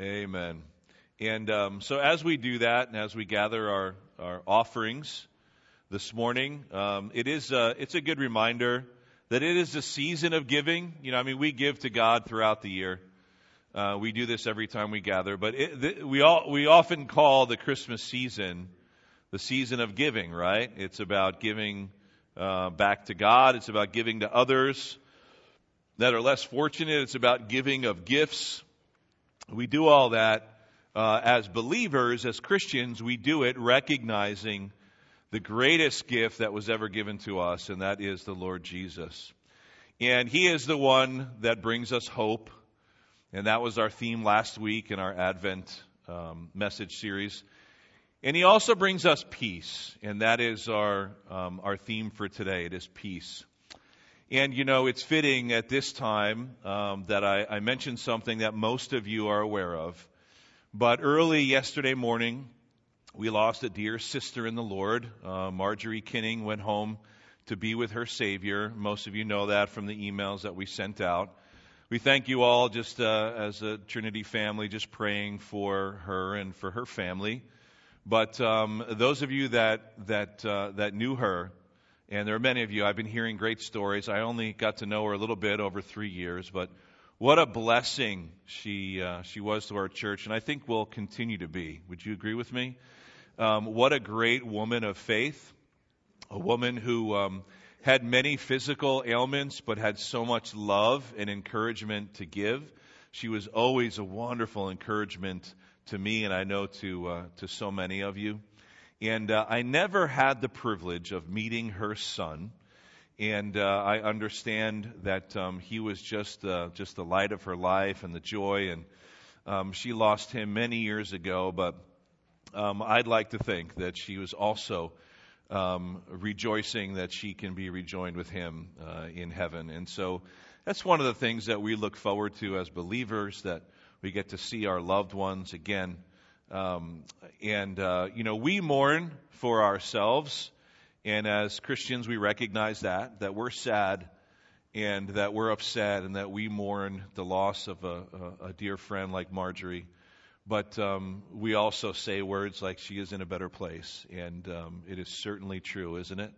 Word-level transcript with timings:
Amen. 0.00 0.62
And 1.20 1.50
um, 1.50 1.80
so, 1.82 1.98
as 1.98 2.24
we 2.24 2.38
do 2.38 2.60
that, 2.60 2.88
and 2.88 2.96
as 2.96 3.14
we 3.14 3.26
gather 3.26 3.68
our, 3.68 3.94
our 4.18 4.42
offerings 4.46 5.28
this 5.90 6.14
morning, 6.14 6.64
um, 6.72 7.10
it 7.12 7.28
is 7.28 7.52
a, 7.52 7.74
it's 7.78 7.94
a 7.94 8.00
good 8.00 8.18
reminder 8.18 8.86
that 9.28 9.42
it 9.42 9.54
is 9.58 9.76
a 9.76 9.82
season 9.82 10.32
of 10.32 10.46
giving. 10.46 10.94
You 11.02 11.12
know, 11.12 11.18
I 11.18 11.24
mean, 11.24 11.38
we 11.38 11.52
give 11.52 11.80
to 11.80 11.90
God 11.90 12.24
throughout 12.24 12.62
the 12.62 12.70
year. 12.70 13.00
Uh, 13.74 13.98
we 14.00 14.12
do 14.12 14.24
this 14.24 14.46
every 14.46 14.66
time 14.66 14.90
we 14.90 15.00
gather, 15.00 15.36
but 15.36 15.54
it, 15.54 15.78
th- 15.78 16.02
we 16.02 16.22
all 16.22 16.50
we 16.50 16.66
often 16.66 17.06
call 17.06 17.44
the 17.44 17.58
Christmas 17.58 18.02
season 18.02 18.70
the 19.30 19.38
season 19.38 19.80
of 19.80 19.94
giving, 19.94 20.32
right? 20.32 20.72
It's 20.78 21.00
about 21.00 21.38
giving 21.38 21.90
uh, 22.34 22.70
back 22.70 23.06
to 23.06 23.14
God. 23.14 23.56
It's 23.56 23.68
about 23.68 23.92
giving 23.92 24.20
to 24.20 24.34
others 24.34 24.96
that 25.98 26.14
are 26.14 26.20
less 26.22 26.42
fortunate. 26.42 27.02
It's 27.02 27.14
about 27.14 27.50
giving 27.50 27.84
of 27.84 28.06
gifts. 28.06 28.62
We 29.52 29.66
do 29.66 29.86
all 29.86 30.10
that 30.10 30.48
uh, 30.94 31.20
as 31.22 31.46
believers, 31.46 32.24
as 32.24 32.40
Christians. 32.40 33.02
We 33.02 33.16
do 33.16 33.42
it 33.42 33.58
recognizing 33.58 34.72
the 35.30 35.40
greatest 35.40 36.06
gift 36.06 36.38
that 36.38 36.52
was 36.52 36.70
ever 36.70 36.88
given 36.88 37.18
to 37.18 37.40
us, 37.40 37.68
and 37.68 37.82
that 37.82 38.00
is 38.00 38.24
the 38.24 38.34
Lord 38.34 38.62
Jesus. 38.62 39.32
And 40.00 40.28
He 40.28 40.46
is 40.46 40.66
the 40.66 40.76
one 40.76 41.28
that 41.40 41.60
brings 41.60 41.92
us 41.92 42.06
hope. 42.06 42.50
And 43.32 43.46
that 43.46 43.62
was 43.62 43.78
our 43.78 43.90
theme 43.90 44.24
last 44.24 44.58
week 44.58 44.90
in 44.90 44.98
our 44.98 45.12
Advent 45.12 45.82
um, 46.08 46.50
message 46.54 46.96
series. 46.96 47.42
And 48.22 48.36
he 48.36 48.44
also 48.44 48.74
brings 48.74 49.04
us 49.04 49.24
peace, 49.30 49.96
and 50.02 50.20
that 50.20 50.40
is 50.40 50.68
our, 50.68 51.10
um, 51.28 51.60
our 51.64 51.76
theme 51.76 52.10
for 52.10 52.28
today. 52.28 52.66
It 52.66 52.72
is 52.72 52.86
peace. 52.86 53.44
And 54.32 54.54
you 54.54 54.64
know, 54.64 54.86
it's 54.86 55.02
fitting 55.02 55.52
at 55.52 55.68
this 55.68 55.92
time 55.92 56.56
um, 56.64 57.04
that 57.08 57.22
I, 57.22 57.44
I 57.44 57.60
mentioned 57.60 57.98
something 57.98 58.38
that 58.38 58.54
most 58.54 58.94
of 58.94 59.06
you 59.06 59.28
are 59.28 59.42
aware 59.42 59.76
of. 59.76 60.08
But 60.72 61.00
early 61.02 61.42
yesterday 61.42 61.92
morning, 61.92 62.48
we 63.14 63.28
lost 63.28 63.62
a 63.62 63.68
dear 63.68 63.98
sister 63.98 64.46
in 64.46 64.54
the 64.54 64.62
Lord. 64.62 65.06
Uh, 65.22 65.50
Marjorie 65.50 66.00
Kinning 66.00 66.44
went 66.44 66.62
home 66.62 66.96
to 67.48 67.56
be 67.56 67.74
with 67.74 67.90
her 67.90 68.06
Savior. 68.06 68.72
Most 68.74 69.06
of 69.06 69.14
you 69.14 69.26
know 69.26 69.48
that 69.48 69.68
from 69.68 69.84
the 69.84 70.10
emails 70.10 70.44
that 70.44 70.56
we 70.56 70.64
sent 70.64 71.02
out. 71.02 71.28
We 71.90 71.98
thank 71.98 72.28
you 72.28 72.40
all, 72.40 72.70
just 72.70 73.02
uh, 73.02 73.34
as 73.36 73.60
a 73.60 73.76
Trinity 73.76 74.22
family, 74.22 74.66
just 74.66 74.90
praying 74.90 75.40
for 75.40 76.00
her 76.06 76.36
and 76.36 76.56
for 76.56 76.70
her 76.70 76.86
family. 76.86 77.42
But 78.06 78.40
um, 78.40 78.82
those 78.88 79.20
of 79.20 79.30
you 79.30 79.48
that 79.48 80.06
that 80.06 80.42
uh, 80.42 80.70
that 80.76 80.94
knew 80.94 81.16
her, 81.16 81.52
and 82.12 82.28
there 82.28 82.34
are 82.34 82.38
many 82.38 82.62
of 82.62 82.70
you, 82.70 82.84
I've 82.84 82.94
been 82.94 83.06
hearing 83.06 83.38
great 83.38 83.62
stories. 83.62 84.06
I 84.06 84.20
only 84.20 84.52
got 84.52 84.76
to 84.78 84.86
know 84.86 85.02
her 85.06 85.12
a 85.14 85.16
little 85.16 85.34
bit 85.34 85.60
over 85.60 85.80
three 85.80 86.10
years, 86.10 86.50
but 86.50 86.68
what 87.16 87.38
a 87.38 87.46
blessing 87.46 88.32
she 88.44 89.00
uh, 89.00 89.22
she 89.22 89.40
was 89.40 89.68
to 89.68 89.76
our 89.76 89.88
church, 89.88 90.26
and 90.26 90.34
I 90.34 90.38
think 90.38 90.68
will 90.68 90.84
continue 90.84 91.38
to 91.38 91.48
be. 91.48 91.80
Would 91.88 92.04
you 92.04 92.12
agree 92.12 92.34
with 92.34 92.52
me? 92.52 92.76
Um, 93.38 93.64
what 93.64 93.94
a 93.94 93.98
great 93.98 94.46
woman 94.46 94.84
of 94.84 94.98
faith, 94.98 95.54
a 96.30 96.38
woman 96.38 96.76
who 96.76 97.14
um, 97.14 97.44
had 97.80 98.04
many 98.04 98.36
physical 98.36 99.02
ailments, 99.06 99.62
but 99.62 99.78
had 99.78 99.98
so 99.98 100.26
much 100.26 100.54
love 100.54 101.10
and 101.16 101.30
encouragement 101.30 102.12
to 102.16 102.26
give. 102.26 102.62
She 103.12 103.28
was 103.28 103.46
always 103.46 103.96
a 103.96 104.04
wonderful 104.04 104.68
encouragement 104.68 105.54
to 105.86 105.96
me, 105.96 106.26
and 106.26 106.34
I 106.34 106.44
know 106.44 106.66
to 106.66 107.08
uh, 107.08 107.22
to 107.38 107.48
so 107.48 107.70
many 107.70 108.02
of 108.02 108.18
you. 108.18 108.40
And 109.02 109.32
uh, 109.32 109.44
I 109.48 109.62
never 109.62 110.06
had 110.06 110.40
the 110.40 110.48
privilege 110.48 111.10
of 111.10 111.28
meeting 111.28 111.70
her 111.70 111.96
son, 111.96 112.52
and 113.18 113.56
uh, 113.56 113.82
I 113.84 113.98
understand 113.98 114.92
that 115.02 115.36
um, 115.36 115.58
he 115.58 115.80
was 115.80 116.00
just 116.00 116.44
uh, 116.44 116.68
just 116.74 116.94
the 116.94 117.04
light 117.04 117.32
of 117.32 117.42
her 117.42 117.56
life 117.56 118.04
and 118.04 118.14
the 118.14 118.20
joy. 118.20 118.70
And 118.70 118.84
um, 119.44 119.72
she 119.72 119.92
lost 119.92 120.30
him 120.30 120.52
many 120.52 120.76
years 120.76 121.12
ago, 121.12 121.50
but 121.50 121.74
um, 122.54 122.80
I'd 122.80 123.08
like 123.08 123.30
to 123.30 123.38
think 123.38 123.74
that 123.74 123.96
she 123.96 124.18
was 124.18 124.32
also. 124.32 124.92
Um, 125.50 126.00
rejoicing 126.08 126.94
that 126.94 127.12
she 127.12 127.34
can 127.34 127.52
be 127.52 127.68
rejoined 127.68 128.16
with 128.16 128.30
him 128.30 128.70
uh, 128.82 129.08
in 129.14 129.30
heaven. 129.30 129.68
And 129.68 129.86
so 129.86 130.22
that's 130.64 130.82
one 130.82 131.00
of 131.00 131.04
the 131.04 131.12
things 131.12 131.44
that 131.46 131.60
we 131.60 131.76
look 131.76 131.94
forward 131.94 132.36
to 132.36 132.56
as 132.56 132.70
believers 132.70 133.42
that 133.42 133.62
we 134.00 134.12
get 134.12 134.30
to 134.30 134.38
see 134.38 134.64
our 134.64 134.80
loved 134.80 135.12
ones 135.12 135.52
again. 135.52 135.98
Um, 136.52 137.04
and, 137.42 137.80
uh, 137.80 138.08
you 138.14 138.24
know, 138.24 138.36
we 138.36 138.60
mourn 138.60 139.10
for 139.30 139.64
ourselves. 139.64 140.50
And 141.02 141.26
as 141.26 141.58
Christians, 141.60 142.06
we 142.06 142.18
recognize 142.18 142.80
that, 142.80 143.20
that 143.20 143.34
we're 143.34 143.50
sad 143.50 144.08
and 144.74 145.08
that 145.10 145.32
we're 145.32 145.50
upset 145.50 146.02
and 146.02 146.16
that 146.16 146.30
we 146.30 146.48
mourn 146.48 147.04
the 147.14 147.24
loss 147.24 147.68
of 147.68 147.82
a, 147.84 148.02
a, 148.42 148.46
a 148.48 148.52
dear 148.52 148.76
friend 148.76 149.12
like 149.12 149.32
Marjorie. 149.32 149.86
But 150.46 150.78
um, 150.78 151.22
we 151.32 151.54
also 151.54 151.92
say 151.92 152.20
words 152.20 152.60
like 152.60 152.78
she 152.78 152.98
is 152.98 153.12
in 153.12 153.22
a 153.22 153.26
better 153.26 153.48
place. 153.48 154.04
And 154.12 154.46
um, 154.48 154.82
it 154.86 154.98
is 154.98 155.08
certainly 155.08 155.60
true, 155.60 155.96
isn't 155.96 156.20
it? 156.20 156.32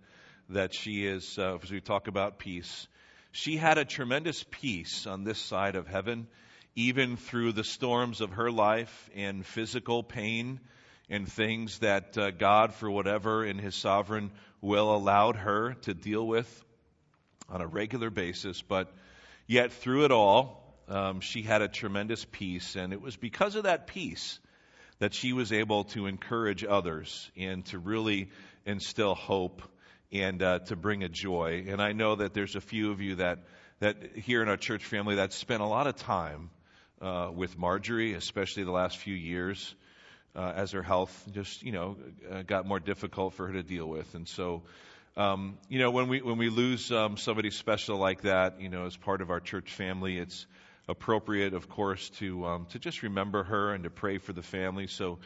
That 0.51 0.75
she 0.75 1.07
is, 1.07 1.39
uh, 1.39 1.59
as 1.61 1.73
we 1.73 1.81
talk 1.81 2.07
about 2.07 2.39
peace, 2.39 2.87
she 3.33 3.57
had 3.57 3.79
a 3.79 3.85
tremendous 3.85 4.45
peace 4.49 5.09
on 5.09 5.25
this 5.25 5.39
side 5.39 5.75
of 5.75 5.89
heaven 5.89 6.29
even 6.77 7.17
through 7.17 7.53
the 7.53 7.65
storms 7.65 8.21
of 8.21 8.33
her 8.33 8.51
life 8.51 9.11
and 9.15 9.47
physical 9.47 10.03
pain 10.03 10.61
and 11.09 11.31
things 11.31 11.79
that 11.81 12.17
uh, 12.19 12.31
God, 12.31 12.75
for 12.75 12.91
whatever 12.91 13.45
in 13.45 13.59
His 13.59 13.75
sovereign 13.75 14.31
will, 14.61 14.95
allowed 14.95 15.37
her 15.37 15.75
to 15.83 15.95
deal 15.95 16.27
with 16.27 16.65
on 17.49 17.61
a 17.61 17.67
regular 17.67 18.11
basis. 18.11 18.63
But 18.63 18.93
yet, 19.47 19.73
through 19.73 20.07
it 20.07 20.13
all, 20.13 20.75
um, 20.89 21.21
she 21.21 21.43
had 21.43 21.63
a 21.63 21.69
tremendous 21.69 22.25
peace, 22.25 22.77
and 22.77 22.93
it 22.93 23.01
was 23.01 23.17
because 23.17 23.55
of 23.55 23.65
that 23.65 23.87
peace 23.87 24.39
that 24.99 25.15
she 25.15 25.33
was 25.33 25.53
able 25.53 25.85
to 25.85 26.07
encourage 26.07 26.65
others 26.65 27.31
and 27.37 27.65
to 27.67 27.79
really 27.79 28.31
instill 28.65 29.15
hope 29.15 29.63
and 30.13 30.43
uh, 30.43 30.61
to 30.61 30.77
bring 30.77 31.03
a 31.03 31.09
joy. 31.09 31.67
And 31.69 31.83
I 31.83 31.93
know 31.93 32.17
that 32.17 32.33
there's 32.33 32.57
a 32.57 32.61
few 32.61 32.91
of 32.93 33.01
you 33.01 33.17
that 33.17 33.41
that 33.81 34.17
here 34.17 34.41
in 34.41 34.49
our 34.49 34.57
church 34.57 34.85
family 34.85 35.17
that 35.17 35.33
spent 35.33 35.61
a 35.61 35.67
lot 35.67 35.87
of 35.87 35.97
time 35.97 36.49
uh, 37.05 37.31
with 37.31 37.59
Marjorie, 37.59 38.15
especially 38.15 38.65
the 38.65 38.71
last 38.71 38.97
few 38.97 39.15
years, 39.15 39.75
uh, 40.35 40.53
as 40.57 40.73
her 40.73 40.83
health 40.83 41.29
just 41.33 41.63
you 41.63 41.73
know 41.73 41.97
uh, 42.33 42.43
got 42.43 42.67
more 42.67 42.81
difficult 42.81 43.35
for 43.35 43.47
her 43.47 43.53
to 43.53 43.63
deal 43.63 43.87
with, 43.87 44.15
and 44.15 44.27
so. 44.27 44.63
Um, 45.17 45.59
you 45.69 45.79
know, 45.79 45.93
when 45.93 46.09
we 46.09 46.23
when 46.23 46.39
we 46.39 46.51
lose 46.51 46.91
um, 46.91 47.17
somebody 47.17 47.53
special 47.53 47.99
like 47.99 48.23
that, 48.23 48.61
you 48.61 48.69
know, 48.69 48.87
as 48.87 48.97
part 48.97 49.21
of 49.21 49.31
our 49.31 49.39
church 49.39 49.73
family, 49.73 50.19
it's 50.19 50.45
appropriate, 50.89 51.55
of 51.55 51.69
course, 51.69 52.11
to 52.19 52.45
um, 52.45 52.67
to 52.71 52.81
just 52.81 53.05
remember 53.05 53.45
her 53.45 53.73
and 53.73 53.85
to 53.85 53.91
pray 53.91 54.19
for 54.19 54.33
the 54.33 54.43
family. 54.43 54.89
So, 54.89 55.21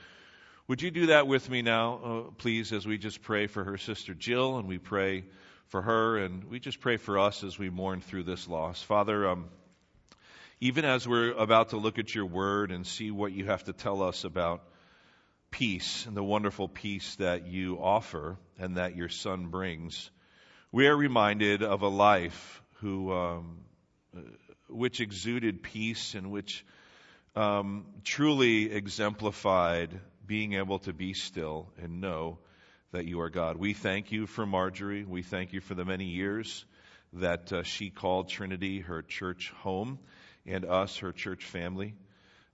would 0.66 0.82
you 0.82 0.90
do 0.90 1.06
that 1.06 1.26
with 1.26 1.48
me 1.48 1.62
now, 1.62 2.00
uh, 2.04 2.30
please, 2.36 2.70
as 2.74 2.86
we 2.86 2.98
just 2.98 3.22
pray 3.22 3.46
for 3.46 3.64
her 3.64 3.78
sister 3.78 4.12
Jill, 4.12 4.58
and 4.58 4.68
we 4.68 4.76
pray 4.76 5.24
for 5.68 5.80
her, 5.80 6.18
and 6.18 6.44
we 6.50 6.60
just 6.60 6.80
pray 6.80 6.98
for 6.98 7.18
us 7.18 7.42
as 7.42 7.58
we 7.58 7.70
mourn 7.70 8.02
through 8.02 8.24
this 8.24 8.46
loss. 8.46 8.82
Father, 8.82 9.26
um, 9.26 9.48
even 10.60 10.84
as 10.84 11.06
we're 11.06 11.32
about 11.32 11.68
to 11.68 11.76
look 11.76 11.98
at 11.98 12.14
your 12.14 12.26
word 12.26 12.72
and 12.72 12.86
see 12.86 13.10
what 13.10 13.32
you 13.32 13.46
have 13.46 13.62
to 13.64 13.72
tell 13.72 14.02
us 14.02 14.24
about 14.24 14.62
peace 15.50 16.04
and 16.06 16.16
the 16.16 16.22
wonderful 16.22 16.68
peace 16.68 17.14
that 17.16 17.46
you 17.46 17.78
offer 17.80 18.36
and 18.58 18.76
that 18.76 18.96
your 18.96 19.08
son 19.08 19.46
brings, 19.46 20.10
we 20.72 20.88
are 20.88 20.96
reminded 20.96 21.62
of 21.62 21.82
a 21.82 21.88
life 21.88 22.60
who, 22.80 23.12
um, 23.12 23.58
which 24.68 25.00
exuded 25.00 25.62
peace 25.62 26.14
and 26.14 26.32
which 26.32 26.64
um, 27.36 27.86
truly 28.02 28.72
exemplified 28.72 30.00
being 30.26 30.54
able 30.54 30.80
to 30.80 30.92
be 30.92 31.14
still 31.14 31.68
and 31.80 32.00
know 32.00 32.38
that 32.90 33.04
you 33.04 33.20
are 33.20 33.30
God. 33.30 33.56
We 33.56 33.74
thank 33.74 34.10
you 34.10 34.26
for 34.26 34.44
Marjorie. 34.44 35.04
We 35.04 35.22
thank 35.22 35.52
you 35.52 35.60
for 35.60 35.74
the 35.74 35.84
many 35.84 36.06
years 36.06 36.64
that 37.12 37.52
uh, 37.52 37.62
she 37.62 37.90
called 37.90 38.28
Trinity 38.28 38.80
her 38.80 39.02
church 39.02 39.52
home 39.58 40.00
and 40.48 40.64
us, 40.64 40.98
her 40.98 41.12
church 41.12 41.44
family. 41.44 41.94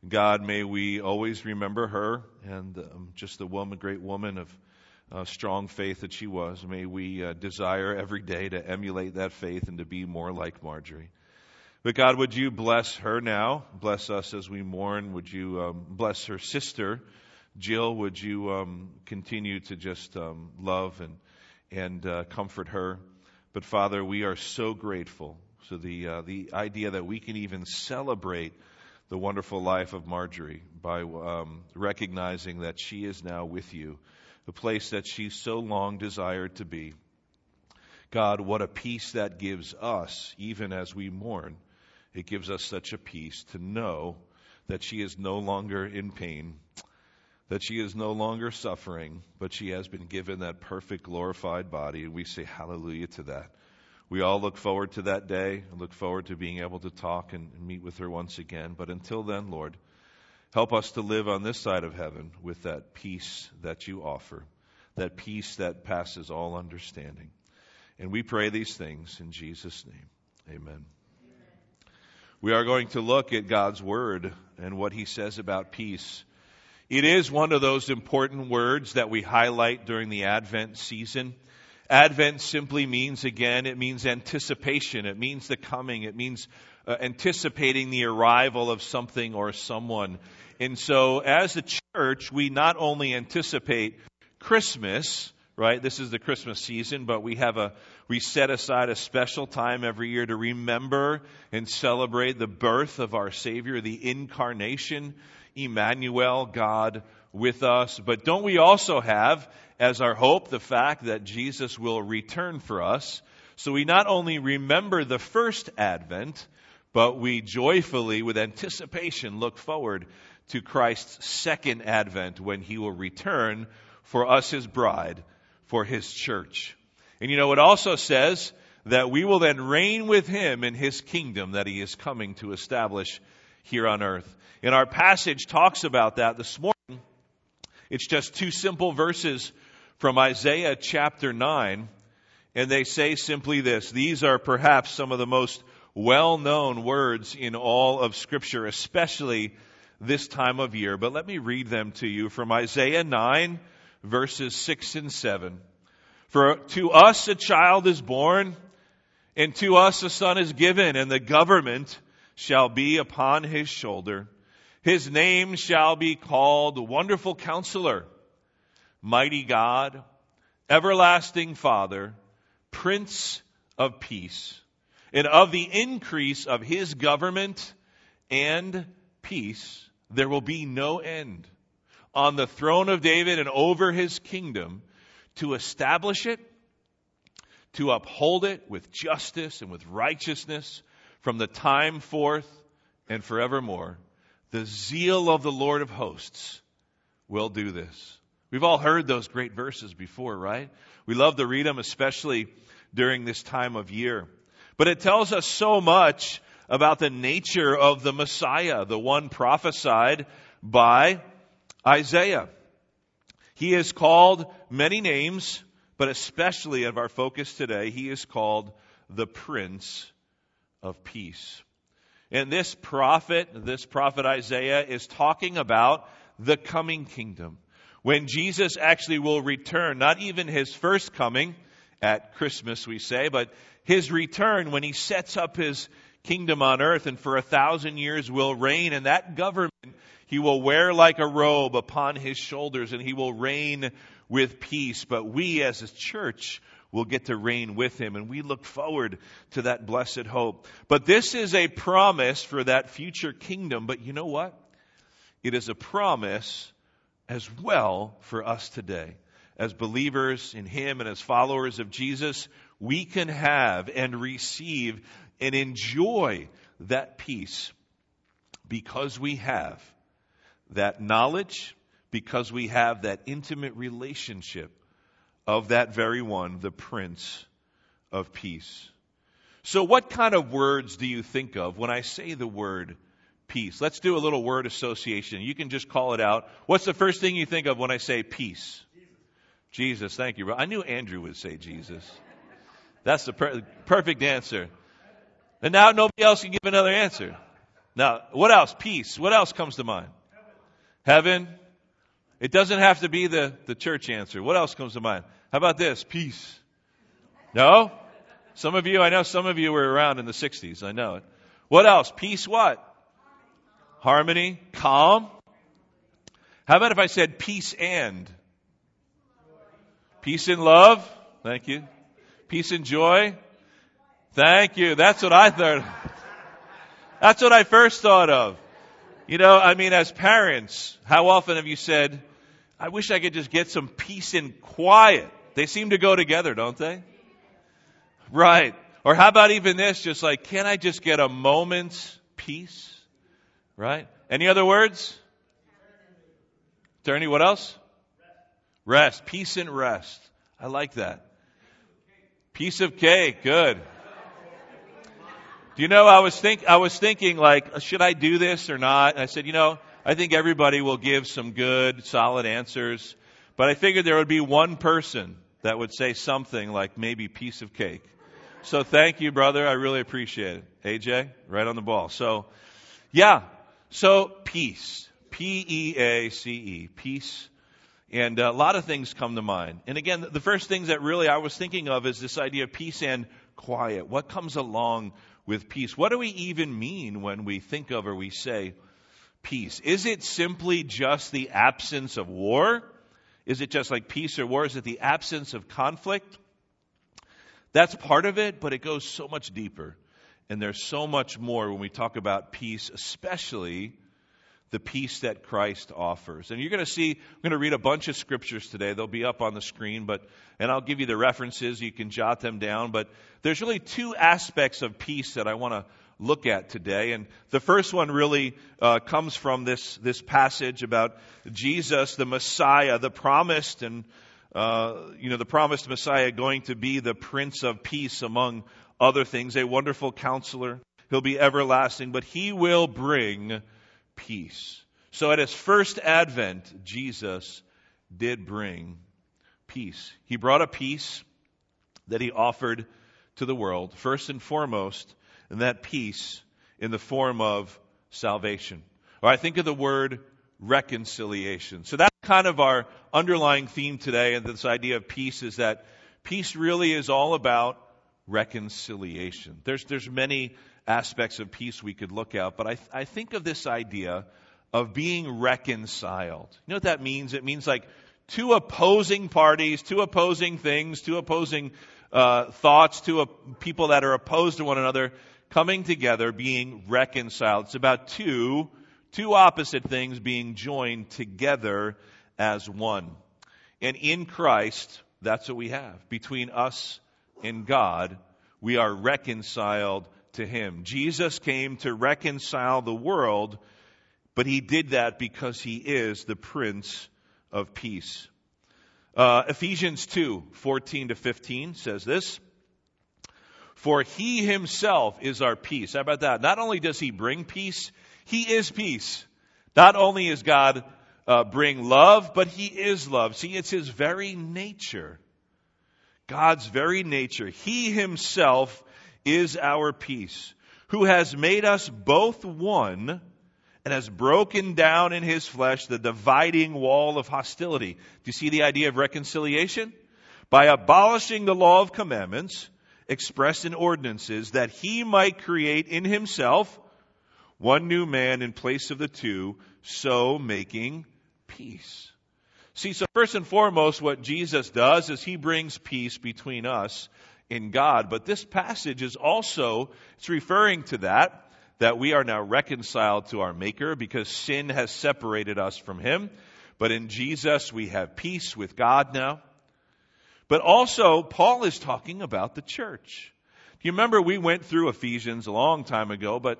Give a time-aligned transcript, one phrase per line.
[0.06, 4.58] God, may we always remember her and um, just the woman, great woman of
[5.11, 6.64] uh, strong faith that she was.
[6.67, 10.62] May we uh, desire every day to emulate that faith and to be more like
[10.62, 11.11] Marjorie.
[11.82, 13.64] But God, would you bless her now?
[13.79, 15.12] Bless us as we mourn.
[15.12, 17.00] Would you um, bless her sister,
[17.58, 17.94] Jill?
[17.97, 21.17] Would you um, continue to just um, love and
[21.70, 22.99] and uh, comfort her?
[23.52, 25.38] But Father, we are so grateful
[25.69, 28.52] so the uh, the idea that we can even celebrate
[29.08, 33.99] the wonderful life of Marjorie by um, recognizing that she is now with you,
[34.46, 36.94] the place that she so long desired to be.
[38.11, 41.56] God, what a peace that gives us, even as we mourn.
[42.14, 44.16] It gives us such a peace to know
[44.69, 46.61] that she is no longer in pain,
[47.49, 52.05] that she is no longer suffering, but she has been given that perfect glorified body.
[52.05, 53.50] And we say hallelujah to that.
[54.09, 57.51] We all look forward to that day look forward to being able to talk and
[57.61, 58.75] meet with her once again.
[58.77, 59.77] But until then, Lord,
[60.53, 64.45] help us to live on this side of heaven with that peace that you offer,
[64.97, 67.31] that peace that passes all understanding.
[67.99, 70.57] And we pray these things in Jesus' name.
[70.57, 70.85] Amen.
[72.41, 76.25] We are going to look at God's Word and what He says about peace.
[76.91, 81.35] It is one of those important words that we highlight during the Advent season.
[81.91, 85.07] Advent simply means, again, it means anticipation.
[85.07, 86.05] It means the coming.
[86.05, 86.49] It means
[86.87, 90.19] uh, anticipating the arrival of something or someone.
[90.61, 91.63] And so, as a
[91.95, 93.99] church, we not only anticipate
[94.39, 95.83] Christmas, right?
[95.83, 97.73] This is the Christmas season, but we have a,
[98.09, 101.23] we set aside a special time every year to remember
[101.53, 105.15] and celebrate the birth of our Savior, the incarnation,
[105.55, 107.03] Emmanuel, God
[107.35, 107.99] with us.
[107.99, 109.47] But don't we also have
[109.79, 113.21] as our hope the fact that Jesus will return for us?
[113.57, 116.47] So we not only remember the first advent,
[116.93, 120.07] but we joyfully, with anticipation, look forward
[120.49, 123.67] to Christ's second advent when he will return
[124.03, 125.23] for us, his bride,
[125.67, 126.77] for his church.
[127.21, 128.53] And you know, it also says
[128.87, 132.53] that we will then reign with him in his kingdom that he is coming to
[132.53, 133.21] establish
[133.63, 134.37] here on earth.
[134.63, 136.74] And our passage talks about that this morning.
[137.94, 139.52] It's just two simple verses
[139.99, 141.88] from Isaiah chapter 9.
[142.56, 143.93] And they say simply this.
[143.93, 145.62] These are perhaps some of the most
[145.94, 149.55] well known words in all of Scripture, especially
[150.00, 150.96] this time of year.
[150.96, 153.61] But let me read them to you from Isaiah 9,
[154.02, 155.61] verses 6 and 7.
[156.31, 158.56] For to us a child is born,
[159.37, 161.97] and to us a son is given, and the government
[162.35, 164.26] shall be upon his shoulder.
[164.85, 168.05] His name shall be called Wonderful Counselor,
[169.01, 170.05] Mighty God,
[170.69, 172.15] Everlasting Father,
[172.71, 173.41] Prince
[173.79, 174.61] of Peace.
[175.11, 177.73] And of the increase of his government
[178.29, 178.85] and
[179.23, 181.49] peace, there will be no end.
[182.15, 184.83] On the throne of David and over his kingdom,
[185.37, 186.41] to establish it,
[187.73, 190.83] to uphold it with justice and with righteousness
[191.23, 192.47] from the time forth
[193.09, 193.99] and forevermore.
[194.55, 196.62] The zeal of the Lord of hosts
[197.27, 198.19] will do this.
[198.53, 200.71] We've all heard those great verses before, right?
[201.06, 202.47] We love to read them, especially
[202.95, 204.29] during this time of year.
[204.77, 210.27] But it tells us so much about the nature of the Messiah, the one prophesied
[210.62, 211.21] by
[211.85, 212.49] Isaiah.
[213.57, 215.65] He is called many names,
[215.97, 218.71] but especially of our focus today, he is called
[219.11, 220.12] the Prince
[220.81, 221.61] of Peace.
[222.35, 226.09] And this prophet, this prophet Isaiah, is talking about
[226.41, 227.59] the coming kingdom.
[228.03, 231.55] When Jesus actually will return, not even his first coming
[232.03, 233.51] at Christmas, we say, but
[233.85, 235.89] his return when he sets up his
[236.25, 239.71] kingdom on earth and for a thousand years will reign, and that government
[240.27, 243.93] he will wear like a robe upon his shoulders and he will reign
[244.29, 245.05] with peace.
[245.05, 246.61] But we as a church
[246.94, 249.19] will get to reign with him and we look forward
[249.50, 250.69] to that blessed hope.
[250.87, 253.88] But this is a promise for that future kingdom.
[253.88, 254.56] But you know what?
[255.43, 256.73] It is a promise
[257.28, 259.16] as well for us today.
[259.57, 262.47] As believers in him and as followers of Jesus,
[262.78, 265.00] we can have and receive
[265.40, 267.73] and enjoy that peace
[268.69, 269.83] because we have
[270.71, 271.76] that knowledge
[272.12, 274.71] because we have that intimate relationship
[275.47, 277.45] of that very one, the Prince
[278.13, 278.89] of Peace.
[279.63, 282.97] So, what kind of words do you think of when I say the word
[283.49, 283.81] peace?
[283.81, 285.41] Let's do a little word association.
[285.41, 286.49] You can just call it out.
[286.67, 288.83] What's the first thing you think of when I say peace?
[289.73, 290.53] Jesus, Jesus thank you.
[290.53, 292.09] I knew Andrew would say Jesus.
[293.05, 294.69] That's the per- perfect answer.
[295.63, 297.37] And now nobody else can give another answer.
[297.97, 298.75] Now, what else?
[298.79, 299.19] Peace.
[299.19, 300.09] What else comes to mind?
[301.05, 301.49] Heaven.
[302.45, 304.43] It doesn't have to be the, the church answer.
[304.43, 305.25] What else comes to mind?
[305.51, 306.05] How about this?
[306.05, 306.55] Peace.
[307.55, 307.91] No?
[308.53, 310.83] Some of you, I know some of you were around in the 60s.
[310.83, 311.25] I know it.
[311.69, 312.13] What else?
[312.15, 312.87] Peace what?
[314.01, 314.61] Harmony.
[314.73, 315.29] Calm.
[316.67, 318.29] How about if I said peace and?
[320.21, 321.11] Peace and love.
[321.43, 321.85] Thank you.
[322.49, 323.39] Peace and joy.
[324.35, 324.97] Thank you.
[324.97, 325.83] That's what I thought.
[327.23, 328.59] That's what I first thought of.
[329.27, 332.21] You know, I mean, as parents, how often have you said,
[332.78, 335.28] I wish I could just get some peace and quiet?
[335.54, 337.02] They seem to go together, don't they?
[338.33, 338.75] Right.
[339.04, 340.02] Or how about even this?
[340.02, 342.90] Just like, can I just get a moment's peace?
[343.76, 344.09] Right?
[344.31, 345.16] Any other words?
[347.02, 347.76] Eternity, what else?
[348.85, 349.26] Rest.
[349.26, 350.21] Peace and rest.
[350.59, 351.26] I like that.
[352.54, 353.43] Piece of cake.
[353.43, 353.81] Good.
[355.76, 358.78] Do you know, I was think, I was thinking like, should I do this or
[358.78, 359.14] not?
[359.14, 363.16] And I said, you know, I think everybody will give some good, solid answers.
[363.56, 367.62] But I figured there would be one person that would say something like maybe piece
[367.62, 368.04] of cake.
[368.62, 369.66] So thank you, brother.
[369.66, 370.64] I really appreciate it.
[370.84, 372.11] AJ, right on the ball.
[372.11, 372.44] So,
[373.12, 373.44] yeah.
[373.88, 375.08] So peace.
[375.30, 376.88] P-E-A-C-E.
[376.94, 377.49] Peace.
[378.12, 379.80] And a lot of things come to mind.
[379.87, 382.73] And again, the first things that really I was thinking of is this idea of
[382.73, 384.06] peace and quiet.
[384.06, 385.12] What comes along
[385.46, 385.96] with peace?
[385.96, 388.75] What do we even mean when we think of or we say
[389.45, 389.81] peace?
[389.81, 392.83] Is it simply just the absence of war?
[393.47, 394.65] Is it just like peace or war?
[394.65, 396.39] Is it the absence of conflict?
[397.73, 399.97] That's part of it, but it goes so much deeper.
[400.49, 403.93] And there's so much more when we talk about peace, especially
[404.71, 406.51] the peace that Christ offers.
[406.51, 408.93] And you're going to see, I'm going to read a bunch of scriptures today.
[408.93, 410.23] They'll be up on the screen, but,
[410.59, 411.81] and I'll give you the references.
[411.81, 412.91] You can jot them down.
[412.91, 413.09] But
[413.43, 415.85] there's really two aspects of peace that I want to
[416.18, 417.12] look at today.
[417.12, 421.16] And the first one really uh, comes from this, this passage about
[421.52, 424.04] Jesus, the Messiah, the promised and
[424.54, 428.62] uh, you know, the promised Messiah going to be the Prince of Peace among
[429.00, 430.80] other things, a wonderful counselor.
[431.11, 433.62] He'll be everlasting, but he will bring
[434.14, 434.80] peace.
[435.11, 437.62] So at his first advent, Jesus
[438.16, 438.99] did bring
[439.66, 440.12] peace.
[440.26, 441.25] He brought a peace
[442.09, 442.87] that he offered
[443.37, 445.12] to the world, first and foremost,
[445.51, 446.43] and that peace
[446.79, 447.79] in the form of
[448.11, 448.83] salvation.
[449.23, 450.21] Or I think of the word
[450.61, 451.85] reconciliation.
[451.85, 455.87] So that's kind of our underlying theme today, and this idea of peace is that
[456.23, 457.79] peace really is all about
[458.27, 459.61] reconciliation.
[459.65, 463.45] There's, there's many aspects of peace we could look at, but I, I think of
[463.45, 464.27] this idea
[464.73, 466.49] of being reconciled.
[466.51, 467.35] You know what that means?
[467.35, 467.87] It means like
[468.29, 471.73] two opposing parties, two opposing things, two opposing
[472.13, 473.27] uh, thoughts, two uh,
[473.61, 475.13] people that are opposed to one another
[475.54, 477.64] coming together, being reconciled.
[477.64, 478.68] It's about two
[479.14, 481.96] Two opposite things being joined together
[482.37, 483.12] as one.
[483.80, 486.08] And in Christ, that's what we have.
[486.08, 486.99] Between us
[487.44, 488.18] and God,
[488.61, 490.80] we are reconciled to Him.
[490.82, 493.56] Jesus came to reconcile the world,
[494.34, 497.08] but He did that because He is the Prince
[497.52, 498.26] of Peace.
[499.16, 502.40] Uh, Ephesians 2, 14 to 15 says this.
[503.75, 505.93] For He Himself is our peace.
[505.95, 506.40] How about that?
[506.40, 507.90] Not only does He bring peace,
[508.25, 509.25] he is peace.
[509.76, 510.85] Not only is God
[511.26, 513.37] uh, bring love, but He is love.
[513.37, 515.19] See, it's His very nature.
[516.26, 517.49] God's very nature.
[517.49, 518.83] He Himself
[519.25, 520.54] is our peace,
[520.88, 523.21] who has made us both one
[523.85, 527.95] and has broken down in His flesh the dividing wall of hostility.
[527.95, 529.93] Do you see the idea of reconciliation?
[530.49, 532.69] By abolishing the law of commandments
[533.08, 536.78] expressed in ordinances that He might create in Himself
[537.58, 541.06] one new man in place of the two, so making
[541.46, 542.11] peace.
[542.75, 547.08] See, so first and foremost, what Jesus does is he brings peace between us
[547.49, 548.11] and God.
[548.11, 553.42] But this passage is also, it's referring to that, that we are now reconciled to
[553.42, 556.30] our Maker because sin has separated us from Him.
[556.78, 559.40] But in Jesus, we have peace with God now.
[560.49, 563.33] But also, Paul is talking about the church.
[563.81, 566.59] Do you remember we went through Ephesians a long time ago, but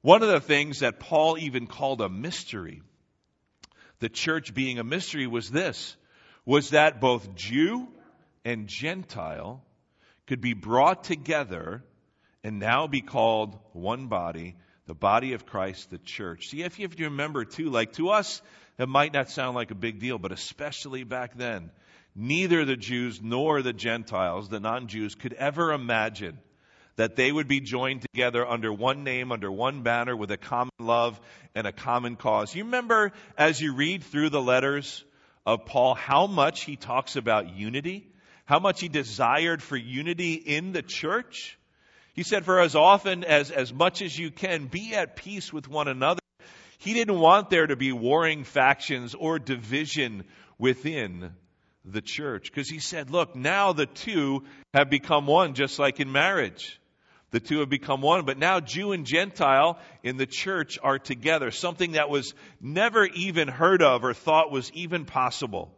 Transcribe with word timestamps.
one 0.00 0.22
of 0.22 0.28
the 0.28 0.40
things 0.40 0.80
that 0.80 1.00
Paul 1.00 1.38
even 1.38 1.66
called 1.66 2.00
a 2.00 2.08
mystery, 2.08 2.82
the 4.00 4.08
church 4.08 4.54
being 4.54 4.78
a 4.78 4.84
mystery, 4.84 5.26
was 5.26 5.50
this, 5.50 5.96
was 6.44 6.70
that 6.70 7.00
both 7.00 7.34
Jew 7.34 7.88
and 8.44 8.68
Gentile 8.68 9.64
could 10.26 10.40
be 10.40 10.52
brought 10.52 11.04
together 11.04 11.82
and 12.42 12.58
now 12.58 12.86
be 12.86 13.00
called 13.00 13.58
one 13.72 14.08
body, 14.08 14.56
the 14.86 14.94
body 14.94 15.32
of 15.32 15.46
Christ, 15.46 15.90
the 15.90 15.98
church. 15.98 16.48
See, 16.48 16.62
if 16.62 16.78
you, 16.78 16.84
if 16.84 16.98
you 16.98 17.06
remember 17.06 17.44
too, 17.44 17.70
like 17.70 17.92
to 17.94 18.10
us, 18.10 18.42
it 18.78 18.88
might 18.88 19.12
not 19.12 19.30
sound 19.30 19.54
like 19.54 19.70
a 19.70 19.76
big 19.76 20.00
deal, 20.00 20.18
but 20.18 20.32
especially 20.32 21.04
back 21.04 21.36
then, 21.36 21.70
neither 22.14 22.64
the 22.64 22.76
Jews 22.76 23.20
nor 23.22 23.62
the 23.62 23.72
Gentiles, 23.72 24.48
the 24.48 24.60
non-Jews, 24.60 25.14
could 25.14 25.32
ever 25.32 25.72
imagine 25.72 26.38
that 26.96 27.16
they 27.16 27.32
would 27.32 27.48
be 27.48 27.60
joined 27.60 28.02
together 28.02 28.46
under 28.46 28.72
one 28.72 29.02
name, 29.02 29.32
under 29.32 29.50
one 29.50 29.82
banner, 29.82 30.16
with 30.16 30.30
a 30.30 30.36
common 30.36 30.70
love 30.78 31.20
and 31.54 31.66
a 31.66 31.72
common 31.72 32.16
cause. 32.16 32.54
You 32.54 32.64
remember 32.64 33.12
as 33.36 33.60
you 33.60 33.74
read 33.74 34.04
through 34.04 34.30
the 34.30 34.42
letters 34.42 35.04
of 35.44 35.66
Paul 35.66 35.94
how 35.94 36.26
much 36.26 36.62
he 36.62 36.76
talks 36.76 37.16
about 37.16 37.56
unity, 37.56 38.06
how 38.44 38.60
much 38.60 38.80
he 38.80 38.88
desired 38.88 39.62
for 39.62 39.76
unity 39.76 40.34
in 40.34 40.72
the 40.72 40.82
church? 40.82 41.58
He 42.14 42.22
said, 42.22 42.44
for 42.44 42.60
as 42.60 42.76
often 42.76 43.24
as, 43.24 43.50
as 43.50 43.72
much 43.72 44.00
as 44.00 44.16
you 44.16 44.30
can, 44.30 44.66
be 44.66 44.94
at 44.94 45.16
peace 45.16 45.52
with 45.52 45.66
one 45.66 45.88
another. 45.88 46.20
He 46.78 46.94
didn't 46.94 47.18
want 47.18 47.50
there 47.50 47.66
to 47.66 47.76
be 47.76 47.90
warring 47.92 48.44
factions 48.44 49.14
or 49.14 49.38
division 49.38 50.24
within 50.58 51.32
the 51.84 52.00
church. 52.00 52.50
Because 52.50 52.68
he 52.68 52.78
said, 52.78 53.10
look, 53.10 53.36
now 53.36 53.72
the 53.72 53.86
two 53.86 54.44
have 54.72 54.90
become 54.90 55.26
one, 55.26 55.54
just 55.54 55.78
like 55.78 56.00
in 56.00 56.10
marriage. 56.10 56.80
The 57.30 57.40
two 57.40 57.60
have 57.60 57.68
become 57.68 58.00
one, 58.00 58.24
but 58.24 58.38
now 58.38 58.60
Jew 58.60 58.92
and 58.92 59.04
Gentile 59.04 59.78
in 60.04 60.16
the 60.16 60.26
church 60.26 60.78
are 60.80 61.00
together, 61.00 61.50
something 61.50 61.92
that 61.92 62.08
was 62.08 62.32
never 62.60 63.06
even 63.06 63.48
heard 63.48 63.82
of 63.82 64.04
or 64.04 64.14
thought 64.14 64.52
was 64.52 64.70
even 64.72 65.04
possible. 65.04 65.72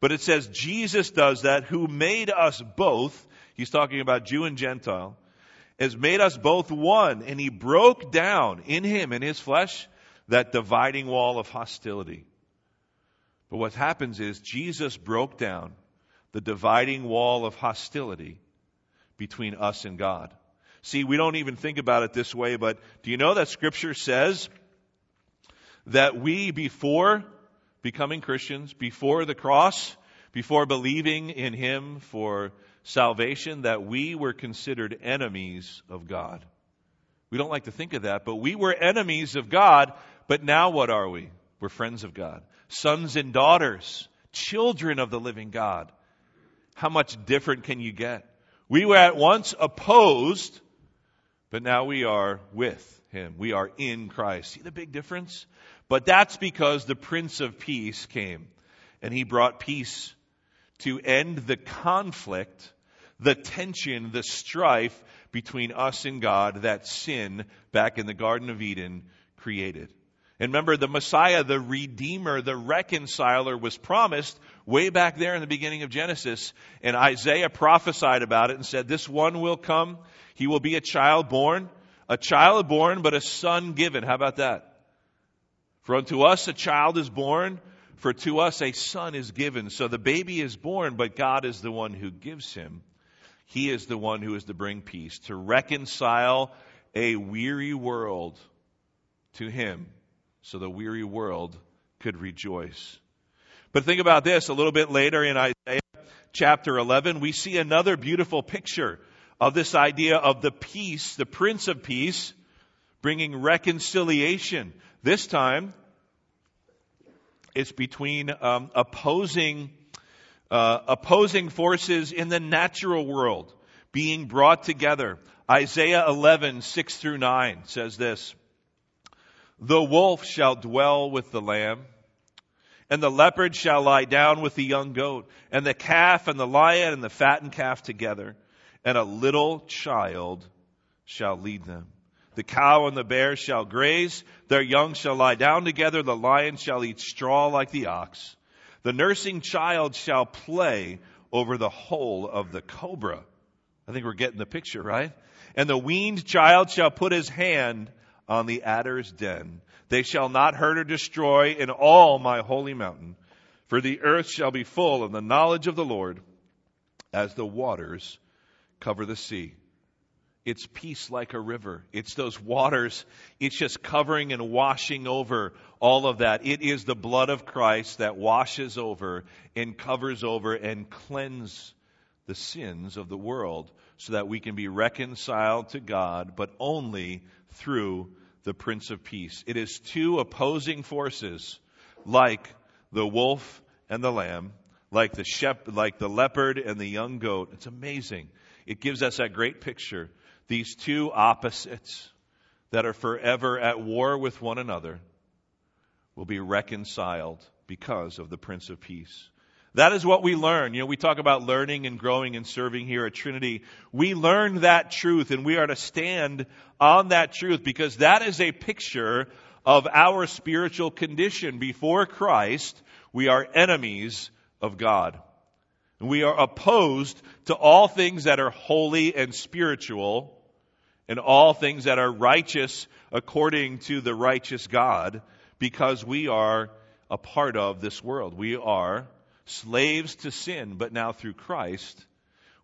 But 0.00 0.12
it 0.12 0.20
says 0.20 0.48
Jesus 0.48 1.10
does 1.10 1.42
that, 1.42 1.64
who 1.64 1.86
made 1.86 2.28
us 2.30 2.62
both, 2.76 3.26
he's 3.54 3.70
talking 3.70 4.00
about 4.00 4.26
Jew 4.26 4.44
and 4.44 4.58
Gentile, 4.58 5.16
has 5.78 5.96
made 5.96 6.20
us 6.20 6.36
both 6.36 6.70
one, 6.70 7.22
and 7.22 7.40
he 7.40 7.48
broke 7.48 8.12
down 8.12 8.64
in 8.66 8.84
him, 8.84 9.14
in 9.14 9.22
his 9.22 9.40
flesh, 9.40 9.88
that 10.28 10.52
dividing 10.52 11.06
wall 11.06 11.38
of 11.38 11.48
hostility. 11.48 12.26
But 13.50 13.58
what 13.58 13.74
happens 13.74 14.20
is 14.20 14.38
Jesus 14.38 14.96
broke 14.96 15.36
down 15.36 15.72
the 16.32 16.40
dividing 16.40 17.04
wall 17.04 17.44
of 17.44 17.56
hostility 17.56 18.40
between 19.16 19.54
us 19.56 19.84
and 19.84 19.98
God. 19.98 20.32
See, 20.82 21.04
we 21.04 21.16
don't 21.16 21.36
even 21.36 21.56
think 21.56 21.78
about 21.78 22.04
it 22.04 22.12
this 22.12 22.34
way, 22.34 22.56
but 22.56 22.78
do 23.02 23.10
you 23.10 23.16
know 23.16 23.34
that 23.34 23.48
Scripture 23.48 23.92
says 23.92 24.48
that 25.86 26.18
we, 26.18 26.52
before 26.52 27.24
becoming 27.82 28.20
Christians, 28.20 28.72
before 28.72 29.24
the 29.24 29.34
cross, 29.34 29.94
before 30.32 30.64
believing 30.64 31.30
in 31.30 31.52
Him 31.52 31.98
for 31.98 32.52
salvation, 32.84 33.62
that 33.62 33.84
we 33.84 34.14
were 34.14 34.32
considered 34.32 34.98
enemies 35.02 35.82
of 35.90 36.08
God? 36.08 36.44
We 37.30 37.38
don't 37.38 37.50
like 37.50 37.64
to 37.64 37.72
think 37.72 37.92
of 37.92 38.02
that, 38.02 38.24
but 38.24 38.36
we 38.36 38.54
were 38.54 38.72
enemies 38.72 39.36
of 39.36 39.50
God, 39.50 39.92
but 40.28 40.42
now 40.42 40.70
what 40.70 40.88
are 40.88 41.08
we? 41.08 41.28
We're 41.60 41.68
friends 41.68 42.04
of 42.04 42.14
God, 42.14 42.42
sons 42.70 43.16
and 43.16 43.32
daughters, 43.32 44.08
children 44.32 44.98
of 44.98 45.10
the 45.10 45.20
living 45.20 45.50
God. 45.50 45.92
How 46.74 46.88
much 46.88 47.22
different 47.26 47.64
can 47.64 47.80
you 47.80 47.92
get? 47.92 48.24
We 48.68 48.84
were 48.86 48.96
at 48.96 49.16
once 49.16 49.54
opposed, 49.58 50.58
but 51.50 51.62
now 51.62 51.84
we 51.84 52.04
are 52.04 52.40
with 52.52 53.02
Him. 53.10 53.34
We 53.36 53.52
are 53.52 53.70
in 53.76 54.08
Christ. 54.08 54.52
See 54.52 54.62
the 54.62 54.70
big 54.70 54.92
difference? 54.92 55.44
But 55.88 56.06
that's 56.06 56.36
because 56.36 56.84
the 56.84 56.94
Prince 56.94 57.40
of 57.40 57.58
Peace 57.58 58.06
came 58.06 58.48
and 59.02 59.12
He 59.12 59.24
brought 59.24 59.60
peace 59.60 60.14
to 60.78 61.00
end 61.00 61.38
the 61.38 61.56
conflict, 61.56 62.72
the 63.18 63.34
tension, 63.34 64.12
the 64.12 64.22
strife 64.22 65.02
between 65.32 65.72
us 65.72 66.04
and 66.04 66.22
God 66.22 66.62
that 66.62 66.86
sin 66.86 67.44
back 67.72 67.98
in 67.98 68.06
the 68.06 68.14
Garden 68.14 68.48
of 68.48 68.62
Eden 68.62 69.02
created. 69.36 69.92
And 70.40 70.54
remember, 70.54 70.78
the 70.78 70.88
Messiah, 70.88 71.44
the 71.44 71.60
Redeemer, 71.60 72.40
the 72.40 72.56
Reconciler 72.56 73.58
was 73.58 73.76
promised 73.76 74.40
way 74.64 74.88
back 74.88 75.18
there 75.18 75.34
in 75.34 75.42
the 75.42 75.46
beginning 75.46 75.82
of 75.82 75.90
Genesis. 75.90 76.54
And 76.82 76.96
Isaiah 76.96 77.50
prophesied 77.50 78.22
about 78.22 78.50
it 78.50 78.56
and 78.56 78.64
said, 78.64 78.88
This 78.88 79.06
one 79.06 79.42
will 79.42 79.58
come. 79.58 79.98
He 80.34 80.46
will 80.46 80.58
be 80.58 80.76
a 80.76 80.80
child 80.80 81.28
born, 81.28 81.68
a 82.08 82.16
child 82.16 82.68
born, 82.68 83.02
but 83.02 83.12
a 83.12 83.20
son 83.20 83.74
given. 83.74 84.02
How 84.02 84.14
about 84.14 84.36
that? 84.36 84.78
For 85.82 85.94
unto 85.94 86.22
us 86.22 86.48
a 86.48 86.54
child 86.54 86.96
is 86.96 87.10
born, 87.10 87.60
for 87.96 88.14
to 88.14 88.38
us 88.38 88.62
a 88.62 88.72
son 88.72 89.14
is 89.14 89.32
given. 89.32 89.68
So 89.68 89.88
the 89.88 89.98
baby 89.98 90.40
is 90.40 90.56
born, 90.56 90.96
but 90.96 91.16
God 91.16 91.44
is 91.44 91.60
the 91.60 91.70
one 91.70 91.92
who 91.92 92.10
gives 92.10 92.54
him. 92.54 92.80
He 93.44 93.68
is 93.68 93.86
the 93.86 93.98
one 93.98 94.22
who 94.22 94.34
is 94.36 94.44
to 94.44 94.54
bring 94.54 94.80
peace, 94.80 95.18
to 95.26 95.34
reconcile 95.34 96.52
a 96.94 97.16
weary 97.16 97.74
world 97.74 98.38
to 99.34 99.48
Him 99.48 99.86
so 100.42 100.58
the 100.58 100.70
weary 100.70 101.04
world 101.04 101.56
could 102.00 102.16
rejoice. 102.16 102.98
But 103.72 103.84
think 103.84 104.00
about 104.00 104.24
this 104.24 104.48
a 104.48 104.54
little 104.54 104.72
bit 104.72 104.90
later 104.90 105.22
in 105.22 105.36
Isaiah 105.36 105.80
chapter 106.32 106.78
11, 106.78 107.20
we 107.20 107.32
see 107.32 107.58
another 107.58 107.96
beautiful 107.96 108.42
picture 108.42 108.98
of 109.40 109.54
this 109.54 109.74
idea 109.74 110.16
of 110.16 110.42
the 110.42 110.50
peace, 110.50 111.16
the 111.16 111.26
Prince 111.26 111.68
of 111.68 111.82
Peace, 111.82 112.32
bringing 113.02 113.40
reconciliation. 113.40 114.72
This 115.02 115.26
time, 115.26 115.72
it's 117.54 117.72
between 117.72 118.30
um, 118.40 118.70
opposing 118.74 119.70
uh, 120.50 120.80
opposing 120.88 121.48
forces 121.48 122.10
in 122.10 122.28
the 122.28 122.40
natural 122.40 123.06
world 123.06 123.54
being 123.92 124.26
brought 124.26 124.64
together. 124.64 125.18
Isaiah 125.48 126.04
11, 126.08 126.62
6 126.62 126.96
through 126.96 127.18
9 127.18 127.62
says 127.64 127.96
this 127.96 128.34
The 129.60 129.82
wolf 129.82 130.24
shall 130.24 130.54
dwell 130.54 131.10
with 131.10 131.30
the 131.32 131.40
lamb, 131.40 131.84
and 132.88 133.02
the 133.02 133.10
leopard 133.10 133.54
shall 133.54 133.82
lie 133.82 134.06
down 134.06 134.40
with 134.40 134.54
the 134.54 134.64
young 134.64 134.94
goat, 134.94 135.28
and 135.52 135.66
the 135.66 135.74
calf 135.74 136.28
and 136.28 136.40
the 136.40 136.46
lion 136.46 136.94
and 136.94 137.04
the 137.04 137.10
fattened 137.10 137.52
calf 137.52 137.82
together, 137.82 138.36
and 138.84 138.96
a 138.96 139.04
little 139.04 139.60
child 139.60 140.46
shall 141.04 141.36
lead 141.36 141.64
them. 141.64 141.88
The 142.36 142.42
cow 142.42 142.86
and 142.86 142.96
the 142.96 143.04
bear 143.04 143.36
shall 143.36 143.66
graze, 143.66 144.24
their 144.48 144.62
young 144.62 144.94
shall 144.94 145.14
lie 145.14 145.34
down 145.34 145.66
together, 145.66 146.02
the 146.02 146.16
lion 146.16 146.56
shall 146.56 146.82
eat 146.82 146.98
straw 146.98 147.48
like 147.48 147.70
the 147.70 147.88
ox. 147.88 148.34
The 148.82 148.94
nursing 148.94 149.42
child 149.42 149.94
shall 149.94 150.24
play 150.24 151.00
over 151.30 151.58
the 151.58 151.68
hole 151.68 152.26
of 152.26 152.50
the 152.50 152.62
cobra. 152.62 153.22
I 153.86 153.92
think 153.92 154.06
we're 154.06 154.14
getting 154.14 154.38
the 154.38 154.46
picture, 154.46 154.82
right? 154.82 155.12
And 155.54 155.68
the 155.68 155.76
weaned 155.76 156.24
child 156.24 156.70
shall 156.70 156.90
put 156.90 157.12
his 157.12 157.28
hand 157.28 157.90
on 158.30 158.46
the 158.46 158.62
adder's 158.62 159.10
den. 159.10 159.60
They 159.88 160.04
shall 160.04 160.28
not 160.28 160.54
hurt 160.54 160.78
or 160.78 160.84
destroy 160.84 161.56
in 161.58 161.68
all 161.68 162.20
my 162.20 162.40
holy 162.40 162.74
mountain, 162.74 163.16
for 163.66 163.80
the 163.80 164.00
earth 164.00 164.30
shall 164.30 164.52
be 164.52 164.62
full 164.62 165.02
of 165.02 165.10
the 165.10 165.20
knowledge 165.20 165.66
of 165.66 165.74
the 165.74 165.84
Lord 165.84 166.20
as 167.12 167.34
the 167.34 167.44
waters 167.44 168.18
cover 168.78 169.04
the 169.04 169.16
sea. 169.16 169.54
It's 170.44 170.66
peace 170.72 171.10
like 171.10 171.34
a 171.34 171.40
river. 171.40 171.84
It's 171.92 172.14
those 172.14 172.40
waters. 172.40 173.04
It's 173.40 173.58
just 173.58 173.82
covering 173.82 174.32
and 174.32 174.50
washing 174.50 175.06
over 175.06 175.52
all 175.80 176.06
of 176.06 176.18
that. 176.18 176.46
It 176.46 176.62
is 176.62 176.84
the 176.84 176.94
blood 176.94 177.28
of 177.28 177.44
Christ 177.44 177.98
that 177.98 178.16
washes 178.16 178.78
over 178.78 179.24
and 179.54 179.76
covers 179.76 180.24
over 180.24 180.54
and 180.54 180.88
cleanses 180.88 181.74
the 182.30 182.34
sins 182.36 182.96
of 182.96 183.08
the 183.08 183.18
world 183.18 183.72
so 183.96 184.12
that 184.12 184.28
we 184.28 184.38
can 184.38 184.54
be 184.54 184.68
reconciled 184.68 185.68
to 185.70 185.80
God, 185.80 186.36
but 186.36 186.54
only 186.60 187.24
through 187.54 188.12
the 188.44 188.54
Prince 188.54 188.92
of 188.92 189.02
Peace. 189.02 189.42
It 189.48 189.56
is 189.56 189.80
two 189.80 190.20
opposing 190.20 190.84
forces 190.84 191.58
like 192.06 192.48
the 192.92 193.04
wolf 193.04 193.60
and 193.88 194.00
the 194.00 194.12
lamb, 194.12 194.52
like 194.92 195.10
the 195.10 195.24
shep- 195.24 195.66
like 195.74 195.98
the 195.98 196.08
leopard 196.08 196.58
and 196.58 196.78
the 196.80 196.86
young 196.86 197.18
goat. 197.18 197.50
It's 197.52 197.66
amazing. 197.66 198.28
It 198.64 198.80
gives 198.80 199.02
us 199.02 199.16
that 199.16 199.32
great 199.32 199.60
picture 199.60 200.08
these 200.46 200.76
two 200.76 201.10
opposites 201.10 202.08
that 202.70 202.86
are 202.86 202.92
forever 202.92 203.58
at 203.58 203.80
war 203.80 204.16
with 204.16 204.40
one 204.40 204.58
another 204.58 205.00
will 206.14 206.26
be 206.26 206.38
reconciled 206.38 207.44
because 207.66 208.20
of 208.20 208.30
the 208.30 208.38
Prince 208.38 208.70
of 208.70 208.80
Peace. 208.80 209.28
That 209.74 209.92
is 209.92 210.04
what 210.04 210.24
we 210.24 210.34
learn. 210.34 210.74
You 210.74 210.80
know, 210.80 210.86
we 210.86 210.96
talk 210.96 211.18
about 211.18 211.42
learning 211.42 211.86
and 211.86 211.98
growing 211.98 212.34
and 212.34 212.44
serving 212.44 212.86
here 212.86 213.06
at 213.06 213.14
Trinity. 213.14 213.62
We 213.92 214.14
learn 214.14 214.62
that 214.62 214.90
truth 214.90 215.30
and 215.30 215.44
we 215.44 215.58
are 215.58 215.66
to 215.66 215.76
stand 215.76 216.46
on 216.80 217.08
that 217.08 217.32
truth 217.32 217.62
because 217.62 217.98
that 217.98 218.22
is 218.22 218.40
a 218.40 218.50
picture 218.50 219.28
of 219.64 219.86
our 219.92 220.26
spiritual 220.26 220.90
condition. 220.90 221.58
Before 221.58 222.04
Christ, 222.04 222.82
we 223.12 223.28
are 223.28 223.46
enemies 223.54 224.30
of 224.60 224.76
God. 224.76 225.20
We 226.00 226.24
are 226.24 226.38
opposed 226.38 227.20
to 227.44 227.54
all 227.54 227.86
things 227.86 228.24
that 228.24 228.40
are 228.40 228.50
holy 228.50 229.14
and 229.14 229.32
spiritual 229.32 230.36
and 231.08 231.20
all 231.20 231.54
things 231.54 231.84
that 231.84 231.98
are 231.98 232.10
righteous 232.10 232.88
according 233.12 233.78
to 233.80 234.00
the 234.00 234.14
righteous 234.14 234.66
God 234.66 235.22
because 235.60 236.04
we 236.04 236.26
are 236.26 236.70
a 237.08 237.18
part 237.18 237.56
of 237.56 237.80
this 237.80 238.02
world. 238.02 238.34
We 238.34 238.56
are 238.56 239.06
slaves 239.50 240.16
to 240.16 240.30
sin, 240.30 240.74
but 240.76 240.92
now 240.92 241.12
through 241.12 241.34
Christ, 241.34 242.04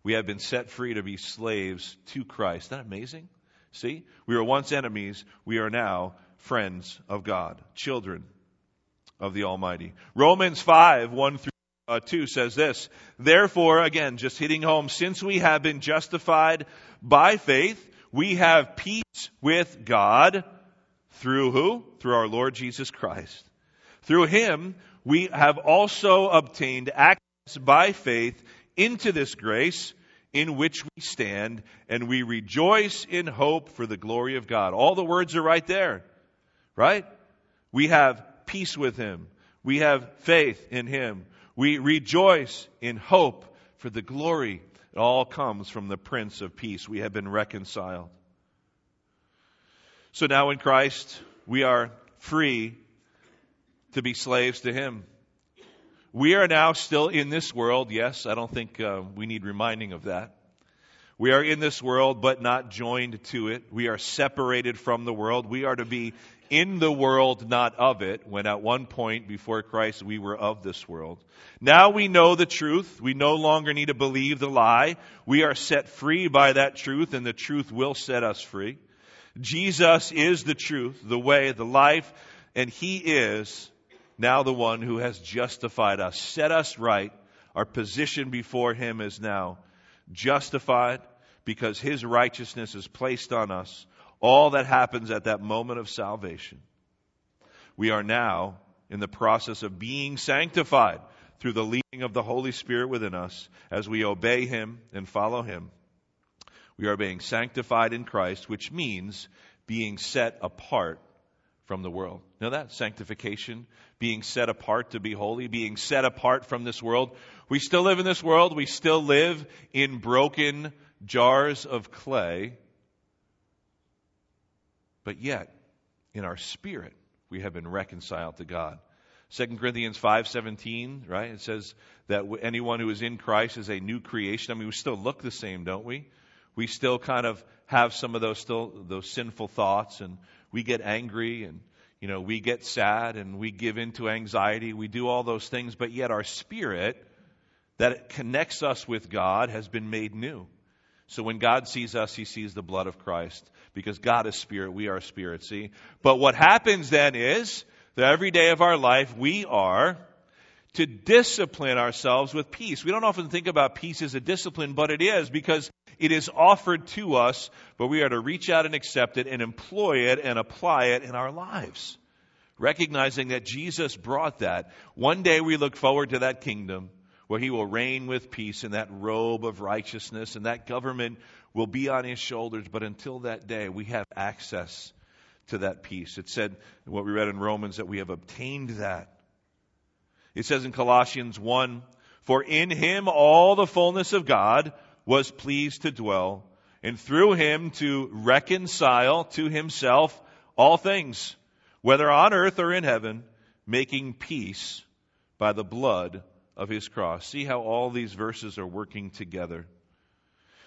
we 0.03 0.13
have 0.13 0.25
been 0.25 0.39
set 0.39 0.69
free 0.69 0.93
to 0.93 1.03
be 1.03 1.17
slaves 1.17 1.95
to 2.07 2.23
Christ. 2.23 2.67
Isn't 2.67 2.77
that 2.77 2.85
amazing? 2.85 3.29
See? 3.71 4.05
We 4.25 4.35
were 4.35 4.43
once 4.43 4.71
enemies. 4.71 5.23
We 5.45 5.59
are 5.59 5.69
now 5.69 6.15
friends 6.37 6.99
of 7.09 7.23
God, 7.23 7.61
children 7.75 8.23
of 9.19 9.33
the 9.33 9.43
Almighty. 9.43 9.93
Romans 10.15 10.61
5, 10.61 11.11
1 11.11 11.37
through 11.37 11.51
uh, 11.87 11.99
2 11.99 12.27
says 12.27 12.55
this. 12.55 12.89
Therefore, 13.17 13.83
again, 13.83 14.17
just 14.17 14.37
hitting 14.37 14.61
home, 14.61 14.89
since 14.89 15.23
we 15.23 15.39
have 15.39 15.61
been 15.61 15.79
justified 15.79 16.65
by 17.01 17.37
faith, 17.37 17.83
we 18.11 18.35
have 18.35 18.75
peace 18.75 19.29
with 19.41 19.85
God 19.85 20.43
through 21.11 21.51
who? 21.51 21.85
Through 21.99 22.15
our 22.15 22.27
Lord 22.27 22.55
Jesus 22.55 22.91
Christ. 22.91 23.43
Through 24.03 24.25
him, 24.25 24.75
we 25.07 25.29
have 25.31 25.57
also 25.57 26.27
obtained 26.27 26.91
access 26.93 27.57
by 27.57 27.93
faith 27.93 28.43
into 28.75 29.13
this 29.13 29.35
grace 29.35 29.93
in 30.33 30.57
which 30.57 30.83
we 30.83 31.01
stand, 31.01 31.63
and 31.87 32.09
we 32.09 32.23
rejoice 32.23 33.05
in 33.09 33.25
hope 33.25 33.69
for 33.69 33.85
the 33.85 33.95
glory 33.95 34.35
of 34.35 34.47
God. 34.47 34.73
All 34.73 34.95
the 34.95 35.05
words 35.05 35.33
are 35.37 35.41
right 35.41 35.65
there, 35.65 36.03
right? 36.75 37.05
We 37.71 37.87
have 37.87 38.21
peace 38.45 38.77
with 38.77 38.97
him. 38.97 39.27
We 39.63 39.77
have 39.77 40.11
faith 40.19 40.67
in 40.71 40.87
him. 40.87 41.25
We 41.55 41.77
rejoice 41.77 42.67
in 42.81 42.97
hope 42.97 43.45
for 43.77 43.89
the 43.89 44.01
glory 44.01 44.61
it 44.91 44.99
all 44.99 45.23
comes 45.23 45.69
from 45.69 45.87
the 45.87 45.97
Prince 45.97 46.41
of 46.41 46.57
Peace. 46.57 46.89
We 46.89 46.99
have 46.99 47.13
been 47.13 47.29
reconciled. 47.29 48.09
So 50.11 50.25
now 50.25 50.49
in 50.49 50.57
Christ, 50.57 51.21
we 51.45 51.63
are 51.63 51.91
free 52.17 52.75
to 53.93 54.01
be 54.01 54.13
slaves 54.13 54.61
to 54.61 54.73
Him. 54.73 55.03
We 56.13 56.35
are 56.35 56.47
now 56.47 56.73
still 56.73 57.09
in 57.09 57.29
this 57.29 57.53
world. 57.53 57.91
Yes, 57.91 58.25
I 58.25 58.35
don't 58.35 58.51
think 58.51 58.79
uh, 58.79 59.01
we 59.15 59.25
need 59.25 59.45
reminding 59.45 59.93
of 59.93 60.03
that. 60.03 60.33
We 61.19 61.31
are 61.31 61.43
in 61.43 61.59
this 61.59 61.81
world, 61.81 62.21
but 62.21 62.41
not 62.41 62.69
joined 62.69 63.23
to 63.25 63.47
it. 63.47 63.63
We 63.71 63.87
are 63.87 63.97
separated 63.97 64.77
from 64.77 65.03
the 65.03 65.13
world. 65.13 65.47
We 65.47 65.63
are 65.63 65.75
to 65.75 65.85
be 65.85 66.13
in 66.49 66.79
the 66.79 66.91
world, 66.91 67.49
not 67.49 67.75
of 67.75 68.01
it, 68.01 68.27
when 68.27 68.45
at 68.45 68.61
one 68.61 68.85
point 68.85 69.27
before 69.27 69.63
Christ 69.63 70.03
we 70.03 70.19
were 70.19 70.37
of 70.37 70.63
this 70.63 70.87
world. 70.87 71.17
Now 71.59 71.89
we 71.89 72.07
know 72.07 72.35
the 72.35 72.45
truth. 72.45 73.01
We 73.01 73.13
no 73.13 73.35
longer 73.35 73.73
need 73.73 73.87
to 73.87 73.93
believe 73.93 74.39
the 74.39 74.49
lie. 74.49 74.97
We 75.25 75.43
are 75.43 75.55
set 75.55 75.89
free 75.89 76.27
by 76.27 76.53
that 76.53 76.75
truth, 76.75 77.13
and 77.13 77.25
the 77.25 77.33
truth 77.33 77.71
will 77.71 77.95
set 77.95 78.23
us 78.23 78.41
free. 78.41 78.77
Jesus 79.39 80.11
is 80.11 80.43
the 80.43 80.55
truth, 80.55 80.99
the 81.03 81.19
way, 81.19 81.51
the 81.51 81.65
life, 81.65 82.11
and 82.55 82.69
He 82.69 82.97
is 82.97 83.69
now 84.17 84.43
the 84.43 84.53
one 84.53 84.81
who 84.81 84.97
has 84.97 85.19
justified 85.19 85.99
us, 85.99 86.19
set 86.19 86.51
us 86.51 86.77
right. 86.77 87.11
Our 87.55 87.65
position 87.65 88.29
before 88.29 88.73
Him 88.73 89.01
is 89.01 89.19
now 89.19 89.59
justified 90.11 91.01
because 91.45 91.79
His 91.79 92.05
righteousness 92.05 92.75
is 92.75 92.87
placed 92.87 93.33
on 93.33 93.51
us 93.51 93.85
all 94.19 94.51
that 94.51 94.65
happens 94.65 95.11
at 95.11 95.25
that 95.25 95.41
moment 95.41 95.79
of 95.79 95.89
salvation. 95.89 96.61
We 97.75 97.91
are 97.91 98.03
now 98.03 98.57
in 98.89 98.99
the 98.99 99.07
process 99.07 99.63
of 99.63 99.77
being 99.77 100.17
sanctified 100.17 101.01
through 101.39 101.53
the 101.53 101.63
leading 101.63 102.01
of 102.01 102.13
the 102.13 102.23
Holy 102.23 102.51
Spirit 102.51 102.89
within 102.89 103.13
us 103.13 103.47
as 103.69 103.87
we 103.87 104.03
obey 104.03 104.45
Him 104.45 104.79
and 104.93 105.07
follow 105.07 105.43
Him. 105.43 105.69
We 106.77 106.87
are 106.87 106.97
being 106.97 107.19
sanctified 107.19 107.93
in 107.93 108.03
Christ, 108.03 108.49
which 108.49 108.71
means 108.71 109.27
being 109.67 109.97
set 109.97 110.39
apart 110.41 110.99
from 111.67 111.83
the 111.83 111.91
world. 111.91 112.21
Know 112.41 112.49
that? 112.49 112.71
Sanctification, 112.71 113.67
being 113.99 114.23
set 114.23 114.49
apart 114.49 114.91
to 114.91 114.99
be 114.99 115.13
holy, 115.13 115.47
being 115.47 115.77
set 115.77 116.03
apart 116.03 116.45
from 116.45 116.63
this 116.63 116.81
world. 116.81 117.15
We 117.47 117.59
still 117.59 117.83
live 117.83 117.99
in 117.99 118.05
this 118.05 118.23
world. 118.23 118.55
We 118.55 118.65
still 118.65 119.03
live 119.03 119.45
in 119.71 119.99
broken 119.99 120.73
jars 121.05 121.65
of 121.65 121.91
clay 121.91 122.57
but 125.07 125.21
yet, 125.21 125.55
in 126.13 126.25
our 126.25 126.35
spirit, 126.35 126.91
we 127.29 127.39
have 127.39 127.53
been 127.53 127.65
reconciled 127.65 128.35
to 128.39 128.43
God. 128.43 128.77
2 129.29 129.57
Corinthians 129.57 129.97
5:17, 129.97 131.07
right? 131.07 131.31
It 131.31 131.39
says 131.39 131.75
that 132.07 132.25
anyone 132.41 132.81
who 132.81 132.89
is 132.89 133.01
in 133.01 133.15
Christ 133.15 133.55
is 133.55 133.69
a 133.69 133.79
new 133.79 134.01
creation. 134.01 134.51
I 134.51 134.55
mean, 134.55 134.65
we 134.67 134.73
still 134.73 134.97
look 134.97 135.21
the 135.21 135.31
same, 135.31 135.63
don't 135.63 135.85
we? 135.85 136.09
We 136.57 136.67
still 136.67 136.99
kind 136.99 137.25
of 137.25 137.41
have 137.67 137.93
some 137.93 138.15
of 138.15 138.21
those 138.21 138.37
still 138.37 138.83
those 138.85 139.09
sinful 139.09 139.47
thoughts 139.47 140.01
and 140.01 140.17
we 140.51 140.63
get 140.63 140.81
angry 140.81 141.43
and 141.43 141.59
you 141.99 142.07
know, 142.07 142.21
we 142.21 142.39
get 142.39 142.63
sad 142.63 143.15
and 143.15 143.39
we 143.39 143.49
give 143.49 143.77
into 143.77 144.07
anxiety. 144.07 144.71
We 144.73 144.87
do 144.87 145.07
all 145.07 145.23
those 145.23 145.49
things, 145.49 145.73
but 145.73 145.91
yet 145.91 146.11
our 146.11 146.23
spirit 146.23 147.03
that 147.77 148.09
connects 148.09 148.61
us 148.61 148.87
with 148.87 149.09
God 149.09 149.49
has 149.49 149.67
been 149.67 149.89
made 149.89 150.13
new. 150.13 150.45
So 151.07 151.23
when 151.23 151.39
God 151.39 151.67
sees 151.67 151.95
us, 151.95 152.13
he 152.13 152.25
sees 152.25 152.53
the 152.53 152.61
blood 152.61 152.87
of 152.87 152.99
Christ 152.99 153.49
because 153.73 153.97
God 153.97 154.27
is 154.27 154.35
spirit, 154.35 154.71
we 154.71 154.89
are 154.89 155.01
spirit, 155.01 155.43
see? 155.43 155.71
But 156.03 156.17
what 156.17 156.35
happens 156.35 156.89
then 156.89 157.15
is 157.15 157.63
that 157.95 158.11
every 158.11 158.31
day 158.31 158.49
of 158.49 158.61
our 158.61 158.77
life 158.77 159.15
we 159.17 159.45
are 159.45 159.97
to 160.73 160.85
discipline 160.85 161.77
ourselves 161.77 162.33
with 162.33 162.51
peace. 162.51 162.83
We 162.83 162.91
don't 162.91 163.03
often 163.03 163.29
think 163.29 163.47
about 163.47 163.75
peace 163.75 164.01
as 164.01 164.13
a 164.13 164.19
discipline, 164.19 164.73
but 164.73 164.91
it 164.91 165.01
is 165.01 165.29
because 165.29 165.71
it 165.99 166.11
is 166.11 166.29
offered 166.33 166.87
to 166.87 167.15
us, 167.15 167.49
but 167.77 167.87
we 167.87 168.01
are 168.01 168.09
to 168.09 168.19
reach 168.19 168.49
out 168.49 168.65
and 168.65 168.75
accept 168.75 169.17
it 169.17 169.27
and 169.27 169.41
employ 169.41 170.09
it 170.09 170.19
and 170.23 170.37
apply 170.37 170.87
it 170.87 171.03
in 171.03 171.15
our 171.15 171.31
lives. 171.31 171.97
Recognizing 172.59 173.29
that 173.29 173.45
Jesus 173.45 173.95
brought 173.95 174.39
that. 174.39 174.71
One 174.95 175.23
day 175.23 175.41
we 175.41 175.57
look 175.57 175.75
forward 175.75 176.09
to 176.09 176.19
that 176.19 176.41
kingdom 176.41 176.89
where 177.27 177.39
he 177.39 177.49
will 177.49 177.65
reign 177.65 178.07
with 178.07 178.31
peace 178.31 178.63
in 178.63 178.71
that 178.71 178.87
robe 178.89 179.45
of 179.45 179.59
righteousness, 179.59 180.35
and 180.35 180.45
that 180.45 180.65
government 180.65 181.19
will 181.53 181.67
be 181.67 181.89
on 181.89 182.05
his 182.05 182.19
shoulders. 182.19 182.65
But 182.71 182.83
until 182.83 183.19
that 183.19 183.47
day, 183.47 183.69
we 183.69 183.85
have 183.85 184.07
access 184.15 184.93
to 185.47 185.59
that 185.59 185.83
peace. 185.83 186.17
It 186.17 186.29
said, 186.29 186.55
what 186.85 187.05
we 187.05 187.11
read 187.11 187.27
in 187.27 187.39
Romans, 187.39 187.77
that 187.77 187.87
we 187.87 187.97
have 187.97 188.09
obtained 188.09 188.69
that. 188.71 189.13
It 190.35 190.45
says 190.45 190.65
in 190.65 190.71
Colossians 190.71 191.39
1, 191.39 191.81
For 192.23 192.43
in 192.43 192.69
him 192.69 193.07
all 193.07 193.55
the 193.55 193.67
fullness 193.67 194.13
of 194.13 194.25
God 194.25 194.71
was 195.07 195.31
pleased 195.31 195.83
to 195.83 195.91
dwell, 195.91 196.43
and 196.83 196.99
through 196.99 197.31
him 197.31 197.71
to 197.71 198.09
reconcile 198.11 199.23
to 199.23 199.47
himself 199.47 200.21
all 200.57 200.75
things, 200.77 201.35
whether 201.81 202.11
on 202.11 202.33
earth 202.33 202.59
or 202.59 202.73
in 202.73 202.83
heaven, 202.83 203.23
making 203.65 204.13
peace 204.13 204.83
by 205.39 205.53
the 205.53 205.63
blood 205.63 206.23
of 206.57 206.67
his 206.67 206.89
cross. 206.89 207.25
See 207.25 207.45
how 207.45 207.61
all 207.61 207.89
these 207.89 208.11
verses 208.13 208.57
are 208.57 208.67
working 208.67 209.09
together. 209.09 209.65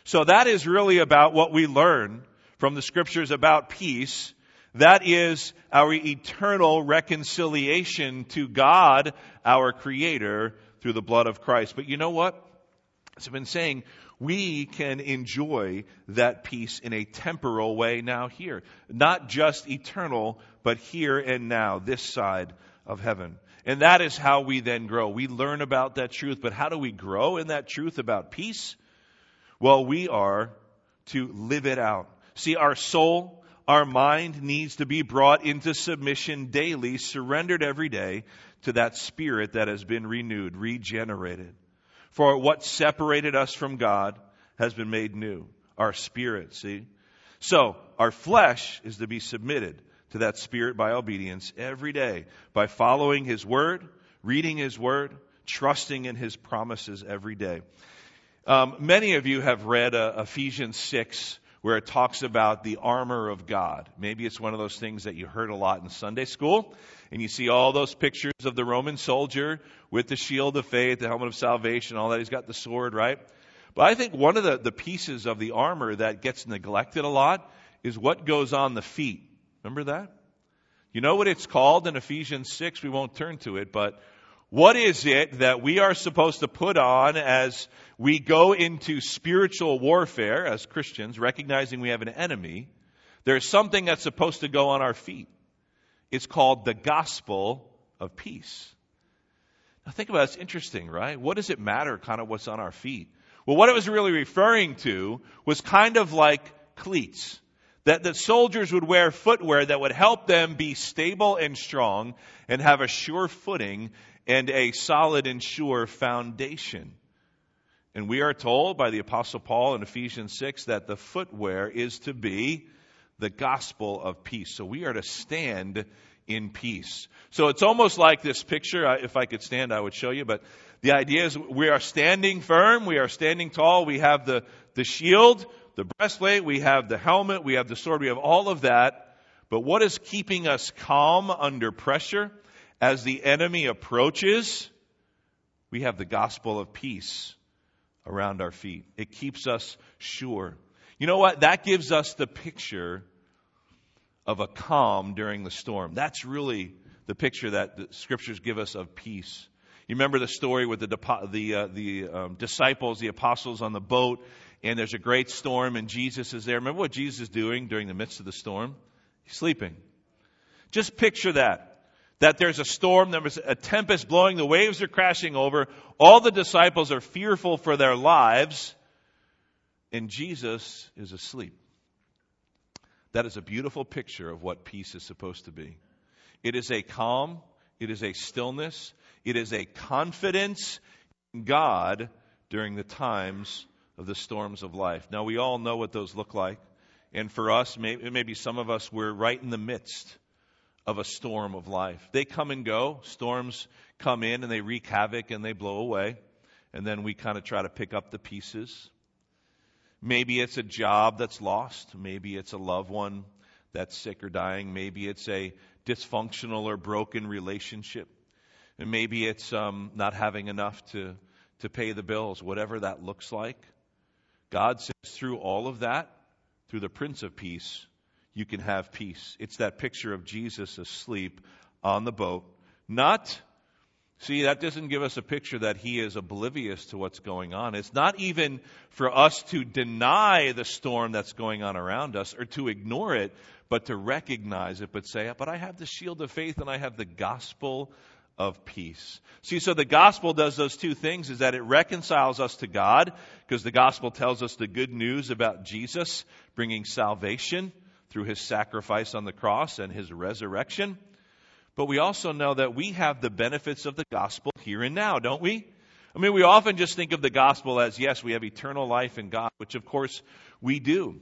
So 0.05 0.25
that 0.25 0.47
is 0.47 0.67
really 0.67 0.99
about 0.99 1.35
what 1.35 1.53
we 1.53 1.67
learn 1.67 2.23
from 2.57 2.75
the 2.75 2.83
scriptures 2.83 3.31
about 3.31 3.69
peace. 3.69 4.33
That 4.75 5.07
is 5.07 5.53
our 5.71 5.93
eternal 5.93 6.83
reconciliation 6.83 8.25
to 8.31 8.49
God, 8.49 9.13
our 9.45 9.73
Creator, 9.73 10.55
through 10.81 10.95
the 10.95 11.03
blood 11.03 11.27
of 11.27 11.43
Christ. 11.43 11.77
But 11.77 11.89
you 11.89 11.99
know 11.99 12.11
what? 12.11 12.43
As 13.19 13.27
I've 13.27 13.35
been 13.35 13.45
saying, 13.45 13.83
we 14.21 14.67
can 14.67 15.01
enjoy 15.01 15.85
that 16.09 16.45
peace 16.45 16.79
in 16.79 16.93
a 16.93 17.05
temporal 17.07 17.75
way 17.75 18.03
now 18.03 18.29
here. 18.29 18.63
Not 18.89 19.29
just 19.29 19.69
eternal, 19.69 20.39
but 20.63 20.77
here 20.77 21.19
and 21.19 21.49
now, 21.49 21.79
this 21.79 22.03
side 22.03 22.53
of 22.87 23.01
heaven. 23.01 23.37
And 23.65 23.81
that 23.81 24.03
is 24.03 24.17
how 24.17 24.43
we 24.43 24.61
then 24.61 24.87
grow. 24.87 25.09
We 25.09 25.27
learn 25.27 25.63
about 25.63 25.95
that 25.95 26.11
truth, 26.11 26.41
but 26.43 26.53
how 26.53 26.69
do 26.69 26.79
we 26.79 26.93
grow 26.93 27.39
in 27.39 27.49
that 27.49 27.67
truth 27.67 27.99
about 27.99 28.31
peace? 28.31 28.77
Well, 29.59 29.85
we 29.85 30.09
are 30.09 30.51
to 31.07 31.29
live 31.33 31.67
it 31.67 31.79
out. 31.79 32.09
See, 32.35 32.57
our 32.57 32.75
soul, 32.75 33.43
our 33.67 33.87
mind 33.87 34.43
needs 34.43 34.77
to 34.77 34.87
be 34.87 35.03
brought 35.03 35.45
into 35.45 35.73
submission 35.75 36.47
daily, 36.47 36.99
surrendered 36.99 37.63
every 37.63 37.89
day 37.89 38.25
to 38.63 38.73
that 38.75 38.97
spirit 38.97 39.55
that 39.55 39.69
has 39.69 39.83
been 39.83 40.07
renewed, 40.07 40.57
regenerated. 40.57 41.55
For 42.11 42.37
what 42.39 42.65
separated 42.65 43.35
us 43.35 43.55
from 43.55 43.77
God 43.77 44.19
has 44.59 44.75
been 44.75 44.91
made 44.91 45.15
new. 45.15 45.47
Our 45.79 45.93
spirit, 45.93 46.55
see? 46.55 46.87
So, 47.39 47.77
our 47.99 48.11
flesh 48.11 48.81
is 48.85 48.99
to 48.99 49.07
be 49.07 49.21
submitted 49.21 49.81
to 50.11 50.19
that 50.19 50.37
Spirit 50.37 50.77
by 50.77 50.93
obedience 50.93 51.53
every 51.57 51.93
day, 51.93 52.27
by 52.53 52.67
following 52.67 53.25
His 53.25 53.47
Word, 53.47 53.89
reading 54.23 54.57
His 54.57 54.79
Word, 54.79 55.17
trusting 55.47 56.05
in 56.05 56.17
His 56.17 56.37
promises 56.37 57.05
every 57.07 57.35
day. 57.35 57.63
Um, 58.47 58.77
many 58.81 59.15
of 59.15 59.27
you 59.27 59.41
have 59.41 59.65
read 59.65 59.95
uh, 59.95 60.15
Ephesians 60.19 60.77
6, 60.77 61.39
where 61.63 61.77
it 61.77 61.87
talks 61.87 62.23
about 62.23 62.65
the 62.65 62.79
armor 62.81 63.29
of 63.29 63.47
God. 63.47 63.89
Maybe 63.99 64.27
it's 64.27 64.41
one 64.41 64.53
of 64.53 64.59
those 64.59 64.77
things 64.77 65.05
that 65.05 65.15
you 65.15 65.27
heard 65.27 65.51
a 65.51 65.57
lot 65.57 65.83
in 65.83 65.89
Sunday 65.91 66.25
school, 66.25 66.75
and 67.13 67.21
you 67.21 67.29
see 67.29 67.49
all 67.49 67.73
those 67.73 67.95
pictures 67.95 68.33
of 68.45 68.55
the 68.55 68.65
Roman 68.65 68.97
soldier 68.97 69.61
with 69.91 70.07
the 70.07 70.17
shield 70.17 70.57
of 70.57 70.67
faith, 70.67 71.01
the 71.01 71.09
helmet 71.09 71.29
of 71.29 71.35
salvation, 71.35 71.97
all 71.97 72.11
that. 72.11 72.19
He's 72.19 72.29
got 72.29 72.47
the 72.47 72.55
sword, 72.55 72.95
right? 72.95 73.19
But 73.75 73.83
I 73.83 73.95
think 73.95 74.15
one 74.15 74.37
of 74.37 74.45
the, 74.45 74.59
the 74.59 74.73
pieces 74.73 75.27
of 75.27 75.39
the 75.39 75.53
armor 75.53 75.95
that 75.97 76.23
gets 76.23 76.47
neglected 76.47 77.05
a 77.05 77.09
lot 77.09 77.51
is 77.83 77.99
what 77.99 78.27
goes 78.27 78.53
on 78.53 78.75
the 78.75 78.83
feet. 78.83 79.29
Remember 79.63 79.85
that? 79.85 80.13
You 80.93 81.01
know 81.01 81.17
what 81.17 81.29
it's 81.29 81.47
called 81.47 81.87
in 81.87 81.97
Ephesians 81.97 82.53
6? 82.53 82.83
We 82.83 82.91
won't 82.91 83.15
turn 83.15 83.39
to 83.39 83.57
it, 83.57 83.73
but 83.73 84.01
what 84.49 84.75
is 84.75 85.07
it 85.07 85.39
that 85.39 85.63
we 85.63 85.79
are 85.79 85.95
supposed 85.95 86.41
to 86.41 86.49
put 86.49 86.77
on 86.77 87.17
as 87.17 87.69
we 87.99 88.19
go 88.19 88.53
into 88.53 89.01
spiritual 89.01 89.79
warfare 89.79 90.47
as 90.47 90.67
Christians, 90.67 91.19
recognizing 91.19 91.81
we 91.81 91.91
have 91.91 92.03
an 92.03 92.09
enemy? 92.09 92.69
There's 93.25 93.49
something 93.49 93.85
that's 93.85 94.03
supposed 94.03 94.41
to 94.41 94.49
go 94.49 94.71
on 94.71 94.83
our 94.83 94.95
feet. 94.95 95.29
It's 96.11 96.27
called 96.27 96.65
the 96.65 96.75
gospel 96.75 97.71
of 97.99 98.17
peace. 98.17 98.75
Now 99.87 99.93
think 99.93 100.09
about 100.09 100.21
it, 100.21 100.25
it's 100.25 100.37
interesting, 100.37 100.89
right? 100.89 101.21
What 101.21 101.37
does 101.37 101.51
it 101.51 101.59
matter 101.59 101.99
kind 101.99 102.21
of 102.21 102.29
what's 102.29 102.49
on 102.49 102.61
our 102.61 102.73
feet? 102.73 103.09
Well, 103.47 103.57
what 103.57 103.69
it 103.69 103.75
was 103.75 103.89
really 103.89 104.13
referring 104.13 104.75
to 104.77 105.21
was 105.45 105.61
kind 105.61 105.97
of 105.97 106.13
like 106.13 106.77
cleats 106.77 107.41
that 107.85 108.03
the 108.03 108.15
soldiers 108.15 108.73
would 108.73 108.85
wear 108.85 109.11
footwear 109.11 109.65
that 109.65 109.81
would 109.81 109.93
help 109.93 110.27
them 110.27 110.55
be 110.55 110.75
stable 110.75 111.37
and 111.37 111.57
strong 111.57 112.15
and 112.49 112.61
have 112.61 112.81
a 112.81 112.89
sure 112.89 113.27
footing 113.29 113.91
and 114.27 114.51
a 114.51 114.73
solid 114.73 115.27
and 115.27 115.43
sure 115.43 115.87
foundation. 115.87 116.93
And 117.95 118.09
we 118.09 118.21
are 118.21 118.35
told 118.35 118.77
by 118.77 118.91
the 118.91 118.99
Apostle 118.99 119.41
Paul 119.41 119.75
in 119.75 119.83
Ephesians 119.83 120.37
6 120.39 120.67
that 120.67 120.87
the 120.87 120.97
footwear 120.97 121.69
is 121.69 121.99
to 122.01 122.15
be 122.15 122.69
the 123.21 123.31
gospel 123.31 124.03
of 124.03 124.25
peace. 124.25 124.55
So 124.55 124.65
we 124.65 124.85
are 124.85 124.93
to 124.93 125.03
stand 125.03 125.85
in 126.27 126.51
peace. 126.51 127.09
So 127.31 127.49
it's 127.49 127.63
almost 127.63 127.99
like 127.99 128.23
this 128.23 128.43
picture. 128.43 128.85
If 128.97 129.17
I 129.17 129.27
could 129.27 129.43
stand, 129.43 129.73
I 129.73 129.81
would 129.81 129.95
show 129.95 130.11
you. 130.11 130.25
But 130.25 130.43
the 130.81 130.93
idea 130.93 131.27
is 131.27 131.37
we 131.37 131.69
are 131.69 131.81
standing 131.81 132.41
firm. 132.41 132.87
We 132.87 132.99
are 132.99 133.09
standing 133.09 133.51
tall. 133.51 133.85
We 133.85 133.99
have 134.01 134.27
the, 134.27 134.45
the 134.75 134.85
shield 134.85 135.47
the 135.81 135.87
breastplate, 135.97 136.45
we 136.45 136.61
have 136.61 136.91
the 136.91 136.99
helmet, 136.99 137.43
we 137.43 137.55
have 137.55 137.67
the 137.67 137.75
sword, 137.75 138.03
we 138.03 138.09
have 138.09 138.19
all 138.19 138.49
of 138.49 138.63
that. 138.63 139.17
But 139.49 139.61
what 139.61 139.83
is 139.83 139.97
keeping 139.97 140.47
us 140.47 140.71
calm 140.71 141.31
under 141.31 141.73
pressure 141.73 142.31
as 142.83 143.03
the 143.03 143.25
enemy 143.25 143.65
approaches? 143.65 144.69
We 145.71 145.83
have 145.83 145.97
the 145.97 146.05
gospel 146.05 146.59
of 146.59 146.75
peace 146.75 147.35
around 148.07 148.43
our 148.43 148.51
feet. 148.51 148.85
It 148.99 149.13
keeps 149.13 149.47
us 149.47 149.77
sure. 149.99 150.57
You 150.99 151.07
know 151.07 151.17
what? 151.17 151.41
That 151.41 151.65
gives 151.65 151.93
us 151.93 152.13
the 152.13 152.27
picture 152.27 153.03
of 154.31 154.39
a 154.39 154.47
calm 154.47 155.15
during 155.15 155.43
the 155.43 155.51
storm. 155.51 155.93
That's 155.95 156.25
really 156.25 156.73
the 157.07 157.17
picture 157.17 157.51
that 157.51 157.77
the 157.77 157.89
scriptures 157.91 158.39
give 158.39 158.59
us 158.59 158.77
of 158.77 158.95
peace. 158.95 159.49
You 159.89 159.97
remember 159.97 160.21
the 160.21 160.29
story 160.29 160.67
with 160.67 160.79
the, 160.79 161.27
the, 161.33 161.55
uh, 161.55 161.67
the 161.67 162.09
um, 162.09 162.35
disciples, 162.37 163.01
the 163.01 163.09
apostles 163.09 163.61
on 163.61 163.73
the 163.73 163.81
boat, 163.81 164.25
and 164.63 164.79
there's 164.79 164.95
a 164.95 164.99
great 164.99 165.31
storm, 165.31 165.75
and 165.75 165.89
Jesus 165.89 166.33
is 166.33 166.45
there. 166.45 166.59
Remember 166.59 166.79
what 166.79 166.93
Jesus 166.93 167.23
is 167.23 167.29
doing 167.29 167.67
during 167.67 167.89
the 167.89 167.95
midst 167.95 168.21
of 168.21 168.27
the 168.27 168.31
storm? 168.31 168.77
He's 169.25 169.35
sleeping. 169.35 169.77
Just 170.71 170.97
picture 170.97 171.33
that. 171.33 171.67
That 172.21 172.39
there's 172.39 172.61
a 172.61 172.65
storm, 172.65 173.11
there's 173.11 173.41
a 173.45 173.57
tempest 173.57 174.07
blowing, 174.07 174.37
the 174.37 174.47
waves 174.47 174.81
are 174.81 174.87
crashing 174.87 175.35
over, 175.35 175.67
all 175.99 176.21
the 176.21 176.31
disciples 176.31 176.93
are 176.93 177.01
fearful 177.01 177.57
for 177.57 177.77
their 177.77 177.97
lives, 177.97 178.77
and 179.91 180.09
Jesus 180.09 180.89
is 180.97 181.11
asleep. 181.11 181.60
That 183.13 183.27
is 183.27 183.37
a 183.37 183.43
beautiful 183.43 183.85
picture 183.85 184.31
of 184.31 184.43
what 184.43 184.65
peace 184.65 184.95
is 184.95 185.03
supposed 185.03 185.47
to 185.47 185.53
be. 185.53 185.77
It 186.43 186.55
is 186.55 186.71
a 186.71 186.83
calm, 186.83 187.41
it 187.79 187.91
is 187.91 188.03
a 188.03 188.13
stillness, 188.13 188.93
it 189.25 189.37
is 189.37 189.53
a 189.53 189.65
confidence 189.65 190.81
in 191.35 191.45
God 191.45 192.09
during 192.49 192.77
the 192.77 192.85
times 192.85 193.67
of 193.99 194.07
the 194.07 194.15
storms 194.15 194.63
of 194.63 194.75
life. 194.75 195.07
Now, 195.11 195.25
we 195.25 195.39
all 195.39 195.59
know 195.59 195.77
what 195.77 195.93
those 195.93 196.15
look 196.15 196.35
like. 196.35 196.59
And 197.13 197.31
for 197.31 197.51
us, 197.51 197.77
maybe, 197.77 198.35
some 198.35 198.59
of 198.59 198.71
us, 198.71 198.93
we're 198.93 199.13
right 199.13 199.41
in 199.43 199.51
the 199.51 199.59
midst 199.59 200.17
of 200.87 200.99
a 200.99 201.05
storm 201.05 201.55
of 201.55 201.67
life. 201.67 202.09
They 202.13 202.25
come 202.25 202.51
and 202.51 202.65
go. 202.65 203.01
Storms 203.03 203.67
come 203.99 204.23
in 204.23 204.43
and 204.43 204.51
they 204.51 204.61
wreak 204.61 204.87
havoc 204.87 205.31
and 205.31 205.45
they 205.45 205.53
blow 205.53 205.79
away. 205.79 206.17
And 206.73 206.87
then 206.87 207.03
we 207.03 207.15
kind 207.15 207.37
of 207.37 207.45
try 207.45 207.63
to 207.63 207.69
pick 207.69 207.93
up 207.93 208.11
the 208.11 208.19
pieces. 208.19 208.91
Maybe 210.03 210.41
it's 210.41 210.57
a 210.57 210.63
job 210.63 211.19
that's 211.19 211.41
lost. 211.41 211.95
Maybe 211.95 212.37
it's 212.37 212.53
a 212.53 212.59
loved 212.59 212.91
one 212.91 213.25
that's 213.73 213.97
sick 213.97 214.25
or 214.25 214.31
dying. 214.31 214.73
Maybe 214.73 215.09
it's 215.09 215.29
a 215.29 215.53
dysfunctional 215.87 216.65
or 216.65 216.77
broken 216.77 217.27
relationship. 217.27 218.09
And 218.79 218.91
maybe 218.91 219.27
it's 219.27 219.53
um, 219.53 219.91
not 219.95 220.15
having 220.15 220.49
enough 220.49 220.85
to, 220.93 221.17
to 221.61 221.69
pay 221.69 221.93
the 221.93 222.03
bills, 222.03 222.43
whatever 222.43 222.81
that 222.81 223.03
looks 223.03 223.31
like. 223.31 223.59
God 224.51 224.81
says 224.81 224.95
through 225.07 225.37
all 225.37 225.69
of 225.69 225.81
that, 225.81 226.11
through 226.69 226.81
the 226.81 226.89
Prince 226.89 227.23
of 227.23 227.37
Peace, 227.37 227.87
you 228.33 228.45
can 228.45 228.61
have 228.61 228.93
peace. 228.93 229.37
It's 229.39 229.59
that 229.59 229.79
picture 229.79 230.15
of 230.15 230.25
Jesus 230.25 230.79
asleep 230.79 231.41
on 231.83 232.05
the 232.05 232.13
boat. 232.13 232.45
Not 232.89 233.41
See, 234.21 234.43
that 234.43 234.61
doesn't 234.61 234.89
give 234.89 235.03
us 235.03 235.17
a 235.17 235.23
picture 235.23 235.61
that 235.61 235.79
he 235.79 235.99
is 235.99 236.15
oblivious 236.15 236.85
to 236.87 236.99
what's 236.99 237.21
going 237.21 237.55
on. 237.55 237.75
It's 237.75 237.95
not 237.95 238.21
even 238.21 238.61
for 238.91 239.11
us 239.11 239.43
to 239.45 239.65
deny 239.65 240.53
the 240.53 240.67
storm 240.67 241.13
that's 241.13 241.33
going 241.33 241.63
on 241.63 241.75
around 241.75 242.17
us 242.17 242.35
or 242.39 242.45
to 242.45 242.69
ignore 242.69 243.17
it, 243.17 243.35
but 243.71 243.87
to 243.87 243.97
recognize 243.97 244.83
it, 244.83 244.91
but 244.93 245.07
say, 245.07 245.33
but 245.39 245.49
I 245.49 245.57
have 245.57 245.79
the 245.79 245.87
shield 245.87 246.21
of 246.21 246.31
faith 246.31 246.59
and 246.59 246.69
I 246.69 246.77
have 246.77 246.99
the 246.99 247.07
gospel 247.07 247.91
of 248.37 248.63
peace. 248.67 249.21
See, 249.41 249.59
so 249.59 249.73
the 249.73 249.87
gospel 249.87 250.35
does 250.35 250.55
those 250.55 250.77
two 250.77 250.95
things 250.95 251.31
is 251.31 251.39
that 251.39 251.55
it 251.55 251.63
reconciles 251.63 252.41
us 252.41 252.57
to 252.57 252.67
God 252.67 253.15
because 253.47 253.63
the 253.63 253.71
gospel 253.71 254.11
tells 254.11 254.43
us 254.43 254.55
the 254.57 254.67
good 254.67 254.93
news 254.93 255.31
about 255.31 255.65
Jesus 255.65 256.27
bringing 256.55 256.85
salvation 256.85 257.73
through 258.11 258.25
his 258.25 258.41
sacrifice 258.41 259.15
on 259.15 259.25
the 259.25 259.33
cross 259.33 259.79
and 259.79 259.91
his 259.91 260.13
resurrection. 260.13 260.99
But 261.77 261.87
we 261.87 261.99
also 261.99 262.33
know 262.33 262.55
that 262.55 262.75
we 262.75 262.93
have 262.93 263.21
the 263.21 263.31
benefits 263.31 263.87
of 263.87 263.97
the 263.97 264.05
gospel 264.11 264.53
here 264.61 264.83
and 264.83 264.95
now, 264.95 265.19
don't 265.19 265.41
we? 265.41 265.67
I 266.15 266.19
mean, 266.19 266.33
we 266.33 266.43
often 266.43 266.77
just 266.77 266.97
think 266.97 267.13
of 267.13 267.23
the 267.23 267.31
gospel 267.31 267.81
as, 267.81 267.99
yes, 267.99 268.25
we 268.25 268.33
have 268.33 268.43
eternal 268.43 268.87
life 268.87 269.19
in 269.19 269.31
God, 269.31 269.51
which 269.59 269.77
of 269.77 269.85
course 269.85 270.23
we 270.61 270.81
do. 270.81 271.21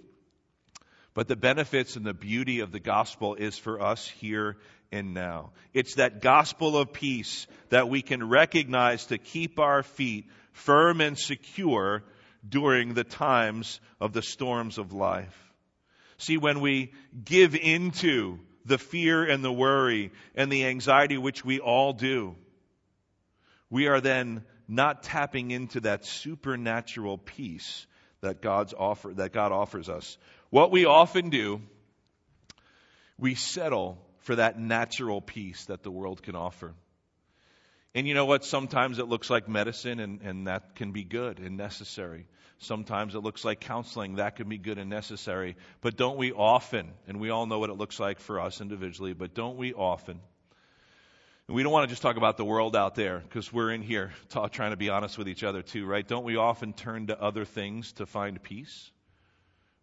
But 1.13 1.29
the 1.29 1.37
benefits 1.37 1.97
and 1.97 2.07
the 2.07 2.15
beauty 2.15 2.61
of 2.61 2.73
the 2.73 2.81
gospel 2.81 3.35
is 3.35 3.59
for 3.59 3.83
us 3.83 4.09
here 4.09 4.57
and 4.91 5.13
now. 5.13 5.51
It's 5.75 5.97
that 5.97 6.23
gospel 6.23 6.79
of 6.79 6.93
peace 6.93 7.47
that 7.69 7.89
we 7.89 8.03
can 8.03 8.29
recognize 8.29 9.07
to 9.07 9.19
keep 9.19 9.59
our 9.59 9.83
feet 9.83 10.27
firm 10.53 11.01
and 11.01 11.19
secure 11.19 12.05
during 12.49 12.95
the 12.95 13.05
times 13.05 13.81
of 14.01 14.13
the 14.13 14.23
storms 14.23 14.79
of 14.79 14.93
life. 14.93 15.37
See, 16.19 16.39
when 16.39 16.61
we 16.61 16.93
give 17.25 17.55
into 17.55 18.41
the 18.69 18.79
fear 18.79 19.25
and 19.25 19.45
the 19.45 19.53
worry 19.53 20.13
and 20.35 20.51
the 20.53 20.67
anxiety 20.67 21.19
which 21.19 21.45
we 21.45 21.59
all 21.59 21.93
do, 21.93 22.37
we 23.71 23.89
are 23.89 24.01
then 24.01 24.45
not 24.69 25.03
tapping 25.03 25.51
into 25.51 25.81
that 25.81 26.05
supernatural 26.05 27.19
peace 27.19 27.87
that 28.21 28.43
God's 28.43 28.75
offer 28.75 29.13
that 29.15 29.33
God 29.33 29.53
offers 29.53 29.89
us. 29.89 30.19
What 30.51 30.71
we 30.71 30.85
often 30.85 31.31
do, 31.31 31.61
we 33.19 33.35
settle 33.35 33.99
for 34.21 34.37
that 34.37 34.59
natural 34.59 35.21
peace 35.21 35.65
that 35.67 35.83
the 35.83 35.91
world 35.91 36.23
can 36.23 36.37
offer. 36.37 36.75
And 37.95 38.07
you 38.07 38.15
know 38.15 38.27
what? 38.27 38.45
Sometimes 38.45 38.99
it 38.99 39.09
looks 39.09 39.31
like 39.31 39.49
medicine, 39.49 39.99
and, 39.99 40.21
and 40.21 40.47
that 40.47 40.75
can 40.75 40.93
be 40.93 41.05
good 41.05 41.39
and 41.39 41.57
necessary. 41.57 42.27
Sometimes 42.59 43.15
it 43.15 43.21
looks 43.21 43.45
like 43.45 43.61
counseling. 43.61 44.17
That 44.17 44.37
can 44.37 44.49
be 44.49 44.59
good 44.59 44.79
and 44.79 44.91
necessary. 44.91 45.57
But 45.81 45.97
don't 45.97 46.17
we 46.17 46.33
often, 46.33 46.91
and 47.07 47.21
we 47.21 47.31
all 47.31 47.47
know 47.47 47.59
what 47.59 47.71
it 47.71 47.77
looks 47.77 48.01
like 48.01 48.19
for 48.19 48.41
us 48.41 48.61
individually, 48.61 49.13
but 49.13 49.35
don't 49.35 49.57
we 49.57 49.73
often, 49.75 50.21
and 51.49 51.55
we 51.55 51.63
don't 51.63 51.73
want 51.73 51.85
to 51.85 51.89
just 51.89 52.03
talk 52.03 52.17
about 52.17 52.37
the 52.37 52.45
world 52.45 52.77
out 52.77 52.95
there 52.95 53.21
because 53.21 53.51
we're 53.51 53.71
in 53.71 53.81
here 53.81 54.13
talk, 54.29 54.53
trying 54.53 54.73
to 54.73 54.77
be 54.77 54.91
honest 54.91 55.17
with 55.17 55.29
each 55.29 55.43
other 55.43 55.63
too, 55.63 55.87
right? 55.87 56.07
Don't 56.07 56.25
we 56.25 56.37
often 56.37 56.75
turn 56.75 57.07
to 57.07 57.21
other 57.21 57.45
things 57.45 57.93
to 57.95 58.07
find 58.07 58.43
peace, 58.43 58.91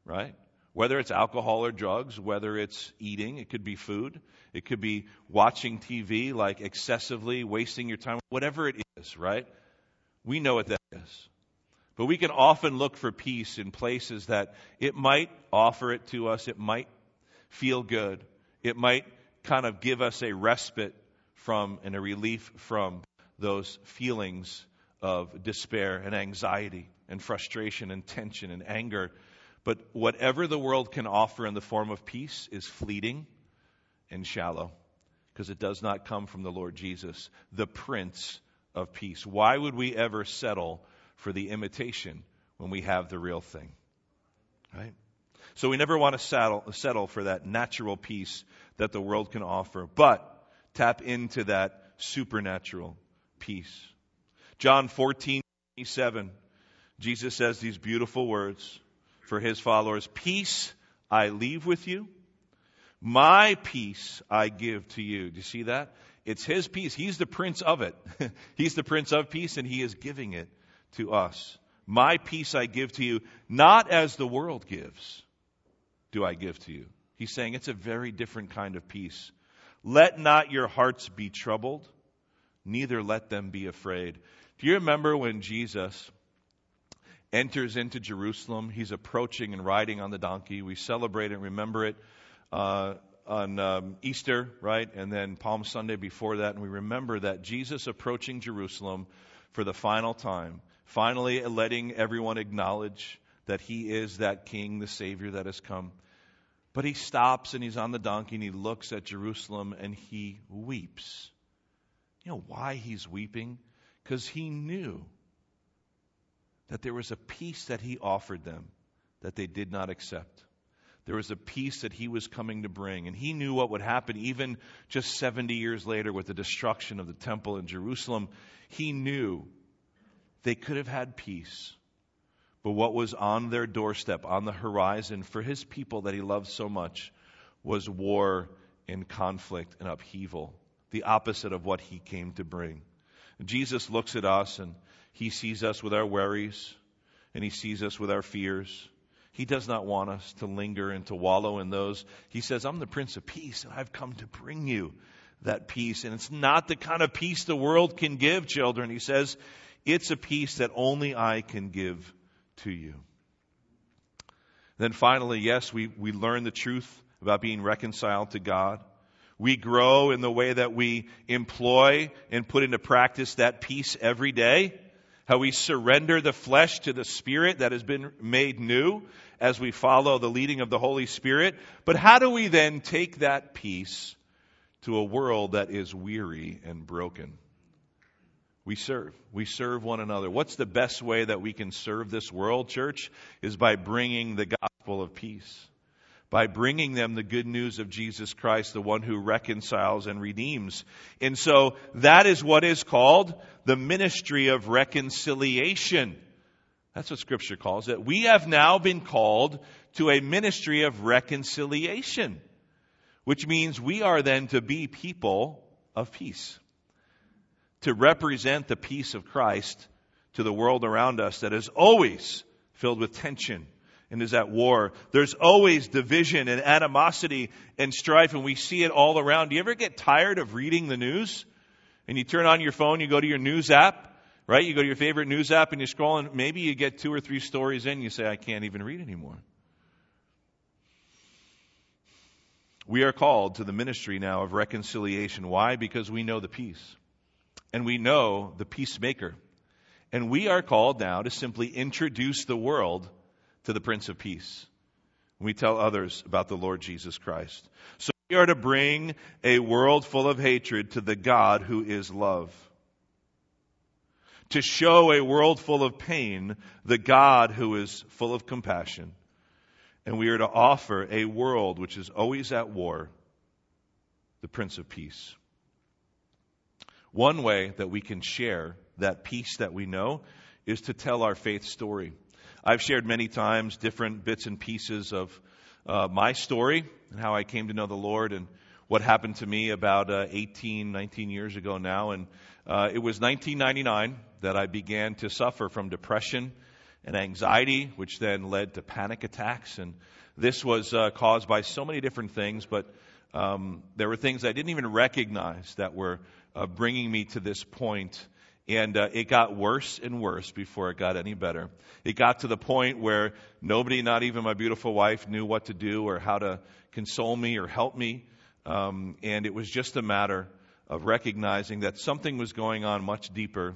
right? 0.06 0.36
Whether 0.74 1.00
it's 1.00 1.10
alcohol 1.12 1.66
or 1.66 1.72
drugs, 1.72 2.20
whether 2.20 2.58
it's 2.58 2.92
eating, 3.00 3.38
it 3.38 3.50
could 3.50 3.64
be 3.64 3.76
food, 3.76 4.20
it 4.54 4.66
could 4.66 4.82
be 4.82 5.08
watching 5.30 5.80
TV, 5.80 6.34
like 6.34 6.62
excessively 6.62 7.44
wasting 7.44 7.88
your 7.88 7.98
time, 7.98 8.20
whatever 8.30 8.68
it 8.68 8.76
is, 8.98 9.18
right? 9.18 9.48
We 10.26 10.40
know 10.40 10.56
what 10.56 10.68
that 10.68 10.82
is. 10.92 11.30
But 11.96 12.06
we 12.06 12.18
can 12.18 12.32
often 12.32 12.78
look 12.78 12.98
for 12.98 13.12
peace 13.12 13.58
in 13.58 13.72
places 13.72 14.26
that 14.26 14.56
it 14.80 14.96
might 14.96 15.30
offer 15.52 15.94
it 15.94 16.06
to 16.08 16.28
us, 16.28 16.48
it 16.48 16.58
might 16.58 16.88
feel 17.50 17.84
good, 17.84 18.24
it 18.64 18.76
might 18.76 19.06
kind 19.44 19.66
of 19.66 19.80
give 19.80 20.02
us 20.02 20.22
a 20.22 20.34
respite 20.34 20.96
from 21.34 21.80
and 21.84 21.96
a 21.96 22.02
relief 22.02 22.52
from 22.58 23.02
those 23.40 23.78
feelings 23.84 24.66
of 25.02 25.44
despair 25.44 25.98
and 25.98 26.16
anxiety 26.16 26.90
and 27.08 27.22
frustration 27.22 27.92
and 27.92 28.06
tension 28.06 28.52
and 28.52 28.68
anger. 28.68 29.12
But 29.64 29.80
whatever 29.94 30.48
the 30.48 30.60
world 30.60 30.92
can 30.92 31.08
offer 31.08 31.46
in 31.46 31.54
the 31.54 31.62
form 31.62 31.92
of 31.92 32.06
peace 32.06 32.50
is 32.52 32.66
fleeting 32.66 33.26
and 34.12 34.26
shallow 34.26 34.72
because 35.34 35.50
it 35.50 35.60
does 35.60 35.82
not 35.82 36.06
come 36.06 36.28
from 36.28 36.44
the 36.44 36.52
Lord 36.52 36.76
Jesus, 36.76 37.30
the 37.52 37.68
Prince 37.68 38.40
of 38.74 38.94
Peace. 38.94 39.26
Why 39.26 39.58
would 39.58 39.76
we 39.76 39.96
ever 39.96 40.26
settle 40.26 40.82
for 41.16 41.32
the 41.32 41.50
imitation 41.50 42.24
when 42.58 42.70
we 42.70 42.82
have 42.82 43.10
the 43.10 43.20
real 43.20 43.42
thing. 43.42 43.70
Right? 44.76 44.94
So 45.56 45.70
we 45.70 45.78
never 45.78 45.98
want 45.98 46.14
to 46.14 46.20
settle, 46.20 46.64
settle 46.72 47.08
for 47.08 47.24
that 47.24 47.46
natural 47.46 47.98
peace 47.98 48.44
that 48.78 48.92
the 48.92 49.02
world 49.02 49.32
can 49.32 49.44
offer, 49.44 49.88
but 49.96 50.44
tap 50.74 51.02
into 51.02 51.46
that 51.46 51.82
supernatural 51.98 52.98
peace. 53.40 53.88
John 54.58 54.88
14, 54.88 55.42
27, 55.78 56.32
Jesus 57.00 57.36
says 57.36 57.60
these 57.60 57.78
beautiful 57.78 58.28
words 58.28 58.80
for 59.22 59.40
his 59.40 59.60
followers 59.60 60.08
Peace 60.14 60.74
I 61.10 61.30
leave 61.30 61.66
with 61.66 61.88
you, 61.88 62.08
my 63.02 63.56
peace 63.64 64.22
I 64.30 64.50
give 64.50 64.88
to 64.90 65.02
you. 65.02 65.30
Do 65.30 65.38
you 65.38 65.44
see 65.44 65.64
that? 65.64 65.94
It's 66.26 66.44
his 66.44 66.68
peace. 66.68 66.94
He's 66.94 67.18
the 67.18 67.28
prince 67.28 67.62
of 67.62 67.82
it. 67.82 67.96
He's 68.56 68.74
the 68.74 68.84
prince 68.84 69.12
of 69.12 69.30
peace, 69.30 69.58
and 69.58 69.68
he 69.68 69.84
is 69.84 69.94
giving 69.94 70.34
it 70.34 70.50
to 70.96 71.14
us. 71.14 71.58
My 71.88 72.18
peace 72.18 72.56
I 72.56 72.66
give 72.66 72.92
to 72.94 73.04
you, 73.04 73.22
not 73.48 73.92
as 73.92 74.16
the 74.16 74.28
world 74.28 74.66
gives, 74.68 75.24
do 76.12 76.26
I 76.26 76.34
give 76.34 76.58
to 76.60 76.72
you. 76.72 76.86
He's 77.16 77.32
saying 77.32 77.54
it's 77.54 77.68
a 77.68 77.74
very 77.74 78.12
different 78.12 78.52
kind 78.52 78.76
of 78.76 78.88
peace. 78.88 79.32
Let 79.84 80.20
not 80.20 80.52
your 80.52 80.68
hearts 80.68 81.10
be 81.10 81.30
troubled, 81.30 81.88
neither 82.66 83.04
let 83.04 83.30
them 83.30 83.52
be 83.52 83.68
afraid. 83.68 84.18
Do 84.58 84.68
you 84.68 84.76
remember 84.76 85.16
when 85.16 85.42
Jesus 85.42 86.10
enters 87.32 87.78
into 87.78 88.00
Jerusalem? 88.00 88.70
He's 88.70 88.92
approaching 88.92 89.54
and 89.54 89.64
riding 89.64 90.02
on 90.02 90.10
the 90.10 90.18
donkey. 90.18 90.62
We 90.62 90.76
celebrate 90.76 91.32
and 91.32 91.44
remember 91.44 91.86
it 91.86 91.96
uh, 92.52 92.96
on 93.28 93.60
um, 93.60 93.98
Easter, 94.02 94.50
right? 94.62 94.90
And 94.96 95.12
then 95.12 95.36
Palm 95.36 95.64
Sunday 95.66 95.98
before 95.98 96.38
that. 96.38 96.56
And 96.56 96.64
we 96.64 96.70
remember 96.70 97.20
that 97.20 97.42
Jesus 97.42 97.88
approaching 97.88 98.40
Jerusalem 98.40 99.08
for 99.52 99.64
the 99.64 99.74
final 99.74 100.14
time 100.14 100.62
finally 100.86 101.42
letting 101.42 101.94
everyone 101.94 102.38
acknowledge 102.38 103.20
that 103.46 103.62
he 103.62 103.92
is 103.92 104.18
that 104.18 104.46
king, 104.46 104.80
the 104.80 104.88
Savior 104.88 105.32
that 105.32 105.46
has 105.46 105.60
come. 105.60 105.92
But 106.74 106.86
he 106.86 106.94
stops 106.94 107.54
and 107.54 107.64
he's 107.64 107.78
on 107.78 107.92
the 107.92 108.00
donkey 108.00 108.36
and 108.36 108.44
he 108.44 108.52
looks 108.52 108.92
at 108.92 109.06
Jerusalem 109.06 109.76
and 109.80 109.96
he 109.96 110.42
weeps. 110.50 111.30
You 112.24 112.34
know 112.34 112.44
why 112.48 112.76
he's 112.76 113.08
weeping? 113.08 113.60
Because 114.04 114.28
he 114.28 114.50
knew 114.50 115.06
that 116.70 116.82
there 116.82 116.94
was 116.94 117.12
a 117.12 117.16
peace 117.16 117.66
that 117.66 117.82
he 117.82 117.98
offered 118.00 118.44
them 118.44 118.66
that 119.22 119.36
they 119.36 119.48
did 119.48 119.72
not 119.72 119.90
accept. 119.90 120.44
There 121.06 121.16
was 121.16 121.30
a 121.30 121.36
peace 121.36 121.82
that 121.82 121.94
he 121.94 122.08
was 122.08 122.28
coming 122.28 122.64
to 122.64 122.70
bring. 122.70 123.08
And 123.08 123.16
he 123.16 123.34
knew 123.34 123.54
what 123.54 123.70
would 123.70 123.82
happen 123.82 124.18
even 124.18 124.58
just 124.90 125.18
70 125.18 125.54
years 125.54 125.86
later 125.86 126.12
with 126.12 126.26
the 126.26 126.34
destruction 126.34 127.00
of 127.00 127.08
the 127.08 127.14
temple 127.14 127.58
in 127.58 127.68
Jerusalem. 127.68 128.28
He 128.70 128.92
knew 128.92 129.48
they 130.46 130.56
could 130.56 130.78
have 130.78 130.88
had 130.88 131.18
peace. 131.18 131.74
But 132.64 132.72
what 132.72 132.94
was 132.94 133.14
on 133.14 133.50
their 133.50 133.68
doorstep, 133.68 134.26
on 134.26 134.46
the 134.46 134.52
horizon 134.52 135.24
for 135.24 135.42
his 135.42 135.64
people 135.64 136.04
that 136.04 136.14
he 136.14 136.22
loved 136.22 136.48
so 136.48 136.70
much, 136.70 137.12
was 137.64 137.90
war 137.90 138.50
and 138.88 139.08
conflict 139.08 139.76
and 139.80 139.90
upheaval, 139.90 140.54
the 140.92 141.04
opposite 141.04 141.52
of 141.52 141.66
what 141.66 141.82
he 141.82 142.00
came 142.00 142.32
to 142.34 142.44
bring. 142.44 142.82
Jesus 143.44 143.90
looks 143.90 144.16
at 144.16 144.24
us 144.24 144.60
and 144.60 144.76
he 145.14 145.32
sees 145.32 145.64
us 145.64 145.82
with 145.82 145.94
our 145.94 146.06
worries 146.06 146.74
and 147.34 147.44
he 147.44 147.50
sees 147.50 147.82
us 147.82 148.00
with 148.00 148.12
our 148.12 148.22
fears. 148.22 148.88
He 149.32 149.46
does 149.46 149.68
not 149.68 149.86
want 149.86 150.12
us 150.12 150.34
to 150.40 150.46
linger 150.46 150.92
and 150.92 151.06
to 151.08 151.16
wallow 151.16 151.60
in 151.60 151.70
those. 151.70 152.06
He 152.30 152.42
says, 152.42 152.66
I'm 152.66 152.80
the 152.80 152.88
Prince 152.88 153.18
of 153.18 153.26
Peace, 153.26 153.64
and 153.64 153.74
I've 153.74 153.92
come 153.92 154.14
to 154.14 154.28
bring 154.28 154.68
you 154.68 154.94
that 155.42 155.68
peace. 155.68 156.06
And 156.06 156.14
it's 156.14 156.32
not 156.32 156.68
the 156.68 156.76
kind 156.76 157.02
of 157.02 157.14
peace 157.14 157.44
the 157.44 157.56
world 157.56 157.98
can 157.98 158.16
give, 158.16 158.48
children. 158.48 158.90
He 158.90 159.00
says, 159.00 159.36
it's 159.86 160.12
a 160.12 160.18
peace 160.18 160.56
that 160.58 160.72
only 160.76 161.16
I 161.16 161.42
can 161.42 161.70
give 161.70 162.14
to 162.58 162.72
you. 162.72 162.96
Then 164.78 164.92
finally, 164.92 165.40
yes, 165.40 165.72
we, 165.72 165.88
we 165.88 166.12
learn 166.12 166.44
the 166.44 166.52
truth 166.52 167.02
about 167.22 167.42
being 167.42 167.62
reconciled 167.62 168.32
to 168.32 168.40
God. 168.40 168.80
We 169.38 169.58
grow 169.58 170.12
in 170.12 170.22
the 170.22 170.32
way 170.32 170.54
that 170.54 170.74
we 170.74 171.10
employ 171.28 172.12
and 172.32 172.48
put 172.48 172.64
into 172.64 172.80
practice 172.80 173.36
that 173.36 173.62
peace 173.62 173.98
every 174.00 174.32
day. 174.32 174.80
How 175.26 175.40
we 175.40 175.52
surrender 175.52 176.22
the 176.22 176.34
flesh 176.34 176.80
to 176.82 176.94
the 176.94 177.04
spirit 177.04 177.60
that 177.60 177.72
has 177.72 177.84
been 177.84 178.12
made 178.22 178.60
new 178.60 179.02
as 179.40 179.60
we 179.60 179.72
follow 179.72 180.18
the 180.18 180.30
leading 180.30 180.62
of 180.62 180.70
the 180.70 180.80
Holy 180.80 181.06
Spirit. 181.06 181.56
But 181.84 181.96
how 181.96 182.20
do 182.20 182.30
we 182.30 182.48
then 182.48 182.80
take 182.80 183.20
that 183.20 183.54
peace 183.54 184.16
to 184.84 184.98
a 184.98 185.04
world 185.04 185.54
that 185.54 185.72
is 185.72 185.96
weary 185.96 186.62
and 186.64 186.86
broken? 186.86 187.38
We 188.66 188.76
serve. 188.76 189.14
We 189.32 189.46
serve 189.46 189.84
one 189.84 190.00
another. 190.00 190.30
What's 190.30 190.56
the 190.56 190.66
best 190.66 191.04
way 191.04 191.24
that 191.24 191.40
we 191.40 191.54
can 191.54 191.72
serve 191.72 192.10
this 192.10 192.32
world, 192.32 192.68
church? 192.68 193.12
Is 193.44 193.56
by 193.56 193.76
bringing 193.76 194.36
the 194.36 194.48
gospel 194.48 195.04
of 195.04 195.14
peace. 195.14 195.68
By 196.32 196.48
bringing 196.48 196.94
them 196.94 197.14
the 197.14 197.24
good 197.24 197.46
news 197.46 197.78
of 197.78 197.90
Jesus 197.90 198.34
Christ, 198.34 198.74
the 198.74 198.82
one 198.82 199.04
who 199.04 199.20
reconciles 199.20 200.08
and 200.08 200.20
redeems. 200.20 200.84
And 201.22 201.38
so 201.38 201.76
that 201.94 202.26
is 202.26 202.44
what 202.44 202.64
is 202.64 202.84
called 202.84 203.36
the 203.66 203.76
ministry 203.76 204.48
of 204.48 204.68
reconciliation. 204.68 206.18
That's 206.96 207.12
what 207.12 207.20
Scripture 207.20 207.58
calls 207.58 207.88
it. 207.88 208.04
We 208.04 208.24
have 208.24 208.48
now 208.48 208.80
been 208.80 209.02
called 209.02 209.60
to 209.96 210.10
a 210.10 210.22
ministry 210.22 210.84
of 210.84 211.02
reconciliation, 211.02 212.42
which 213.26 213.46
means 213.46 213.80
we 213.80 214.02
are 214.02 214.24
then 214.24 214.48
to 214.48 214.62
be 214.62 214.88
people 214.88 215.64
of 215.96 216.12
peace, 216.12 216.58
to 217.86 217.94
represent 217.94 218.68
the 218.68 218.76
peace 218.76 219.14
of 219.14 219.26
Christ 219.26 219.88
to 220.34 220.42
the 220.42 220.52
world 220.52 220.84
around 220.84 221.22
us 221.22 221.42
that 221.42 221.54
is 221.54 221.70
always 221.70 222.44
filled 222.74 223.00
with 223.00 223.14
tension 223.14 223.68
and 224.10 224.24
is 224.24 224.34
at 224.34 224.50
war. 224.50 224.94
There's 225.12 225.36
always 225.36 225.88
division 225.88 226.48
and 226.48 226.62
animosity 226.62 227.52
and 227.78 227.94
strife, 227.94 228.34
and 228.34 228.44
we 228.44 228.56
see 228.56 228.84
it 228.84 228.90
all 228.90 229.20
around. 229.20 229.50
Do 229.50 229.56
you 229.56 229.62
ever 229.62 229.76
get 229.76 229.98
tired 229.98 230.40
of 230.40 230.56
reading 230.56 230.88
the 230.88 230.98
news? 230.98 231.46
And 232.08 232.18
you 232.18 232.24
turn 232.24 232.48
on 232.48 232.60
your 232.60 232.72
phone, 232.72 233.02
you 233.02 233.08
go 233.08 233.22
to 233.22 233.28
your 233.28 233.38
news 233.38 233.70
app, 233.70 234.16
right? 234.48 234.64
You 234.64 234.74
go 234.74 234.82
to 234.82 234.88
your 234.88 234.96
favorite 234.96 235.28
news 235.28 235.52
app 235.52 235.72
and 235.72 235.80
you 235.80 235.86
scroll, 235.86 236.18
and 236.18 236.34
maybe 236.34 236.62
you 236.62 236.74
get 236.74 236.98
two 236.98 237.14
or 237.14 237.20
three 237.20 237.40
stories 237.40 237.86
in, 237.86 238.02
you 238.02 238.10
say, 238.10 238.28
I 238.28 238.36
can't 238.36 238.64
even 238.64 238.82
read 238.82 239.00
anymore. 239.00 239.38
We 242.88 243.04
are 243.04 243.14
called 243.14 243.56
to 243.56 243.64
the 243.64 243.74
ministry 243.74 244.18
now 244.18 244.42
of 244.42 244.54
reconciliation. 244.54 245.48
Why? 245.48 245.76
Because 245.76 246.10
we 246.10 246.24
know 246.24 246.40
the 246.40 246.48
peace. 246.48 246.96
And 247.76 247.84
we 247.84 247.98
know 247.98 248.54
the 248.58 248.64
peacemaker. 248.64 249.36
And 250.14 250.30
we 250.30 250.48
are 250.48 250.62
called 250.62 251.02
now 251.02 251.22
to 251.24 251.30
simply 251.30 251.68
introduce 251.68 252.46
the 252.46 252.56
world 252.56 253.10
to 253.66 253.74
the 253.74 253.82
Prince 253.82 254.08
of 254.08 254.18
Peace. 254.18 254.66
We 255.42 255.54
tell 255.54 255.78
others 255.78 256.24
about 256.26 256.48
the 256.48 256.56
Lord 256.56 256.80
Jesus 256.80 257.18
Christ. 257.18 257.68
So 257.98 258.12
we 258.30 258.38
are 258.38 258.46
to 258.46 258.56
bring 258.56 259.16
a 259.44 259.60
world 259.60 260.06
full 260.06 260.30
of 260.30 260.40
hatred 260.40 260.92
to 260.92 261.02
the 261.02 261.18
God 261.18 261.64
who 261.64 261.84
is 261.84 262.10
love 262.10 262.50
to 264.52 264.62
show 264.62 265.12
a 265.12 265.22
world 265.22 265.60
full 265.60 265.84
of 265.84 265.98
pain 265.98 266.56
the 266.86 266.98
God 266.98 267.52
who 267.52 267.76
is 267.76 268.06
full 268.08 268.34
of 268.34 268.46
compassion. 268.46 269.12
And 270.06 270.18
we 270.18 270.30
are 270.30 270.38
to 270.38 270.48
offer 270.48 271.06
a 271.12 271.26
world 271.26 271.78
which 271.78 271.98
is 271.98 272.10
always 272.10 272.54
at 272.54 272.70
war 272.70 273.10
the 274.40 274.48
Prince 274.48 274.78
of 274.78 274.88
Peace. 274.88 275.36
One 277.16 277.44
way 277.44 277.72
that 277.78 277.90
we 277.90 278.02
can 278.02 278.20
share 278.20 278.76
that 278.98 279.24
peace 279.24 279.56
that 279.60 279.72
we 279.72 279.86
know 279.86 280.20
is 280.66 280.82
to 280.82 280.94
tell 280.94 281.24
our 281.24 281.34
faith 281.34 281.64
story. 281.64 282.12
I've 282.62 282.82
shared 282.82 283.06
many 283.06 283.30
times 283.30 283.78
different 283.78 284.26
bits 284.26 284.48
and 284.48 284.60
pieces 284.60 285.14
of 285.14 285.40
uh, 285.88 286.10
my 286.12 286.34
story 286.34 286.84
and 287.12 287.18
how 287.18 287.34
I 287.34 287.46
came 287.46 287.70
to 287.70 287.74
know 287.74 287.88
the 287.88 287.96
Lord 287.96 288.34
and 288.34 288.48
what 288.90 289.02
happened 289.02 289.38
to 289.38 289.46
me 289.46 289.70
about 289.70 290.12
uh, 290.12 290.26
18, 290.30 290.92
19 290.92 291.30
years 291.30 291.56
ago 291.56 291.78
now. 291.78 292.12
And 292.12 292.28
uh, 292.68 292.90
it 292.94 293.00
was 293.00 293.22
1999 293.22 294.18
that 294.42 294.58
I 294.58 294.66
began 294.66 295.16
to 295.16 295.30
suffer 295.30 295.70
from 295.70 295.88
depression 295.88 296.52
and 297.06 297.16
anxiety, 297.16 297.94
which 297.96 298.20
then 298.20 298.50
led 298.50 298.74
to 298.74 298.82
panic 298.82 299.24
attacks. 299.24 299.78
And 299.80 299.94
this 300.36 300.66
was 300.66 300.94
uh, 300.94 301.12
caused 301.12 301.48
by 301.48 301.62
so 301.62 301.86
many 301.86 302.02
different 302.02 302.32
things, 302.32 302.66
but 302.66 302.94
um, 303.34 303.84
there 303.96 304.10
were 304.10 304.18
things 304.18 304.44
I 304.44 304.52
didn't 304.52 304.70
even 304.70 304.92
recognize 304.92 305.76
that 305.76 305.94
were 305.94 306.20
uh, 306.56 306.66
bringing 306.66 307.12
me 307.12 307.26
to 307.26 307.40
this 307.40 307.64
point. 307.64 308.26
And 308.68 308.98
uh, 308.98 309.10
it 309.14 309.26
got 309.26 309.56
worse 309.56 310.00
and 310.02 310.20
worse 310.20 310.50
before 310.52 310.90
it 310.90 310.98
got 310.98 311.18
any 311.18 311.36
better. 311.36 311.70
It 312.04 312.16
got 312.16 312.40
to 312.40 312.48
the 312.48 312.58
point 312.58 313.00
where 313.00 313.34
nobody, 313.62 314.02
not 314.02 314.24
even 314.24 314.44
my 314.44 314.56
beautiful 314.56 314.94
wife, 314.94 315.28
knew 315.28 315.46
what 315.46 315.66
to 315.66 315.74
do 315.74 316.08
or 316.08 316.18
how 316.18 316.40
to 316.40 316.60
console 316.92 317.36
me 317.36 317.58
or 317.58 317.68
help 317.68 317.96
me. 317.96 318.26
Um, 318.66 319.18
and 319.22 319.46
it 319.46 319.54
was 319.54 319.70
just 319.70 319.98
a 319.98 320.02
matter 320.02 320.48
of 320.88 321.06
recognizing 321.06 321.82
that 321.82 322.00
something 322.00 322.38
was 322.38 322.54
going 322.54 322.86
on 322.86 323.04
much 323.04 323.34
deeper 323.34 323.76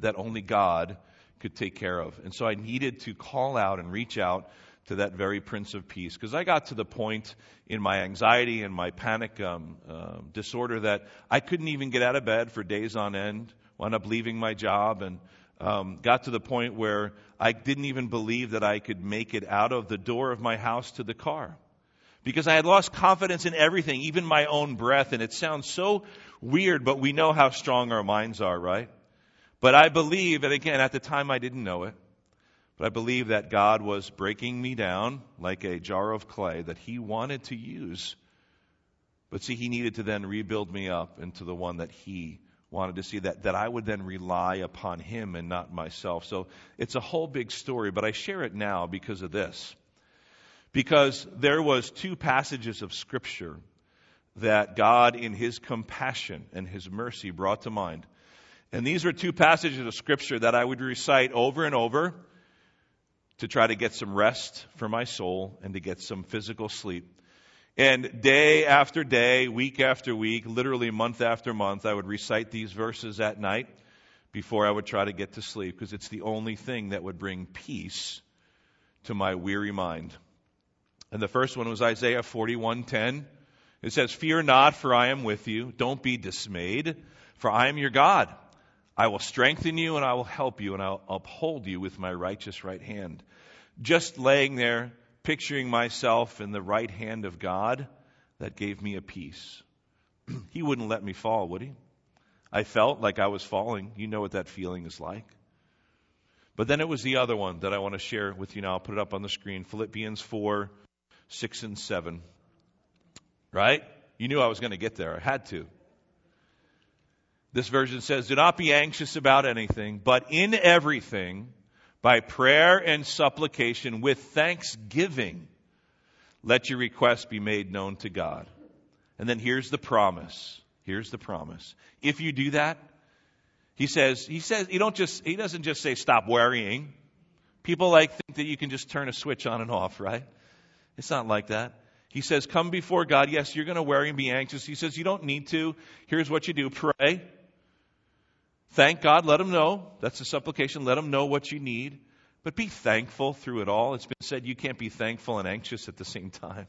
that 0.00 0.16
only 0.16 0.40
God 0.40 0.96
could 1.40 1.54
take 1.54 1.76
care 1.76 2.00
of. 2.00 2.18
And 2.24 2.34
so 2.34 2.46
I 2.46 2.54
needed 2.54 3.00
to 3.00 3.14
call 3.14 3.56
out 3.56 3.78
and 3.78 3.92
reach 3.92 4.18
out 4.18 4.48
to 4.86 4.96
that 4.96 5.12
very 5.12 5.40
Prince 5.40 5.74
of 5.74 5.88
Peace 5.88 6.14
because 6.14 6.34
I 6.34 6.44
got 6.44 6.66
to 6.66 6.74
the 6.74 6.84
point 6.84 7.34
in 7.66 7.80
my 7.80 8.02
anxiety 8.02 8.62
and 8.62 8.74
my 8.74 8.90
panic 8.90 9.40
um, 9.40 9.78
uh, 9.88 10.18
disorder 10.32 10.80
that 10.80 11.08
I 11.30 11.40
couldn't 11.40 11.68
even 11.68 11.90
get 11.90 12.02
out 12.02 12.16
of 12.16 12.24
bed 12.24 12.52
for 12.52 12.62
days 12.62 12.96
on 12.96 13.14
end. 13.14 13.52
Wound 13.78 13.94
up 13.94 14.06
leaving 14.06 14.36
my 14.36 14.54
job 14.54 15.02
and 15.02 15.18
um, 15.60 15.98
got 16.02 16.24
to 16.24 16.30
the 16.30 16.40
point 16.40 16.74
where 16.74 17.12
I 17.40 17.52
didn't 17.52 17.86
even 17.86 18.08
believe 18.08 18.50
that 18.50 18.62
I 18.62 18.78
could 18.78 19.02
make 19.02 19.34
it 19.34 19.48
out 19.48 19.72
of 19.72 19.88
the 19.88 19.98
door 19.98 20.30
of 20.30 20.40
my 20.40 20.56
house 20.56 20.92
to 20.92 21.02
the 21.02 21.14
car 21.14 21.56
because 22.24 22.46
I 22.46 22.54
had 22.54 22.66
lost 22.66 22.92
confidence 22.92 23.46
in 23.46 23.54
everything, 23.54 24.00
even 24.02 24.24
my 24.24 24.46
own 24.46 24.76
breath. 24.76 25.12
And 25.12 25.22
it 25.22 25.32
sounds 25.32 25.68
so 25.68 26.04
weird, 26.40 26.84
but 26.84 26.98
we 26.98 27.12
know 27.12 27.32
how 27.32 27.50
strong 27.50 27.92
our 27.92 28.02
minds 28.02 28.40
are, 28.40 28.58
right? 28.58 28.88
But 29.60 29.74
I 29.74 29.88
believe, 29.88 30.44
and 30.44 30.52
again, 30.52 30.80
at 30.80 30.92
the 30.92 31.00
time 31.00 31.30
I 31.30 31.38
didn't 31.38 31.64
know 31.64 31.84
it, 31.84 31.94
but 32.76 32.86
I 32.86 32.88
believe 32.88 33.28
that 33.28 33.50
God 33.50 33.82
was 33.82 34.10
breaking 34.10 34.60
me 34.60 34.74
down 34.74 35.22
like 35.38 35.64
a 35.64 35.78
jar 35.78 36.12
of 36.12 36.26
clay 36.26 36.62
that 36.62 36.78
He 36.78 36.98
wanted 36.98 37.44
to 37.44 37.56
use. 37.56 38.16
But 39.30 39.42
see, 39.42 39.54
He 39.54 39.68
needed 39.68 39.96
to 39.96 40.02
then 40.02 40.26
rebuild 40.26 40.72
me 40.72 40.88
up 40.88 41.20
into 41.20 41.44
the 41.44 41.54
one 41.54 41.78
that 41.78 41.92
He 41.92 42.40
wanted 42.70 42.96
to 42.96 43.02
see, 43.04 43.20
that, 43.20 43.44
that 43.44 43.54
I 43.54 43.68
would 43.68 43.86
then 43.86 44.02
rely 44.02 44.56
upon 44.56 44.98
Him 44.98 45.36
and 45.36 45.48
not 45.48 45.72
myself. 45.72 46.24
So 46.24 46.48
it's 46.76 46.96
a 46.96 47.00
whole 47.00 47.28
big 47.28 47.52
story, 47.52 47.90
but 47.90 48.04
I 48.04 48.10
share 48.10 48.42
it 48.42 48.54
now 48.54 48.86
because 48.86 49.22
of 49.22 49.30
this. 49.30 49.74
Because 50.72 51.24
there 51.36 51.62
was 51.62 51.90
two 51.90 52.16
passages 52.16 52.82
of 52.82 52.92
Scripture 52.92 53.60
that 54.36 54.74
God, 54.74 55.14
in 55.14 55.32
His 55.32 55.60
compassion 55.60 56.46
and 56.52 56.66
His 56.66 56.90
mercy, 56.90 57.30
brought 57.30 57.62
to 57.62 57.70
mind 57.70 58.04
and 58.74 58.84
these 58.84 59.04
were 59.04 59.12
two 59.12 59.32
passages 59.32 59.86
of 59.86 59.94
scripture 59.94 60.36
that 60.36 60.56
I 60.56 60.64
would 60.64 60.80
recite 60.80 61.30
over 61.30 61.64
and 61.64 61.76
over 61.76 62.12
to 63.38 63.48
try 63.48 63.66
to 63.66 63.74
get 63.74 63.94
some 63.94 64.14
rest 64.14 64.66
for 64.76 64.88
my 64.88 65.04
soul 65.04 65.58
and 65.62 65.74
to 65.74 65.80
get 65.80 66.00
some 66.00 66.22
physical 66.22 66.68
sleep. 66.68 67.10
And 67.76 68.20
day 68.20 68.66
after 68.66 69.02
day, 69.02 69.48
week 69.48 69.80
after 69.80 70.14
week, 70.14 70.44
literally 70.46 70.92
month 70.92 71.20
after 71.20 71.52
month, 71.52 71.86
I 71.86 71.92
would 71.92 72.06
recite 72.06 72.52
these 72.52 72.70
verses 72.70 73.18
at 73.18 73.40
night 73.40 73.68
before 74.30 74.66
I 74.66 74.70
would 74.70 74.86
try 74.86 75.04
to 75.04 75.12
get 75.12 75.32
to 75.32 75.42
sleep 75.42 75.76
because 75.76 75.92
it's 75.92 76.08
the 76.08 76.22
only 76.22 76.54
thing 76.54 76.90
that 76.90 77.02
would 77.02 77.18
bring 77.18 77.46
peace 77.46 78.20
to 79.04 79.14
my 79.14 79.34
weary 79.34 79.72
mind. 79.72 80.14
And 81.10 81.20
the 81.20 81.28
first 81.28 81.56
one 81.56 81.68
was 81.68 81.82
Isaiah 81.82 82.22
41:10. 82.22 83.26
It 83.82 83.92
says, 83.92 84.12
"Fear 84.12 84.44
not, 84.44 84.74
for 84.74 84.94
I 84.94 85.08
am 85.08 85.24
with 85.24 85.46
you. 85.48 85.72
Don't 85.76 86.02
be 86.02 86.16
dismayed, 86.16 86.96
for 87.38 87.50
I 87.50 87.68
am 87.68 87.76
your 87.78 87.90
God. 87.90 88.34
I 88.96 89.08
will 89.08 89.18
strengthen 89.18 89.76
you 89.76 89.96
and 89.96 90.04
I 90.04 90.14
will 90.14 90.24
help 90.24 90.60
you 90.60 90.74
and 90.74 90.82
I'll 90.82 91.02
uphold 91.08 91.66
you 91.66 91.80
with 91.80 91.98
my 91.98 92.12
righteous 92.12 92.62
right 92.62 92.82
hand. 92.82 93.22
Just 93.82 94.18
laying 94.18 94.54
there, 94.54 94.92
picturing 95.24 95.68
myself 95.68 96.40
in 96.40 96.52
the 96.52 96.62
right 96.62 96.90
hand 96.90 97.24
of 97.24 97.38
God 97.38 97.88
that 98.38 98.56
gave 98.56 98.80
me 98.80 98.94
a 98.94 99.02
peace. 99.02 99.62
he 100.50 100.62
wouldn't 100.62 100.88
let 100.88 101.02
me 101.02 101.12
fall, 101.12 101.48
would 101.48 101.62
he? 101.62 101.72
I 102.52 102.62
felt 102.62 103.00
like 103.00 103.18
I 103.18 103.26
was 103.26 103.42
falling. 103.42 103.92
You 103.96 104.06
know 104.06 104.20
what 104.20 104.32
that 104.32 104.48
feeling 104.48 104.86
is 104.86 105.00
like. 105.00 105.26
But 106.56 106.68
then 106.68 106.80
it 106.80 106.88
was 106.88 107.02
the 107.02 107.16
other 107.16 107.34
one 107.34 107.60
that 107.60 107.72
I 107.72 107.78
want 107.78 107.94
to 107.94 107.98
share 107.98 108.32
with 108.32 108.54
you 108.54 108.62
now. 108.62 108.74
I'll 108.74 108.80
put 108.80 108.92
it 108.92 109.00
up 109.00 109.12
on 109.12 109.22
the 109.22 109.28
screen 109.28 109.64
Philippians 109.64 110.20
4, 110.20 110.70
6, 111.28 111.62
and 111.64 111.76
7. 111.76 112.22
Right? 113.52 113.82
You 114.18 114.28
knew 114.28 114.40
I 114.40 114.46
was 114.46 114.60
going 114.60 114.70
to 114.70 114.76
get 114.76 114.94
there. 114.94 115.16
I 115.16 115.18
had 115.18 115.46
to. 115.46 115.66
This 117.54 117.68
version 117.68 118.00
says, 118.00 118.26
Do 118.26 118.34
not 118.34 118.56
be 118.56 118.72
anxious 118.72 119.14
about 119.14 119.46
anything, 119.46 120.00
but 120.02 120.26
in 120.28 120.54
everything, 120.54 121.52
by 122.02 122.18
prayer 122.18 122.78
and 122.78 123.06
supplication, 123.06 124.00
with 124.00 124.18
thanksgiving, 124.18 125.46
let 126.42 126.68
your 126.68 126.80
requests 126.80 127.24
be 127.24 127.38
made 127.38 127.72
known 127.72 127.94
to 127.96 128.10
God. 128.10 128.48
And 129.20 129.28
then 129.28 129.38
here's 129.38 129.70
the 129.70 129.78
promise. 129.78 130.60
Here's 130.82 131.10
the 131.10 131.16
promise. 131.16 131.76
If 132.02 132.20
you 132.20 132.32
do 132.32 132.50
that, 132.50 132.76
he 133.76 133.86
says, 133.86 134.26
he 134.26 134.40
says, 134.40 134.66
you 134.68 134.80
don't 134.80 134.94
just, 134.94 135.24
he 135.24 135.36
doesn't 135.36 135.62
just 135.62 135.80
say 135.80 135.94
stop 135.94 136.26
worrying. 136.28 136.92
People 137.62 137.90
like 137.90 138.10
think 138.10 138.36
that 138.36 138.44
you 138.44 138.56
can 138.56 138.68
just 138.68 138.90
turn 138.90 139.08
a 139.08 139.12
switch 139.12 139.46
on 139.46 139.60
and 139.60 139.70
off, 139.70 140.00
right? 140.00 140.24
It's 140.98 141.08
not 141.08 141.28
like 141.28 141.46
that. 141.46 141.72
He 142.08 142.20
says, 142.20 142.46
come 142.46 142.70
before 142.70 143.04
God. 143.04 143.30
Yes, 143.30 143.54
you're 143.54 143.64
going 143.64 143.76
to 143.76 143.82
worry 143.82 144.08
and 144.08 144.18
be 144.18 144.30
anxious. 144.30 144.64
He 144.64 144.74
says, 144.74 144.96
you 144.96 145.04
don't 145.04 145.22
need 145.22 145.46
to. 145.48 145.74
Here's 146.06 146.28
what 146.28 146.48
you 146.48 146.54
do. 146.54 146.68
Pray. 146.68 147.22
Thank 148.74 149.02
God. 149.02 149.24
Let 149.24 149.40
him 149.40 149.52
know. 149.52 149.86
That's 150.00 150.20
a 150.20 150.24
supplication. 150.24 150.84
Let 150.84 150.98
him 150.98 151.10
know 151.10 151.26
what 151.26 151.50
you 151.52 151.60
need. 151.60 152.00
But 152.42 152.56
be 152.56 152.66
thankful 152.66 153.32
through 153.32 153.62
it 153.62 153.68
all. 153.68 153.94
It's 153.94 154.06
been 154.06 154.16
said 154.20 154.44
you 154.44 154.56
can't 154.56 154.76
be 154.76 154.88
thankful 154.88 155.38
and 155.38 155.46
anxious 155.46 155.88
at 155.88 155.96
the 155.96 156.04
same 156.04 156.30
time. 156.30 156.66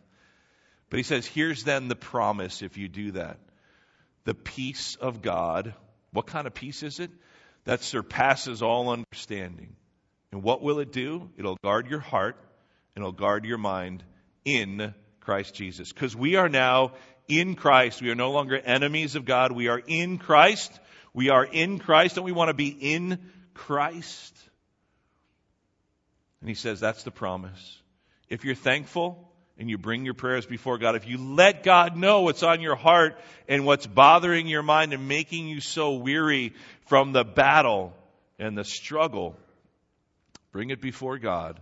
But 0.92 0.98
he 0.98 1.04
says, 1.04 1.26
here's 1.26 1.64
then 1.64 1.88
the 1.88 1.96
promise 1.96 2.62
if 2.62 2.78
you 2.78 2.88
do 2.88 3.14
that. 3.14 3.40
The 4.26 4.36
peace 4.36 4.96
of 5.02 5.24
God. 5.24 5.74
What 6.12 6.28
kind 6.28 6.46
of 6.46 6.54
peace 6.54 6.84
is 6.84 7.00
it? 7.00 7.10
That 7.64 7.82
surpasses 7.82 8.62
all 8.62 8.90
understanding. 8.90 9.76
And 10.32 10.44
what 10.44 10.62
will 10.62 10.80
it 10.80 10.92
do? 10.92 11.32
It'll 11.38 11.58
guard 11.64 11.90
your 11.90 12.00
heart 12.00 12.38
and 12.96 13.02
it'll 13.02 13.14
guard 13.14 13.46
your 13.46 13.58
mind 13.58 14.04
in 14.46 14.94
Christ 15.22 15.56
Jesus. 15.56 15.92
Because 15.92 16.16
we 16.16 16.36
are 16.36 16.50
now 16.50 16.94
in 17.28 17.56
Christ. 17.56 18.00
We 18.00 18.12
are 18.12 18.16
no 18.16 18.30
longer 18.30 18.58
enemies 18.58 19.16
of 19.16 19.26
God. 19.26 19.52
We 19.52 19.70
are 19.70 19.82
in 19.88 20.20
Christ. 20.20 20.72
We 21.16 21.30
are 21.30 21.44
in 21.44 21.80
Christ, 21.80 22.18
and 22.18 22.26
we 22.26 22.32
want 22.32 22.50
to 22.50 22.54
be 22.54 22.68
in 22.68 23.18
Christ. 23.56 24.38
And 26.42 26.50
he 26.50 26.56
says 26.56 26.80
that's 26.80 27.02
the 27.02 27.10
promise. 27.10 27.82
If 28.30 28.46
you're 28.46 28.54
thankful 28.54 29.32
and 29.58 29.68
you 29.68 29.80
bring 29.80 30.06
your 30.06 30.14
prayers 30.14 30.46
before 30.46 30.78
God, 30.78 30.96
if 30.96 31.08
you 31.08 31.18
let 31.18 31.64
God 31.64 31.98
know 31.98 32.22
what's 32.22 32.44
on 32.44 32.62
your 32.62 32.76
heart 32.76 33.18
and 33.48 33.66
what's 33.66 33.88
bothering 33.88 34.46
your 34.46 34.62
mind 34.62 34.94
and 34.94 35.08
making 35.08 35.48
you 35.48 35.62
so 35.62 35.94
weary 35.96 36.54
from 36.88 37.14
the 37.14 37.24
battle 37.24 37.94
and 38.38 38.56
the 38.56 38.64
struggle, 38.64 39.36
bring 40.52 40.70
it 40.70 40.82
before 40.82 41.18
God 41.18 41.60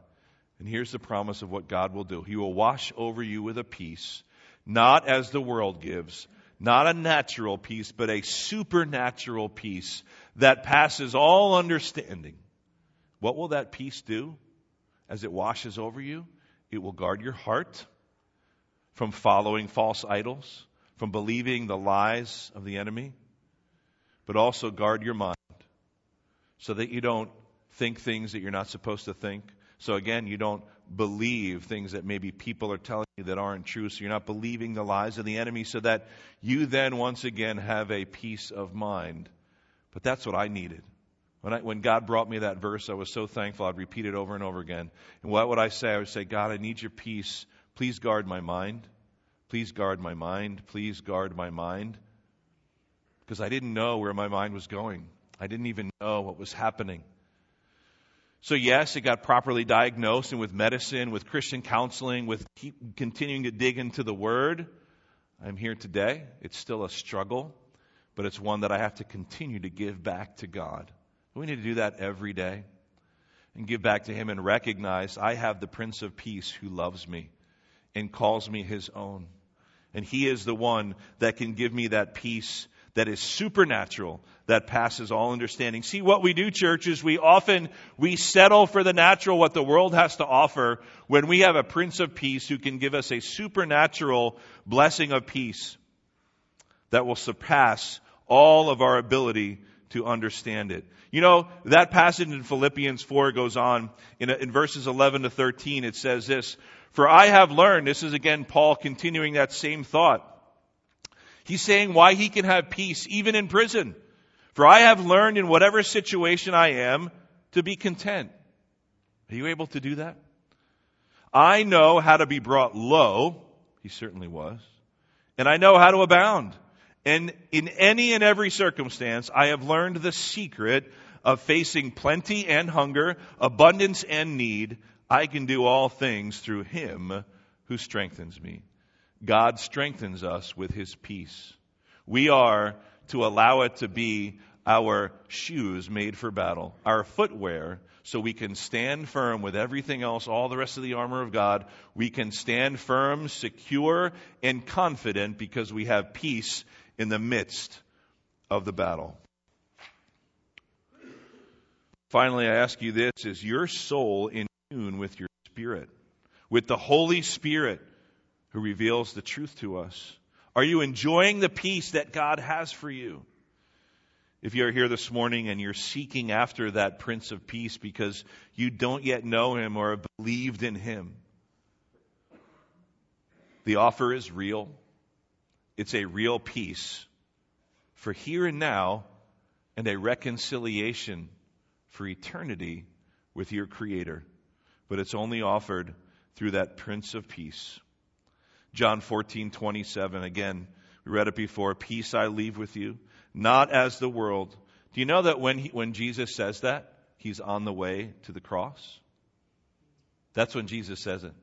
and 0.63 0.71
here's 0.71 0.93
the 0.93 0.99
promise 0.99 1.41
of 1.41 1.51
what 1.51 1.67
God 1.67 1.93
will 1.93 2.05
do 2.05 2.21
He 2.21 2.37
will 2.37 2.53
wash 2.53 2.93
over 2.95 3.21
you 3.21 3.43
with 3.43 3.57
a 3.57 3.65
peace, 3.65 4.23
not 4.65 5.09
as 5.09 5.29
the 5.29 5.41
world 5.41 5.81
gives, 5.81 6.25
not 6.59 6.87
a 6.87 6.93
natural 6.93 7.57
peace, 7.57 7.91
but 7.91 8.09
a 8.09 8.21
supernatural 8.21 9.49
peace 9.49 10.03
that 10.37 10.63
passes 10.63 11.15
all 11.15 11.55
understanding. 11.55 12.35
What 13.19 13.35
will 13.35 13.49
that 13.49 13.71
peace 13.71 14.01
do 14.01 14.35
as 15.09 15.23
it 15.23 15.31
washes 15.31 15.77
over 15.77 16.01
you? 16.01 16.25
It 16.71 16.79
will 16.79 16.91
guard 16.91 17.21
your 17.21 17.33
heart 17.33 17.85
from 18.93 19.11
following 19.11 19.67
false 19.67 20.05
idols, 20.07 20.65
from 20.97 21.11
believing 21.11 21.67
the 21.67 21.77
lies 21.77 22.51
of 22.55 22.65
the 22.65 22.77
enemy, 22.77 23.13
but 24.25 24.35
also 24.35 24.71
guard 24.71 25.03
your 25.03 25.13
mind 25.13 25.35
so 26.59 26.73
that 26.73 26.89
you 26.89 27.01
don't 27.01 27.29
think 27.73 27.99
things 27.99 28.31
that 28.31 28.39
you're 28.39 28.51
not 28.51 28.69
supposed 28.69 29.05
to 29.05 29.13
think, 29.13 29.43
so 29.83 29.95
again, 29.95 30.27
you 30.27 30.37
don't 30.37 30.63
believe 30.95 31.65
things 31.65 31.91
that 31.91 32.05
maybe 32.05 32.31
people 32.31 32.71
are 32.71 32.77
telling 32.77 33.05
you 33.17 33.25
that 33.25 33.37
aren't 33.37 33.65
true. 33.65 33.89
So 33.89 33.99
you're 33.99 34.09
not 34.09 34.25
believing 34.25 34.75
the 34.75 34.83
lies 34.83 35.17
of 35.17 35.25
the 35.25 35.39
enemy 35.39 35.65
so 35.65 35.81
that 35.81 36.07
you 36.39 36.67
then 36.67 36.95
once 36.95 37.25
again 37.25 37.57
have 37.57 37.91
a 37.91 38.05
peace 38.05 38.49
of 38.49 38.73
mind. 38.73 39.27
But 39.91 40.01
that's 40.01 40.25
what 40.25 40.35
I 40.35 40.47
needed. 40.47 40.83
When, 41.41 41.53
I, 41.53 41.59
when 41.59 41.81
God 41.81 42.05
brought 42.05 42.29
me 42.29 42.39
that 42.39 42.59
verse, 42.59 42.89
I 42.89 42.93
was 42.93 43.11
so 43.11 43.27
thankful. 43.27 43.65
I'd 43.65 43.75
repeat 43.75 44.05
it 44.05 44.15
over 44.15 44.35
and 44.35 44.43
over 44.43 44.59
again. 44.59 44.89
And 45.21 45.31
what 45.33 45.49
would 45.49 45.59
I 45.59 45.67
say? 45.67 45.89
I 45.89 45.97
would 45.97 46.07
say, 46.07 46.23
God, 46.23 46.51
I 46.51 46.57
need 46.57 46.81
your 46.81 46.89
peace. 46.89 47.45
Please 47.75 47.99
guard 47.99 48.25
my 48.25 48.39
mind. 48.39 48.87
Please 49.49 49.73
guard 49.73 49.99
my 49.99 50.13
mind. 50.13 50.65
Please 50.67 51.01
guard 51.01 51.35
my 51.35 51.49
mind. 51.49 51.97
Because 53.25 53.41
I 53.41 53.49
didn't 53.49 53.73
know 53.73 53.97
where 53.97 54.13
my 54.13 54.29
mind 54.29 54.53
was 54.53 54.67
going. 54.67 55.09
I 55.41 55.47
didn't 55.47 55.65
even 55.65 55.89
know 55.99 56.21
what 56.21 56.39
was 56.39 56.53
happening. 56.53 57.03
So, 58.45 58.55
yes, 58.55 58.97
it 58.97 59.01
got 59.01 59.23
properly 59.23 59.63
diagnosed 59.63 60.33
and 60.33 60.41
with 60.41 60.53
medicine, 60.53 61.11
with 61.11 61.25
Christian 61.25 61.61
counseling, 61.61 62.25
with 62.25 62.45
keep 62.55 62.97
continuing 62.97 63.43
to 63.43 63.51
dig 63.51 63.77
into 63.77 64.03
the 64.03 64.13
Word. 64.13 64.67
I'm 65.41 65.55
here 65.55 65.75
today. 65.75 66.25
It's 66.41 66.57
still 66.57 66.83
a 66.83 66.89
struggle, 66.89 67.55
but 68.15 68.25
it's 68.25 68.37
one 68.37 68.59
that 68.59 68.71
I 68.73 68.79
have 68.79 68.95
to 68.95 69.05
continue 69.05 69.61
to 69.61 69.69
give 69.69 70.03
back 70.03 70.35
to 70.37 70.47
God. 70.47 70.91
We 71.33 71.45
need 71.45 71.55
to 71.55 71.63
do 71.63 71.75
that 71.75 72.01
every 72.01 72.33
day 72.33 72.65
and 73.55 73.65
give 73.65 73.81
back 73.81 74.05
to 74.05 74.13
Him 74.13 74.29
and 74.29 74.43
recognize 74.43 75.17
I 75.17 75.35
have 75.35 75.61
the 75.61 75.67
Prince 75.67 76.01
of 76.01 76.17
Peace 76.17 76.51
who 76.51 76.67
loves 76.67 77.07
me 77.07 77.29
and 77.95 78.11
calls 78.11 78.49
me 78.49 78.61
His 78.61 78.89
own. 78.93 79.27
And 79.93 80.03
He 80.03 80.27
is 80.27 80.43
the 80.43 80.53
one 80.53 80.95
that 81.19 81.37
can 81.37 81.53
give 81.53 81.73
me 81.73 81.87
that 81.87 82.13
peace 82.13 82.67
that 82.95 83.07
is 83.07 83.19
supernatural, 83.19 84.23
that 84.45 84.67
passes 84.67 85.11
all 85.11 85.31
understanding. 85.31 85.83
See 85.83 86.01
what 86.01 86.21
we 86.21 86.33
do, 86.33 86.51
churches, 86.51 87.03
we 87.03 87.17
often, 87.17 87.69
we 87.97 88.15
settle 88.15 88.67
for 88.67 88.83
the 88.83 88.93
natural, 88.93 89.39
what 89.39 89.53
the 89.53 89.63
world 89.63 89.95
has 89.95 90.17
to 90.17 90.25
offer, 90.25 90.79
when 91.07 91.27
we 91.27 91.39
have 91.39 91.55
a 91.55 91.63
Prince 91.63 91.99
of 91.99 92.13
Peace 92.13 92.47
who 92.47 92.59
can 92.59 92.77
give 92.77 92.93
us 92.93 93.11
a 93.11 93.19
supernatural 93.19 94.37
blessing 94.65 95.11
of 95.11 95.25
peace 95.25 95.77
that 96.91 97.05
will 97.05 97.15
surpass 97.15 97.99
all 98.27 98.69
of 98.69 98.81
our 98.81 98.97
ability 98.97 99.61
to 99.89 100.05
understand 100.05 100.71
it. 100.71 100.85
You 101.11 101.21
know, 101.21 101.47
that 101.65 101.91
passage 101.91 102.27
in 102.27 102.43
Philippians 102.43 103.03
4 103.03 103.31
goes 103.31 103.57
on 103.57 103.89
in, 104.19 104.29
in 104.29 104.51
verses 104.51 104.87
11 104.87 105.23
to 105.23 105.29
13. 105.29 105.83
It 105.83 105.95
says 105.95 106.27
this, 106.27 106.57
For 106.91 107.07
I 107.07 107.27
have 107.27 107.51
learned, 107.51 107.87
this 107.87 108.03
is 108.03 108.13
again 108.13 108.45
Paul 108.45 108.75
continuing 108.75 109.33
that 109.33 109.51
same 109.51 109.83
thought. 109.83 110.32
He's 111.45 111.61
saying 111.61 111.93
why 111.93 112.13
he 112.13 112.29
can 112.29 112.45
have 112.45 112.69
peace 112.69 113.05
even 113.09 113.35
in 113.35 113.47
prison. 113.47 113.95
For 114.53 114.65
I 114.65 114.79
have 114.79 115.05
learned 115.05 115.37
in 115.37 115.47
whatever 115.47 115.83
situation 115.83 116.53
I 116.53 116.73
am 116.73 117.09
to 117.53 117.63
be 117.63 117.75
content. 117.75 118.31
Are 119.31 119.35
you 119.35 119.47
able 119.47 119.67
to 119.67 119.79
do 119.79 119.95
that? 119.95 120.17
I 121.33 121.63
know 121.63 121.99
how 121.99 122.17
to 122.17 122.25
be 122.25 122.39
brought 122.39 122.75
low. 122.75 123.41
He 123.81 123.89
certainly 123.89 124.27
was. 124.27 124.59
And 125.37 125.49
I 125.49 125.57
know 125.57 125.77
how 125.79 125.91
to 125.91 126.03
abound. 126.03 126.55
And 127.05 127.33
in 127.51 127.67
any 127.67 128.13
and 128.13 128.23
every 128.23 128.49
circumstance, 128.49 129.29
I 129.33 129.47
have 129.47 129.63
learned 129.63 129.97
the 129.97 130.11
secret 130.11 130.91
of 131.23 131.41
facing 131.41 131.91
plenty 131.91 132.45
and 132.47 132.69
hunger, 132.69 133.17
abundance 133.39 134.03
and 134.03 134.37
need. 134.37 134.77
I 135.09 135.27
can 135.27 135.45
do 135.45 135.65
all 135.65 135.89
things 135.89 136.39
through 136.39 136.63
him 136.63 137.25
who 137.65 137.77
strengthens 137.77 138.39
me. 138.39 138.61
God 139.23 139.59
strengthens 139.59 140.23
us 140.23 140.55
with 140.55 140.71
his 140.71 140.95
peace. 140.95 141.53
We 142.05 142.29
are 142.29 142.75
to 143.09 143.25
allow 143.25 143.61
it 143.61 143.77
to 143.77 143.87
be 143.87 144.39
our 144.65 145.11
shoes 145.27 145.89
made 145.89 146.17
for 146.17 146.31
battle, 146.31 146.75
our 146.85 147.03
footwear, 147.03 147.79
so 148.03 148.19
we 148.19 148.33
can 148.33 148.55
stand 148.55 149.07
firm 149.07 149.41
with 149.41 149.55
everything 149.55 150.03
else, 150.03 150.27
all 150.27 150.49
the 150.49 150.57
rest 150.57 150.77
of 150.77 150.83
the 150.83 150.95
armor 150.95 151.21
of 151.21 151.31
God. 151.31 151.65
We 151.95 152.09
can 152.09 152.31
stand 152.31 152.79
firm, 152.79 153.29
secure, 153.29 154.11
and 154.41 154.65
confident 154.65 155.37
because 155.37 155.71
we 155.71 155.85
have 155.85 156.13
peace 156.13 156.65
in 156.97 157.09
the 157.09 157.19
midst 157.19 157.81
of 158.49 158.65
the 158.65 158.73
battle. 158.73 159.17
Finally, 162.09 162.47
I 162.47 162.55
ask 162.55 162.81
you 162.81 162.91
this 162.91 163.25
is 163.25 163.43
your 163.43 163.67
soul 163.67 164.27
in 164.27 164.47
tune 164.69 164.97
with 164.97 165.19
your 165.19 165.29
spirit, 165.45 165.89
with 166.49 166.67
the 166.67 166.77
Holy 166.77 167.21
Spirit? 167.21 167.81
Who 168.53 168.61
reveals 168.61 169.13
the 169.13 169.21
truth 169.21 169.55
to 169.59 169.77
us? 169.77 170.15
Are 170.55 170.63
you 170.63 170.81
enjoying 170.81 171.39
the 171.39 171.49
peace 171.49 171.91
that 171.91 172.13
God 172.13 172.39
has 172.39 172.71
for 172.71 172.89
you? 172.89 173.25
If 174.41 174.55
you're 174.55 174.71
here 174.71 174.87
this 174.87 175.09
morning 175.09 175.49
and 175.49 175.59
you're 175.59 175.73
seeking 175.73 176.31
after 176.31 176.71
that 176.71 176.99
Prince 176.99 177.31
of 177.31 177.47
Peace 177.47 177.77
because 177.77 178.23
you 178.55 178.69
don't 178.69 179.03
yet 179.03 179.23
know 179.23 179.55
him 179.55 179.77
or 179.77 179.91
have 179.91 180.05
believed 180.17 180.63
in 180.63 180.75
him, 180.75 181.15
the 183.63 183.77
offer 183.77 184.13
is 184.13 184.31
real. 184.31 184.69
It's 185.77 185.95
a 185.95 186.05
real 186.05 186.39
peace 186.39 187.05
for 187.95 188.13
here 188.13 188.45
and 188.45 188.59
now 188.59 189.05
and 189.77 189.87
a 189.87 189.97
reconciliation 189.97 191.29
for 191.87 192.05
eternity 192.05 192.85
with 193.33 193.51
your 193.51 193.65
Creator. 193.65 194.23
But 194.89 194.99
it's 194.99 195.15
only 195.15 195.41
offered 195.41 195.95
through 196.35 196.51
that 196.51 196.77
Prince 196.77 197.13
of 197.13 197.27
Peace. 197.27 197.79
John 198.73 199.01
14, 199.01 199.51
27, 199.51 200.23
again, 200.23 200.67
we 201.05 201.11
read 201.11 201.27
it 201.27 201.35
before. 201.35 201.75
Peace 201.75 202.13
I 202.13 202.27
leave 202.27 202.57
with 202.57 202.75
you, 202.75 202.97
not 203.33 203.71
as 203.71 203.99
the 203.99 204.09
world. 204.09 204.55
Do 204.93 204.99
you 204.99 205.05
know 205.05 205.21
that 205.23 205.39
when, 205.39 205.57
he, 205.57 205.69
when 205.69 205.93
Jesus 205.93 206.35
says 206.35 206.61
that, 206.61 206.93
he's 207.17 207.39
on 207.39 207.65
the 207.65 207.73
way 207.73 208.13
to 208.23 208.31
the 208.31 208.41
cross? 208.41 208.99
That's 210.33 210.55
when 210.55 210.67
Jesus 210.67 210.99
says 211.01 211.23
it. 211.23 211.33